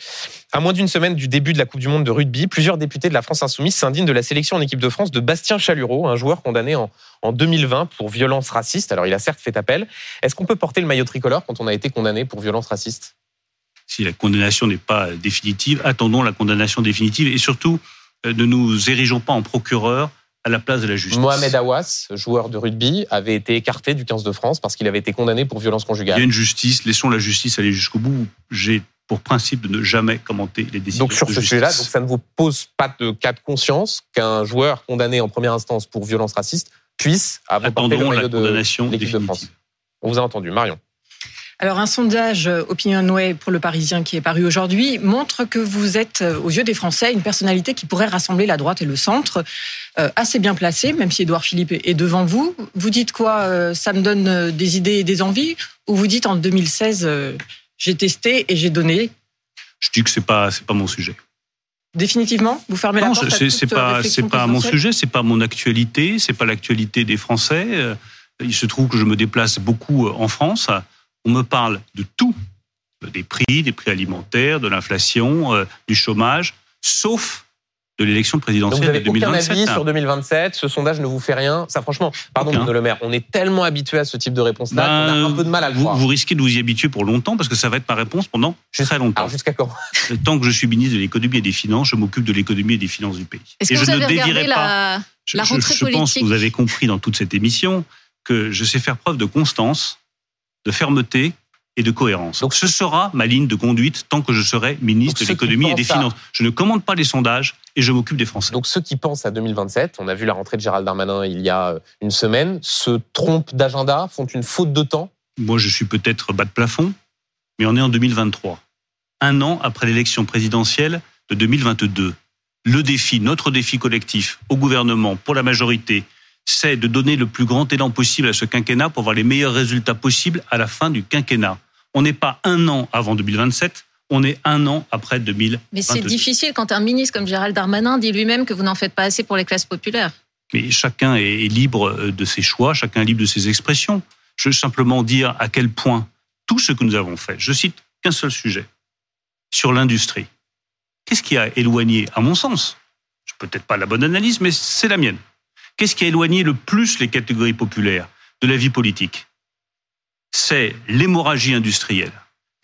à 0.53 0.61
moins 0.61 0.73
d'une 0.73 0.89
semaine 0.89 1.15
du 1.15 1.29
début 1.29 1.53
de 1.53 1.59
la 1.59 1.67
Coupe 1.67 1.81
du 1.81 1.89
Monde 1.89 2.05
de 2.05 2.11
rugby, 2.11 2.47
plusieurs 2.47 2.79
députés 2.79 3.09
de 3.09 3.15
la 3.15 3.23
France 3.23 3.43
Insoumise 3.43 3.75
s'indignent 3.75 4.07
de 4.07 4.13
la 4.13 4.23
sélection 4.23 4.57
en 4.57 4.61
équipe 4.61 4.81
de 4.81 4.89
France 4.89 5.11
de 5.11 5.21
Bastien 5.21 5.59
Chalureau, 5.59 6.09
un 6.09 6.17
joueur 6.17 6.43
condamné 6.43 6.77
en, 6.77 6.91
en 7.23 7.33
2020 7.33 7.87
pour 7.97 8.09
violence 8.09 8.51
raciste. 8.51 8.93
Alors 8.93 9.07
il 9.07 9.13
a 9.13 9.19
certes 9.19 9.41
fait 9.41 9.57
appel. 9.57 9.87
Est-ce 10.23 10.35
qu'on 10.35 10.47
peut 10.47 10.57
porter 10.57 10.81
le 10.81 10.87
maillot 10.87 11.05
tricolore 11.05 11.45
quand 11.45 11.61
on 11.61 11.67
a 11.67 11.75
été 11.75 11.91
condamné 11.91 12.25
pour 12.25 12.41
violence 12.41 12.69
raciste? 12.69 13.17
Si 13.87 14.03
la 14.03 14.13
condamnation 14.13 14.67
n'est 14.67 14.79
pas 14.79 15.13
définitive, 15.13 15.81
attendons 15.85 16.23
la 16.23 16.33
condamnation 16.33 16.83
définitive 16.83 17.29
et 17.29 17.39
surtout 17.39 17.79
euh, 18.25 18.33
ne 18.33 18.45
nous 18.45 18.91
érigeons 18.91 19.21
pas 19.21 19.33
en 19.33 19.43
procureur 19.43 20.11
à 20.47 20.49
la 20.49 20.61
place 20.61 20.81
de 20.81 20.87
la 20.87 20.95
justice. 20.95 21.19
Mohamed 21.19 21.53
Awas, 21.57 22.07
joueur 22.13 22.49
de 22.49 22.57
rugby, 22.57 23.05
avait 23.11 23.35
été 23.35 23.57
écarté 23.57 23.95
du 23.95 24.05
15 24.05 24.23
de 24.23 24.31
France 24.31 24.61
parce 24.61 24.77
qu'il 24.77 24.87
avait 24.87 25.01
été 25.01 25.13
condamné 25.13 25.45
pour 25.45 25.59
violence 25.59 25.83
Il 25.83 25.87
y 25.87 25.89
conjugale. 25.89 26.21
a 26.21 26.23
une 26.23 26.31
justice, 26.31 26.85
laissons 26.85 27.11
la 27.11 27.19
justice 27.19 27.59
aller 27.59 27.73
jusqu'au 27.73 27.99
bout. 27.99 28.29
J'ai 28.53 28.81
pour 29.09 29.19
principe 29.19 29.63
de 29.63 29.77
ne 29.77 29.83
jamais 29.83 30.19
commenter 30.19 30.65
les 30.73 30.79
décisions 30.79 31.05
Donc 31.05 31.13
sur 31.13 31.27
de 31.27 31.33
ce 31.33 31.41
sujet-là, 31.41 31.71
ça 31.71 31.99
ne 31.99 32.07
vous 32.07 32.19
pose 32.19 32.69
pas 32.77 32.95
de 33.01 33.11
cas 33.11 33.33
de 33.33 33.41
conscience 33.41 34.03
qu'un 34.15 34.45
joueur 34.45 34.87
condamné 34.87 35.21
en 35.21 35.29
première 35.29 35.53
instance 35.53 35.85
pour 35.87 36.05
violence 36.05 36.33
raciste 36.35 36.71
puisse 36.97 37.41
avoir 37.49 37.89
le 37.89 37.99
maillot 37.99 38.29
de 38.29 38.89
l'équipe 38.93 39.11
de 39.11 39.19
France. 39.19 39.49
On 40.01 40.11
vous 40.11 40.19
a 40.19 40.23
entendu, 40.23 40.53
Marion. 40.53 40.79
Alors, 41.59 41.79
un 41.79 41.87
sondage 41.87 42.49
euh, 42.49 42.65
Opinionway 42.69 43.33
pour 43.33 43.51
le 43.51 43.61
Parisien 43.61 44.03
qui 44.03 44.17
est 44.17 44.21
paru 44.21 44.45
aujourd'hui 44.45 44.99
montre 44.99 45.45
que 45.45 45.59
vous 45.59 45.97
êtes, 45.97 46.21
euh, 46.21 46.39
aux 46.39 46.51
yeux 46.51 46.65
des 46.65 46.75
Français, 46.75 47.15
une 47.15 47.23
personnalité 47.23 47.73
qui 47.73 47.87
pourrait 47.87 48.07
rassembler 48.07 48.45
la 48.45 48.59
droite 48.59 48.83
et 48.83 48.85
le 48.85 48.97
centre, 48.97 49.43
euh, 49.99 50.11
assez 50.15 50.39
bien 50.39 50.55
placée, 50.55 50.93
même 50.93 51.11
si 51.11 51.23
Édouard 51.23 51.43
Philippe 51.43 51.73
est 51.73 51.95
devant 51.95 52.27
vous. 52.27 52.55
Vous 52.75 52.91
dites 52.91 53.13
quoi 53.13 53.41
euh, 53.41 53.73
Ça 53.73 53.95
me 53.95 54.03
donne 54.03 54.51
des 54.51 54.77
idées 54.77 54.97
et 54.97 55.05
des 55.05 55.23
envies 55.23 55.57
Ou 55.87 55.97
vous 55.97 56.07
dites 56.07 56.27
en 56.27 56.37
2016, 56.37 57.07
euh, 57.07 57.33
j'ai 57.79 57.95
testé 57.95 58.45
et 58.53 58.57
j'ai 58.57 58.69
donné? 58.69 59.11
Je 59.81 59.89
dis 59.95 60.05
que 60.05 60.11
c'est 60.11 60.21
pas 60.21 60.51
c'est 60.51 60.67
pas 60.67 60.75
mon 60.75 60.87
sujet. 60.87 61.17
Définitivement? 61.95 62.63
Vous 62.69 62.77
fermez 62.77 63.01
la 63.01 63.09
Non, 63.09 63.15
porte 63.15 63.33
à 63.33 63.51
c'est 63.51 63.67
pas 63.67 64.03
c'est 64.03 64.29
pas 64.29 64.47
mon 64.47 64.61
sujet, 64.61 64.93
c'est 64.93 65.07
pas 65.07 65.23
mon 65.23 65.41
actualité, 65.41 66.19
c'est 66.19 66.35
pas 66.35 66.45
l'actualité 66.45 67.07
des 67.07 67.17
Français. 67.17 67.67
Il 68.41 68.55
se 68.55 68.67
trouve 68.67 68.89
que 68.89 68.99
je 68.99 69.05
me 69.05 69.17
déplace 69.17 69.59
beaucoup 69.59 70.09
en 70.09 70.29
France. 70.29 70.69
On 71.27 71.31
me 71.31 71.43
parle 71.43 71.81
de 71.95 72.05
tout, 72.17 72.35
des 73.13 73.23
prix, 73.25 73.63
des 73.63 73.73
prix 73.73 73.91
alimentaires, 73.91 74.61
de 74.61 74.69
l'inflation, 74.69 75.55
euh, 75.55 75.65
du 75.89 75.95
chômage, 75.95 76.55
sauf 76.81 77.43
de 77.99 78.05
l'élection 78.05 78.37
Donc 78.37 78.43
vous 78.43 78.47
présidentielle 78.47 78.81
de 78.89 78.93
n'avez 78.93 79.09
aucun 79.09 79.21
2027. 79.21 79.51
avis 79.53 79.67
sur 79.73 79.85
2027. 79.85 80.55
Ce 80.55 80.69
sondage 80.69 81.01
ne 81.01 81.07
vous 81.07 81.19
fait 81.19 81.33
rien. 81.35 81.65
Ça, 81.71 81.81
franchement, 81.81 82.13
pardon. 82.35 82.53
Bruno 82.53 82.73
Le 82.73 82.83
Maire, 82.83 82.99
on 83.01 83.11
est 83.11 83.29
tellement 83.31 83.65
habitué 83.65 83.99
à 83.99 84.05
ce 84.05 84.19
type 84.19 84.35
de 84.35 84.41
réponse-là 84.43 84.83
Ben, 84.83 85.07
qu'on 85.15 85.25
a 85.25 85.29
un 85.29 85.33
peu 85.33 85.45
de 85.45 85.49
mal 85.49 85.65
à 85.65 85.71
le 85.71 85.77
vous, 85.77 85.81
croire. 85.81 85.97
vous 85.97 86.07
risquez 86.07 86.35
de 86.35 86.43
vous 86.43 86.55
y 86.57 86.59
habituer 86.59 86.91
pour 86.91 87.05
longtemps 87.07 87.37
parce 87.39 87.49
que 87.49 87.55
ça 87.55 87.71
va 87.71 87.79
être 87.79 87.89
ma 87.89 87.95
réponse 87.95 88.29
pendant 88.29 88.55
très 88.73 88.99
longtemps. 88.99 89.23
Alors 89.23 89.31
jusqu'à 89.31 89.53
quand? 89.55 89.71
Tant 90.25 90.39
que 90.39 90.45
je 90.45 90.51
suis 90.51 90.67
ministre 90.67 90.95
de 90.95 91.01
l'économie 91.01 91.39
et 91.39 91.41
des 91.41 91.53
finances, 91.53 91.89
je 91.89 91.97
m'occupe 91.97 92.25
de 92.25 92.33
l'économie 92.35 92.75
et 92.75 92.79
des 92.79 92.87
finances 92.89 93.17
du 93.17 93.25
pays. 93.25 93.41
Est-ce 93.61 93.73
et 93.73 93.77
que 93.77 93.81
je 93.81 93.85
vous 93.87 93.91
avez 93.91 94.01
ne 94.01 94.07
regardé 94.07 94.33
dévierai 94.35 94.49
pas. 94.55 94.67
la, 94.99 95.03
Je, 95.25 95.37
la 95.39 95.45
je- 95.45 95.53
rentrée 95.55 95.75
je 95.75 95.87
pense 95.87 96.15
que 96.15 96.21
vous 96.25 96.33
avez 96.33 96.51
compris 96.51 96.87
dans 96.87 96.99
toute 96.99 97.17
cette 97.17 97.33
émission 97.33 97.83
que 98.25 98.51
je 98.51 98.65
sais 98.65 98.79
faire 98.79 98.99
preuve 98.99 99.17
de 99.17 99.25
constance, 99.25 100.01
de 100.67 100.71
fermeté 100.73 101.33
et 101.79 101.83
de 101.83 101.91
cohérence. 101.91 102.41
Donc- 102.41 102.55
ce 102.55 102.67
sera 102.67 103.11
ma 103.15 103.27
ligne 103.27 103.47
de 103.47 103.55
conduite 103.55 104.07
tant 104.09 104.21
que 104.23 104.33
je 104.33 104.43
serai 104.43 104.79
ministre 104.83 105.23
de 105.23 105.29
l'économie 105.29 105.71
et 105.71 105.75
des 105.75 105.91
à- 105.91 105.95
finances. 105.95 106.15
Je 106.33 106.43
ne 106.43 106.51
commande 106.51 106.83
pas 106.83 106.95
les 106.95 107.05
sondages 107.05 107.55
et 107.77 107.83
je 107.83 107.93
m'occupe 107.93 108.17
des 108.17 108.25
Français. 108.27 108.53
Donc 108.53 108.67
ceux 108.67 108.81
qui 108.81 108.97
pensent 108.97 109.27
à 109.27 109.31
2027, 109.31 109.97
on 109.99 110.09
a 110.09 110.15
vu 110.15 110.25
la 110.27 110.33
rentrée 110.33 110.57
de 110.57 110.63
Gérald 110.63 110.85
Darmanin 110.85 111.25
il 111.25 111.41
y 111.41 111.51
a 111.51 111.69
euh, 111.69 111.79
une 112.01 112.11
semaine, 112.11 112.59
se 112.63 112.99
trompent 113.13 113.55
d'agenda, 113.55 114.09
font 114.11 114.27
une 114.27 114.43
faute 114.43 114.73
de 114.73 114.83
temps? 114.83 115.11
Moi, 115.39 115.59
je 115.59 115.69
suis 115.69 115.85
peut-être 115.85 116.33
bas 116.33 116.45
de 116.47 116.51
plafond, 116.51 116.93
mais 117.59 117.67
on 117.67 117.77
est 117.77 117.81
en 117.83 117.91
2023. 117.91 118.59
Un 119.21 119.41
an 119.43 119.61
après 119.63 119.87
l'élection 119.87 120.25
présidentielle 120.25 121.03
de 121.29 121.35
2022. 121.35 122.15
Le 122.65 122.83
défi, 122.83 123.21
notre 123.21 123.51
défi 123.51 123.79
collectif 123.79 124.41
au 124.49 124.57
gouvernement, 124.57 125.15
pour 125.17 125.35
la 125.35 125.43
majorité, 125.43 126.05
c'est 126.47 126.77
de 126.77 126.87
donner 126.87 127.17
le 127.17 127.27
plus 127.27 127.45
grand 127.45 127.71
élan 127.73 127.91
possible 127.91 128.29
à 128.29 128.33
ce 128.33 128.45
quinquennat 128.45 128.89
pour 128.89 129.03
avoir 129.03 129.15
les 129.15 129.25
meilleurs 129.25 129.53
résultats 129.53 129.95
possibles 129.95 130.43
à 130.51 130.57
la 130.57 130.67
fin 130.67 130.91
du 130.91 131.03
quinquennat. 131.03 131.59
On 131.93 132.03
n'est 132.03 132.13
pas 132.13 132.41
un 132.45 132.69
an 132.69 132.89
avant 132.93 133.15
2027, 133.15 133.85
on 134.11 134.23
est 134.23 134.39
un 134.45 134.67
an 134.67 134.87
après 134.91 135.19
2022. 135.19 135.61
Mais 135.73 135.83
c'est 135.83 136.01
difficile 136.01 136.53
quand 136.55 136.71
un 136.73 136.81
ministre 136.81 137.19
comme 137.19 137.27
Gérald 137.27 137.55
Darmanin 137.55 137.99
dit 137.99 138.13
lui-même 138.13 138.47
que 138.47 138.55
vous 138.55 138.63
n'en 138.63 138.77
faites 138.77 138.95
pas 138.95 139.03
assez 139.03 139.25
pour 139.25 139.37
les 139.37 139.45
classes 139.45 139.65
populaires. 139.65 140.13
Mais 140.55 140.71
chacun 140.71 141.17
est 141.17 141.49
libre 141.49 141.91
euh, 141.91 142.13
de 142.13 142.25
ses 142.25 142.43
choix, 142.43 142.73
chacun 142.73 143.03
est 143.03 143.07
libre 143.07 143.21
de 143.21 143.27
ses 143.27 143.49
expressions. 143.49 144.01
Je 144.37 144.49
veux 144.49 144.53
simplement 144.53 145.03
dire 145.03 145.35
à 145.41 145.49
quel 145.49 145.69
point 145.69 146.09
tout 146.47 146.61
ce 146.61 146.73
que 146.73 146.85
nous 146.85 146.95
avons 146.95 147.17
fait, 147.17 147.35
je 147.39 147.53
cite 147.53 147.83
qu'un 148.03 148.13
seul 148.13 148.31
sujet, 148.31 148.67
sur 149.51 149.73
l'industrie. 149.73 150.27
Qu'est-ce 151.05 151.23
qui 151.23 151.37
a 151.37 151.51
éloigné, 151.59 152.07
à 152.15 152.21
mon 152.21 152.37
sens, 152.37 152.77
je 153.25 153.35
peut-être 153.39 153.65
pas 153.65 153.77
la 153.77 153.87
bonne 153.87 154.05
analyse, 154.05 154.41
mais 154.41 154.53
c'est 154.53 154.89
la 154.89 154.97
mienne. 154.97 155.19
Qu'est-ce 155.77 155.95
qui 155.95 156.05
a 156.05 156.09
éloigné 156.09 156.43
le 156.43 156.55
plus 156.55 156.99
les 157.01 157.09
catégories 157.09 157.53
populaires 157.53 158.09
de 158.41 158.49
la 158.49 158.57
vie 158.57 158.71
politique? 158.71 159.27
C'est 160.33 160.75
l'hémorragie 160.89 161.55
industrielle, 161.55 162.13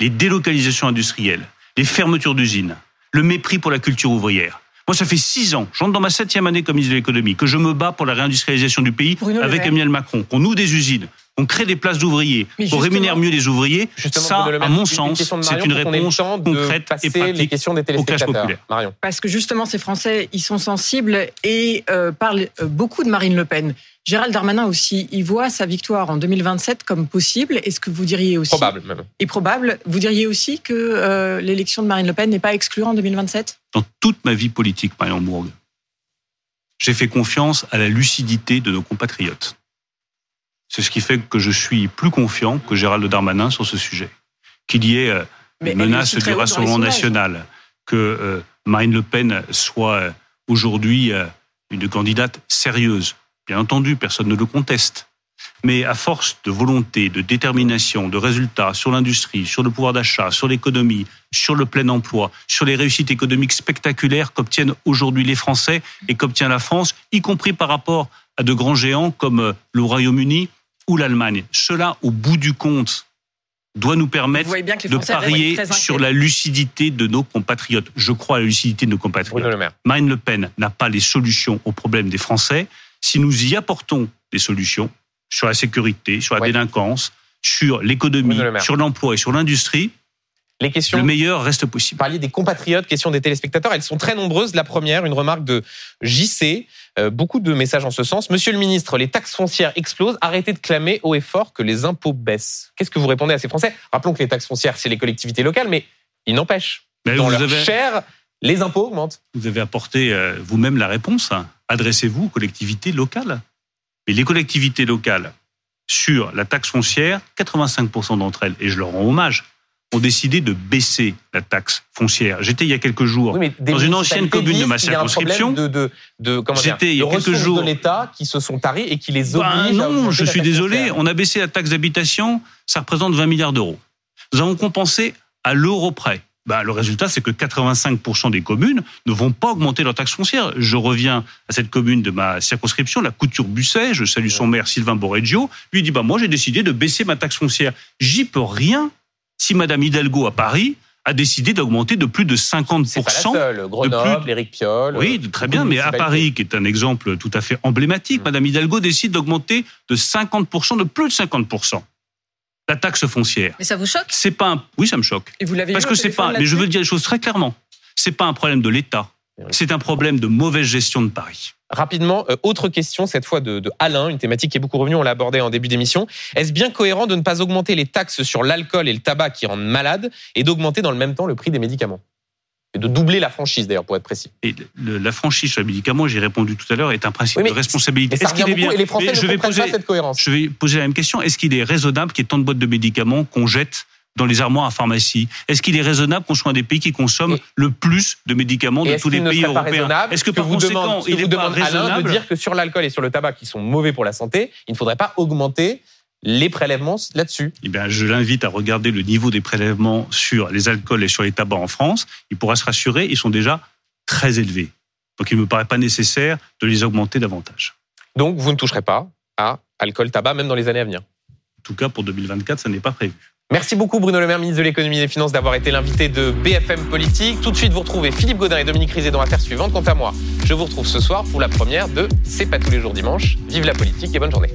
les 0.00 0.08
délocalisations 0.08 0.88
industrielles, 0.88 1.46
les 1.76 1.84
fermetures 1.84 2.34
d'usines, 2.34 2.76
le 3.12 3.22
mépris 3.22 3.58
pour 3.58 3.70
la 3.70 3.78
culture 3.78 4.10
ouvrière. 4.10 4.60
Moi, 4.88 4.94
ça 4.94 5.04
fait 5.04 5.18
six 5.18 5.54
ans, 5.54 5.68
j'entre 5.72 5.92
dans 5.92 6.00
ma 6.00 6.10
septième 6.10 6.46
année 6.46 6.62
comme 6.62 6.76
ministre 6.76 6.92
de 6.92 6.96
l'économie, 6.96 7.36
que 7.36 7.46
je 7.46 7.56
me 7.56 7.72
bats 7.72 7.92
pour 7.92 8.06
la 8.06 8.14
réindustrialisation 8.14 8.82
du 8.82 8.92
pays 8.92 9.16
Bruno 9.16 9.40
avec. 9.42 9.62
Emmanuel 9.62 9.90
Macron, 9.90 10.24
qu'on 10.24 10.42
ouvre 10.44 10.56
des 10.56 10.74
usines, 10.74 11.06
qu'on 11.36 11.46
crée 11.46 11.64
des 11.64 11.76
places 11.76 11.98
d'ouvriers, 11.98 12.46
justement- 12.58 12.80
rémunère 12.82 13.16
mieux 13.16 13.30
les 13.30 13.48
ouvriers. 13.48 13.88
Ça, 14.12 14.46
Le 14.50 14.62
à 14.62 14.68
mon 14.68 14.84
sens, 14.84 15.22
c'est 15.22 15.64
une 15.64 15.72
réponse 15.72 16.18
concrète 16.18 16.90
et 17.02 17.08
les 17.08 17.10
pratique 17.20 17.50
questions 17.50 17.72
des 17.74 17.80
aux 17.80 17.84
classes 17.84 17.96
téléspectateurs. 18.04 18.26
populaires. 18.42 18.58
Marion. 18.68 18.94
Parce 19.00 19.20
que 19.20 19.28
justement, 19.28 19.64
ces 19.64 19.78
Français, 19.78 20.28
ils 20.32 20.42
sont 20.42 20.58
sensibles 20.58 21.28
et 21.42 21.84
euh, 21.88 22.12
parlent 22.12 22.48
euh, 22.60 22.66
beaucoup 22.66 23.02
de 23.02 23.08
Marine 23.08 23.34
Le 23.34 23.46
Pen. 23.46 23.74
Gérald 24.04 24.32
Darmanin 24.34 24.66
aussi, 24.66 25.08
il 25.12 25.24
voit 25.24 25.48
sa 25.48 25.64
victoire 25.64 26.10
en 26.10 26.16
2027 26.18 26.82
comme 26.82 27.06
possible. 27.06 27.60
Est-ce 27.64 27.80
que 27.80 27.88
vous 27.90 28.04
diriez 28.04 28.36
aussi 28.36 28.50
Probable 28.50 28.82
même. 28.86 29.02
et 29.18 29.26
probable 29.26 29.78
Vous 29.86 30.00
diriez 30.00 30.26
aussi 30.26 30.58
que 30.60 30.74
euh, 30.74 31.40
l'élection 31.40 31.82
de 31.82 31.86
Marine 31.86 32.06
Le 32.08 32.12
Pen 32.12 32.28
n'est 32.28 32.40
pas 32.40 32.52
exclue 32.52 32.82
en 32.82 32.92
2027 32.94 33.58
Dans 33.74 33.84
toute 34.00 34.22
ma 34.24 34.34
vie 34.34 34.48
politique, 34.50 34.92
Marion 35.00 35.20
Bourg, 35.20 35.46
j'ai 36.78 36.92
fait 36.94 37.08
confiance 37.08 37.64
à 37.70 37.78
la 37.78 37.88
lucidité 37.88 38.60
de 38.60 38.70
nos 38.72 38.82
compatriotes. 38.82 39.56
C'est 40.74 40.80
ce 40.80 40.90
qui 40.90 41.02
fait 41.02 41.18
que 41.18 41.38
je 41.38 41.50
suis 41.50 41.86
plus 41.86 42.10
confiant 42.10 42.58
que 42.58 42.74
Gérald 42.74 43.04
Darmanin 43.04 43.50
sur 43.50 43.66
ce 43.66 43.76
sujet. 43.76 44.08
Qu'il 44.66 44.86
y 44.86 44.96
ait 44.96 45.10
euh, 45.10 45.22
une 45.60 45.76
menace 45.76 46.14
du 46.14 46.32
Rassemblement 46.32 46.78
national, 46.78 47.44
que 47.84 47.96
euh, 47.96 48.40
Marine 48.64 48.94
Le 48.94 49.02
Pen 49.02 49.42
soit 49.50 49.96
euh, 49.96 50.10
aujourd'hui 50.48 51.12
une 51.70 51.88
candidate 51.90 52.40
sérieuse. 52.48 53.16
Bien 53.46 53.58
entendu, 53.58 53.96
personne 53.96 54.28
ne 54.28 54.34
le 54.34 54.46
conteste. 54.46 55.08
Mais 55.62 55.84
à 55.84 55.92
force 55.92 56.38
de 56.44 56.50
volonté, 56.50 57.10
de 57.10 57.20
détermination, 57.20 58.08
de 58.08 58.16
résultats 58.16 58.72
sur 58.72 58.90
l'industrie, 58.92 59.44
sur 59.44 59.62
le 59.62 59.70
pouvoir 59.70 59.92
d'achat, 59.92 60.30
sur 60.30 60.48
l'économie, 60.48 61.06
sur 61.34 61.54
le 61.54 61.66
plein 61.66 61.88
emploi, 61.90 62.30
sur 62.46 62.64
les 62.64 62.76
réussites 62.76 63.10
économiques 63.10 63.52
spectaculaires 63.52 64.32
qu'obtiennent 64.32 64.74
aujourd'hui 64.86 65.24
les 65.24 65.34
Français 65.34 65.82
et 66.08 66.14
qu'obtient 66.14 66.48
la 66.48 66.58
France, 66.58 66.94
y 67.10 67.20
compris 67.20 67.52
par 67.52 67.68
rapport 67.68 68.08
à 68.38 68.42
de 68.42 68.54
grands 68.54 68.74
géants 68.74 69.10
comme 69.10 69.54
le 69.72 69.82
Royaume-Uni 69.82 70.48
ou 70.92 70.96
l'Allemagne. 70.96 71.44
Cela, 71.52 71.96
au 72.02 72.10
bout 72.10 72.36
du 72.36 72.52
compte, 72.52 73.06
doit 73.74 73.96
nous 73.96 74.06
permettre 74.06 74.50
de 74.50 74.96
parier 74.98 75.56
sur 75.72 75.98
la 75.98 76.12
lucidité 76.12 76.90
de 76.90 77.06
nos 77.06 77.22
compatriotes. 77.22 77.88
Je 77.96 78.12
crois 78.12 78.36
à 78.36 78.40
la 78.40 78.46
lucidité 78.46 78.84
de 78.84 78.90
nos 78.90 78.98
compatriotes. 78.98 79.72
Marine 79.84 80.08
Le 80.08 80.18
Pen 80.18 80.50
n'a 80.58 80.68
pas 80.70 80.90
les 80.90 81.00
solutions 81.00 81.58
aux 81.64 81.72
problèmes 81.72 82.10
des 82.10 82.18
Français. 82.18 82.66
Si 83.00 83.18
nous 83.18 83.44
y 83.44 83.56
apportons 83.56 84.08
des 84.30 84.38
solutions 84.38 84.90
sur 85.30 85.46
la 85.46 85.54
sécurité, 85.54 86.20
sur 86.20 86.34
la 86.34 86.42
délinquance, 86.42 87.12
sur 87.40 87.82
l'économie, 87.82 88.38
sur 88.60 88.76
l'emploi 88.76 89.14
et 89.14 89.16
sur 89.16 89.32
l'industrie, 89.32 89.90
les 90.62 90.70
questions. 90.70 90.98
Le 90.98 91.04
meilleur 91.04 91.42
reste 91.42 91.66
possible. 91.66 91.98
Parliez 91.98 92.18
des 92.18 92.28
compatriotes, 92.28 92.86
questions 92.86 93.10
des 93.10 93.20
téléspectateurs. 93.20 93.72
Elles 93.74 93.82
sont 93.82 93.96
très 93.96 94.14
nombreuses. 94.14 94.54
La 94.54 94.64
première, 94.64 95.04
une 95.04 95.12
remarque 95.12 95.44
de 95.44 95.62
JC. 96.02 96.66
Euh, 96.98 97.08
beaucoup 97.08 97.40
de 97.40 97.54
messages 97.54 97.84
en 97.84 97.90
ce 97.90 98.04
sens. 98.04 98.28
Monsieur 98.28 98.52
le 98.52 98.58
ministre, 98.58 98.98
les 98.98 99.08
taxes 99.08 99.34
foncières 99.34 99.72
explosent. 99.76 100.18
Arrêtez 100.20 100.52
de 100.52 100.58
clamer 100.58 101.00
haut 101.02 101.14
et 101.14 101.20
fort 101.20 101.52
que 101.52 101.62
les 101.62 101.84
impôts 101.84 102.12
baissent. 102.12 102.72
Qu'est-ce 102.76 102.90
que 102.90 102.98
vous 102.98 103.06
répondez 103.06 103.32
à 103.32 103.38
ces 103.38 103.48
Français? 103.48 103.74
Rappelons 103.90 104.12
que 104.12 104.18
les 104.18 104.28
taxes 104.28 104.46
foncières, 104.46 104.76
c'est 104.76 104.90
les 104.90 104.98
collectivités 104.98 105.42
locales, 105.42 105.68
mais 105.68 105.86
il 106.26 106.34
n'empêche. 106.34 106.86
Dans 107.06 107.30
leur 107.30 107.48
chair, 107.48 108.02
les 108.42 108.60
impôts 108.60 108.86
augmentent. 108.86 109.22
Vous 109.34 109.46
avez 109.46 109.60
apporté 109.60 110.12
euh, 110.12 110.36
vous-même 110.40 110.76
la 110.76 110.86
réponse. 110.86 111.30
Adressez-vous 111.68 112.26
aux 112.26 112.28
collectivités 112.28 112.92
locales. 112.92 113.40
Mais 114.06 114.12
les 114.12 114.24
collectivités 114.24 114.84
locales, 114.84 115.32
sur 115.86 116.32
la 116.32 116.44
taxe 116.44 116.68
foncière, 116.68 117.20
85% 117.38 118.18
d'entre 118.18 118.42
elles, 118.44 118.54
et 118.60 118.68
je 118.68 118.78
leur 118.78 118.88
rends 118.88 119.06
hommage, 119.06 119.44
ont 119.92 119.98
décidé 119.98 120.40
de 120.40 120.52
baisser 120.52 121.14
la 121.34 121.42
taxe 121.42 121.84
foncière. 121.92 122.42
J'étais 122.42 122.64
il 122.64 122.70
y 122.70 122.74
a 122.74 122.78
quelques 122.78 123.04
jours 123.04 123.38
dans 123.60 123.78
une 123.78 123.94
ancienne 123.94 124.28
commune 124.28 124.60
de 124.60 124.64
ma 124.64 124.78
circonscription. 124.78 125.52
De, 125.52 125.68
de, 125.68 125.90
de 126.18 126.42
J'étais 126.62 126.92
il 126.92 126.96
y 126.96 127.02
a 127.02 127.06
quelques 127.06 127.34
jours 127.34 127.58
de 127.58 127.66
l'État 127.66 128.10
qui 128.16 128.24
se 128.26 128.40
sont 128.40 128.58
taris 128.58 128.82
et 128.88 128.98
qui 128.98 129.12
les 129.12 129.32
ben 129.32 129.66
obligent. 129.66 129.76
non, 129.76 130.10
je 130.10 130.24
suis 130.24 130.40
désolé. 130.40 130.90
On 130.96 131.06
a 131.06 131.14
baissé 131.14 131.38
la 131.38 131.48
taxe 131.48 131.70
d'habitation. 131.70 132.40
Ça 132.66 132.80
représente 132.80 133.14
20 133.14 133.26
milliards 133.26 133.52
d'euros. 133.52 133.78
Nous 134.32 134.40
avons 134.40 134.56
compensé 134.56 135.14
à 135.44 135.54
l'euro 135.54 135.92
près. 135.92 136.22
Ben, 136.44 136.64
le 136.64 136.72
résultat, 136.72 137.08
c'est 137.08 137.20
que 137.20 137.30
85% 137.30 138.32
des 138.32 138.40
communes 138.40 138.82
ne 139.06 139.12
vont 139.12 139.30
pas 139.30 139.52
augmenter 139.52 139.84
leur 139.84 139.94
taxe 139.94 140.12
foncière. 140.12 140.52
Je 140.56 140.76
reviens 140.76 141.24
à 141.48 141.52
cette 141.52 141.70
commune 141.70 142.02
de 142.02 142.10
ma 142.10 142.40
circonscription, 142.40 143.00
la 143.00 143.12
Couture-Busset. 143.12 143.94
Je 143.94 144.04
salue 144.04 144.28
son 144.28 144.48
maire 144.48 144.66
Sylvain 144.66 144.96
Borreggio. 144.96 145.48
Lui 145.72 145.82
dit, 145.82 145.92
bah, 145.92 146.02
moi, 146.02 146.18
j'ai 146.18 146.26
décidé 146.26 146.64
de 146.64 146.72
baisser 146.72 147.04
ma 147.04 147.14
taxe 147.14 147.36
foncière. 147.36 147.72
J'y 148.00 148.24
peux 148.24 148.42
rien 148.42 148.90
si 149.38 149.54
Madame 149.54 149.82
Hidalgo 149.82 150.26
à 150.26 150.30
Paris 150.32 150.76
a 151.04 151.12
décidé 151.12 151.52
d'augmenter 151.52 151.96
de 151.96 152.06
plus 152.06 152.24
de 152.24 152.36
50%. 152.36 152.84
C'est 152.84 153.02
pas 153.02 153.12
la 153.12 153.20
seule. 153.20 153.68
Grenoble, 153.68 154.30
Éric 154.30 154.52
Piolle. 154.52 154.96
Oui, 154.96 155.20
très 155.32 155.48
bien. 155.48 155.64
Mais 155.64 155.80
à 155.80 155.90
Paris, 155.90 156.32
qui 156.32 156.42
est 156.42 156.54
un 156.54 156.64
exemple 156.64 157.16
tout 157.16 157.30
à 157.34 157.40
fait 157.40 157.58
emblématique, 157.64 158.20
mmh. 158.20 158.24
Madame 158.24 158.46
Hidalgo 158.46 158.80
décide 158.80 159.12
d'augmenter 159.12 159.64
de 159.88 159.96
50%, 159.96 160.78
de 160.78 160.84
plus 160.84 161.08
de 161.08 161.12
50%. 161.12 161.82
La 162.68 162.76
taxe 162.76 163.04
foncière. 163.06 163.54
Mais 163.58 163.64
ça 163.64 163.76
vous 163.76 163.86
choque? 163.86 164.06
C'est 164.08 164.30
pas 164.30 164.50
un... 164.50 164.64
Oui, 164.78 164.86
ça 164.86 164.96
me 164.96 165.02
choque. 165.02 165.32
Et 165.40 165.44
vous 165.44 165.54
l'avez 165.54 165.72
Parce 165.72 165.86
que 165.86 165.96
c'est 165.96 166.10
pas. 166.10 166.32
Mais 166.38 166.46
je 166.46 166.54
veux 166.56 166.68
dire 166.68 166.80
les 166.80 166.86
choses 166.86 167.02
très 167.02 167.18
clairement. 167.18 167.54
C'est 167.96 168.12
pas 168.12 168.24
un 168.24 168.32
problème 168.32 168.62
de 168.62 168.68
l'État. 168.68 169.10
C'est 169.50 169.72
un 169.72 169.78
problème 169.78 170.20
de 170.20 170.26
mauvaise 170.26 170.66
gestion 170.66 171.02
de 171.02 171.08
Paris. 171.08 171.52
Rapidement, 171.70 172.26
euh, 172.28 172.36
autre 172.42 172.68
question, 172.68 173.06
cette 173.06 173.24
fois 173.24 173.40
de, 173.40 173.62
Alain, 173.78 174.08
une 174.08 174.18
thématique 174.18 174.52
qui 174.52 174.58
est 174.58 174.60
beaucoup 174.60 174.78
revenue, 174.78 174.94
on 174.94 175.02
l'a 175.02 175.12
abordée 175.12 175.40
en 175.40 175.48
début 175.48 175.68
d'émission. 175.68 176.06
Est-ce 176.36 176.52
bien 176.52 176.70
cohérent 176.70 177.06
de 177.06 177.14
ne 177.16 177.22
pas 177.22 177.40
augmenter 177.40 177.74
les 177.74 177.86
taxes 177.86 178.22
sur 178.22 178.42
l'alcool 178.42 178.88
et 178.88 178.92
le 178.92 178.98
tabac 178.98 179.30
qui 179.30 179.46
rendent 179.46 179.64
malades 179.64 180.10
et 180.34 180.44
d'augmenter 180.44 180.82
dans 180.82 180.90
le 180.90 180.98
même 180.98 181.14
temps 181.14 181.26
le 181.26 181.34
prix 181.34 181.50
des 181.50 181.58
médicaments? 181.58 182.00
Et 182.74 182.78
de 182.78 182.88
doubler 182.88 183.20
la 183.20 183.28
franchise 183.28 183.66
d'ailleurs 183.66 183.84
pour 183.84 183.96
être 183.96 184.02
précis. 184.02 184.30
Et 184.42 184.54
la 184.82 185.12
franchise 185.12 185.52
sur 185.52 185.60
les 185.60 185.66
médicaments, 185.66 186.08
j'ai 186.08 186.20
répondu 186.20 186.56
tout 186.56 186.70
à 186.72 186.76
l'heure, 186.76 186.92
est 186.92 187.04
un 187.04 187.12
principe 187.12 187.42
de 187.42 187.52
responsabilité. 187.52 188.16
Est-ce 188.22 188.32
qu'il 188.34 188.48
est 188.48 188.54
bien 188.54 188.70
et 188.70 188.76
les 188.78 188.86
Français 188.86 189.14
je 189.14 189.26
vais 189.26 189.36
poser, 189.36 189.62
cette 189.70 189.84
cohérence. 189.84 190.20
Je 190.20 190.30
vais 190.30 190.48
poser 190.48 190.78
la 190.78 190.84
même 190.84 190.94
question. 190.94 191.20
Est-ce 191.20 191.36
qu'il 191.36 191.54
est 191.54 191.64
raisonnable 191.64 192.12
qu'il 192.12 192.22
y 192.22 192.26
ait 192.26 192.28
tant 192.28 192.38
de 192.38 192.44
boîtes 192.44 192.58
de 192.58 192.66
médicaments 192.66 193.24
qu'on 193.24 193.46
jette 193.46 193.86
dans 194.16 194.26
les 194.26 194.40
armoires 194.40 194.66
à 194.66 194.70
pharmacie 194.70 195.28
Est-ce 195.48 195.62
qu'il 195.62 195.76
est 195.76 195.82
raisonnable 195.82 196.26
qu'on 196.26 196.34
soit 196.34 196.50
un 196.50 196.54
des 196.54 196.62
pays 196.62 196.80
qui 196.80 196.92
consomme 196.92 197.38
le 197.56 197.70
plus 197.70 198.18
de 198.26 198.34
médicaments 198.34 198.84
de 198.84 198.96
tous 199.00 199.08
les 199.08 199.20
pays 199.20 199.44
européens 199.44 199.88
Est-ce 200.10 200.24
que, 200.24 200.30
par 200.30 200.44
vous 200.44 200.54
conséquent, 200.54 201.02
il 201.06 201.20
est 201.20 201.28
pas 201.28 201.48
raisonnable 201.48 202.04
de 202.04 202.10
dire 202.10 202.26
que 202.26 202.36
sur 202.36 202.54
l'alcool 202.54 202.84
et 202.84 202.90
sur 202.90 203.02
le 203.02 203.10
tabac, 203.10 203.32
qui 203.32 203.46
sont 203.46 203.60
mauvais 203.60 203.92
pour 203.92 204.04
la 204.04 204.12
santé, 204.12 204.50
il 204.68 204.72
ne 204.72 204.76
faudrait 204.76 204.96
pas 204.96 205.14
augmenter 205.16 205.82
les 206.22 206.50
prélèvements 206.50 206.96
là-dessus? 207.14 207.52
Eh 207.62 207.68
bien, 207.68 207.88
je 207.88 208.06
l'invite 208.06 208.44
à 208.44 208.48
regarder 208.48 208.90
le 208.90 209.02
niveau 209.02 209.30
des 209.30 209.40
prélèvements 209.40 210.06
sur 210.10 210.50
les 210.50 210.68
alcools 210.68 211.02
et 211.02 211.08
sur 211.08 211.22
les 211.22 211.32
tabacs 211.32 211.58
en 211.58 211.66
France. 211.66 212.06
Il 212.30 212.36
pourra 212.36 212.54
se 212.54 212.64
rassurer, 212.64 213.06
ils 213.06 213.16
sont 213.16 213.30
déjà 213.30 213.60
très 214.06 214.38
élevés. 214.38 214.70
Donc, 215.18 215.30
il 215.30 215.36
ne 215.36 215.42
me 215.42 215.46
paraît 215.46 215.64
pas 215.64 215.78
nécessaire 215.78 216.38
de 216.60 216.66
les 216.66 216.84
augmenter 216.84 217.18
davantage. 217.18 217.74
Donc, 218.16 218.36
vous 218.36 218.52
ne 218.52 218.56
toucherez 218.56 218.82
pas 218.82 219.08
à 219.36 219.58
alcool, 219.78 220.10
tabac, 220.10 220.34
même 220.34 220.48
dans 220.48 220.54
les 220.54 220.68
années 220.68 220.80
à 220.80 220.84
venir? 220.84 221.00
En 221.00 221.62
tout 221.64 221.74
cas, 221.74 221.88
pour 221.88 222.04
2024, 222.04 222.60
ça 222.60 222.68
n'est 222.68 222.80
pas 222.80 222.92
prévu. 222.92 223.14
Merci 223.52 223.76
beaucoup 223.76 224.00
Bruno 224.00 224.18
Le 224.18 224.26
Maire, 224.26 224.38
ministre 224.38 224.60
de 224.60 224.62
l'économie 224.62 224.96
et 224.96 225.02
des 225.02 225.08
finances, 225.08 225.30
d'avoir 225.30 225.54
été 225.54 225.70
l'invité 225.70 226.08
de 226.08 226.30
BFM 226.30 226.86
Politique. 226.86 227.38
Tout 227.42 227.50
de 227.50 227.56
suite, 227.56 227.70
vous 227.70 227.80
retrouvez 227.80 228.10
Philippe 228.10 228.38
Godin 228.38 228.56
et 228.56 228.64
Dominique 228.64 228.92
Rizet 228.92 229.10
dans 229.10 229.20
l'affaire 229.20 229.42
suivante. 229.42 229.74
Quant 229.74 229.82
à 229.82 229.92
moi, 229.92 230.14
je 230.42 230.54
vous 230.54 230.64
retrouve 230.64 230.86
ce 230.86 231.00
soir 231.00 231.22
pour 231.30 231.38
la 231.38 231.50
première 231.50 231.86
de 231.86 232.08
C'est 232.24 232.46
pas 232.46 232.58
tous 232.58 232.70
les 232.70 232.80
jours 232.80 232.94
dimanche. 232.94 233.36
Vive 233.50 233.66
la 233.66 233.74
politique 233.74 234.14
et 234.14 234.18
bonne 234.18 234.30
journée. 234.30 234.48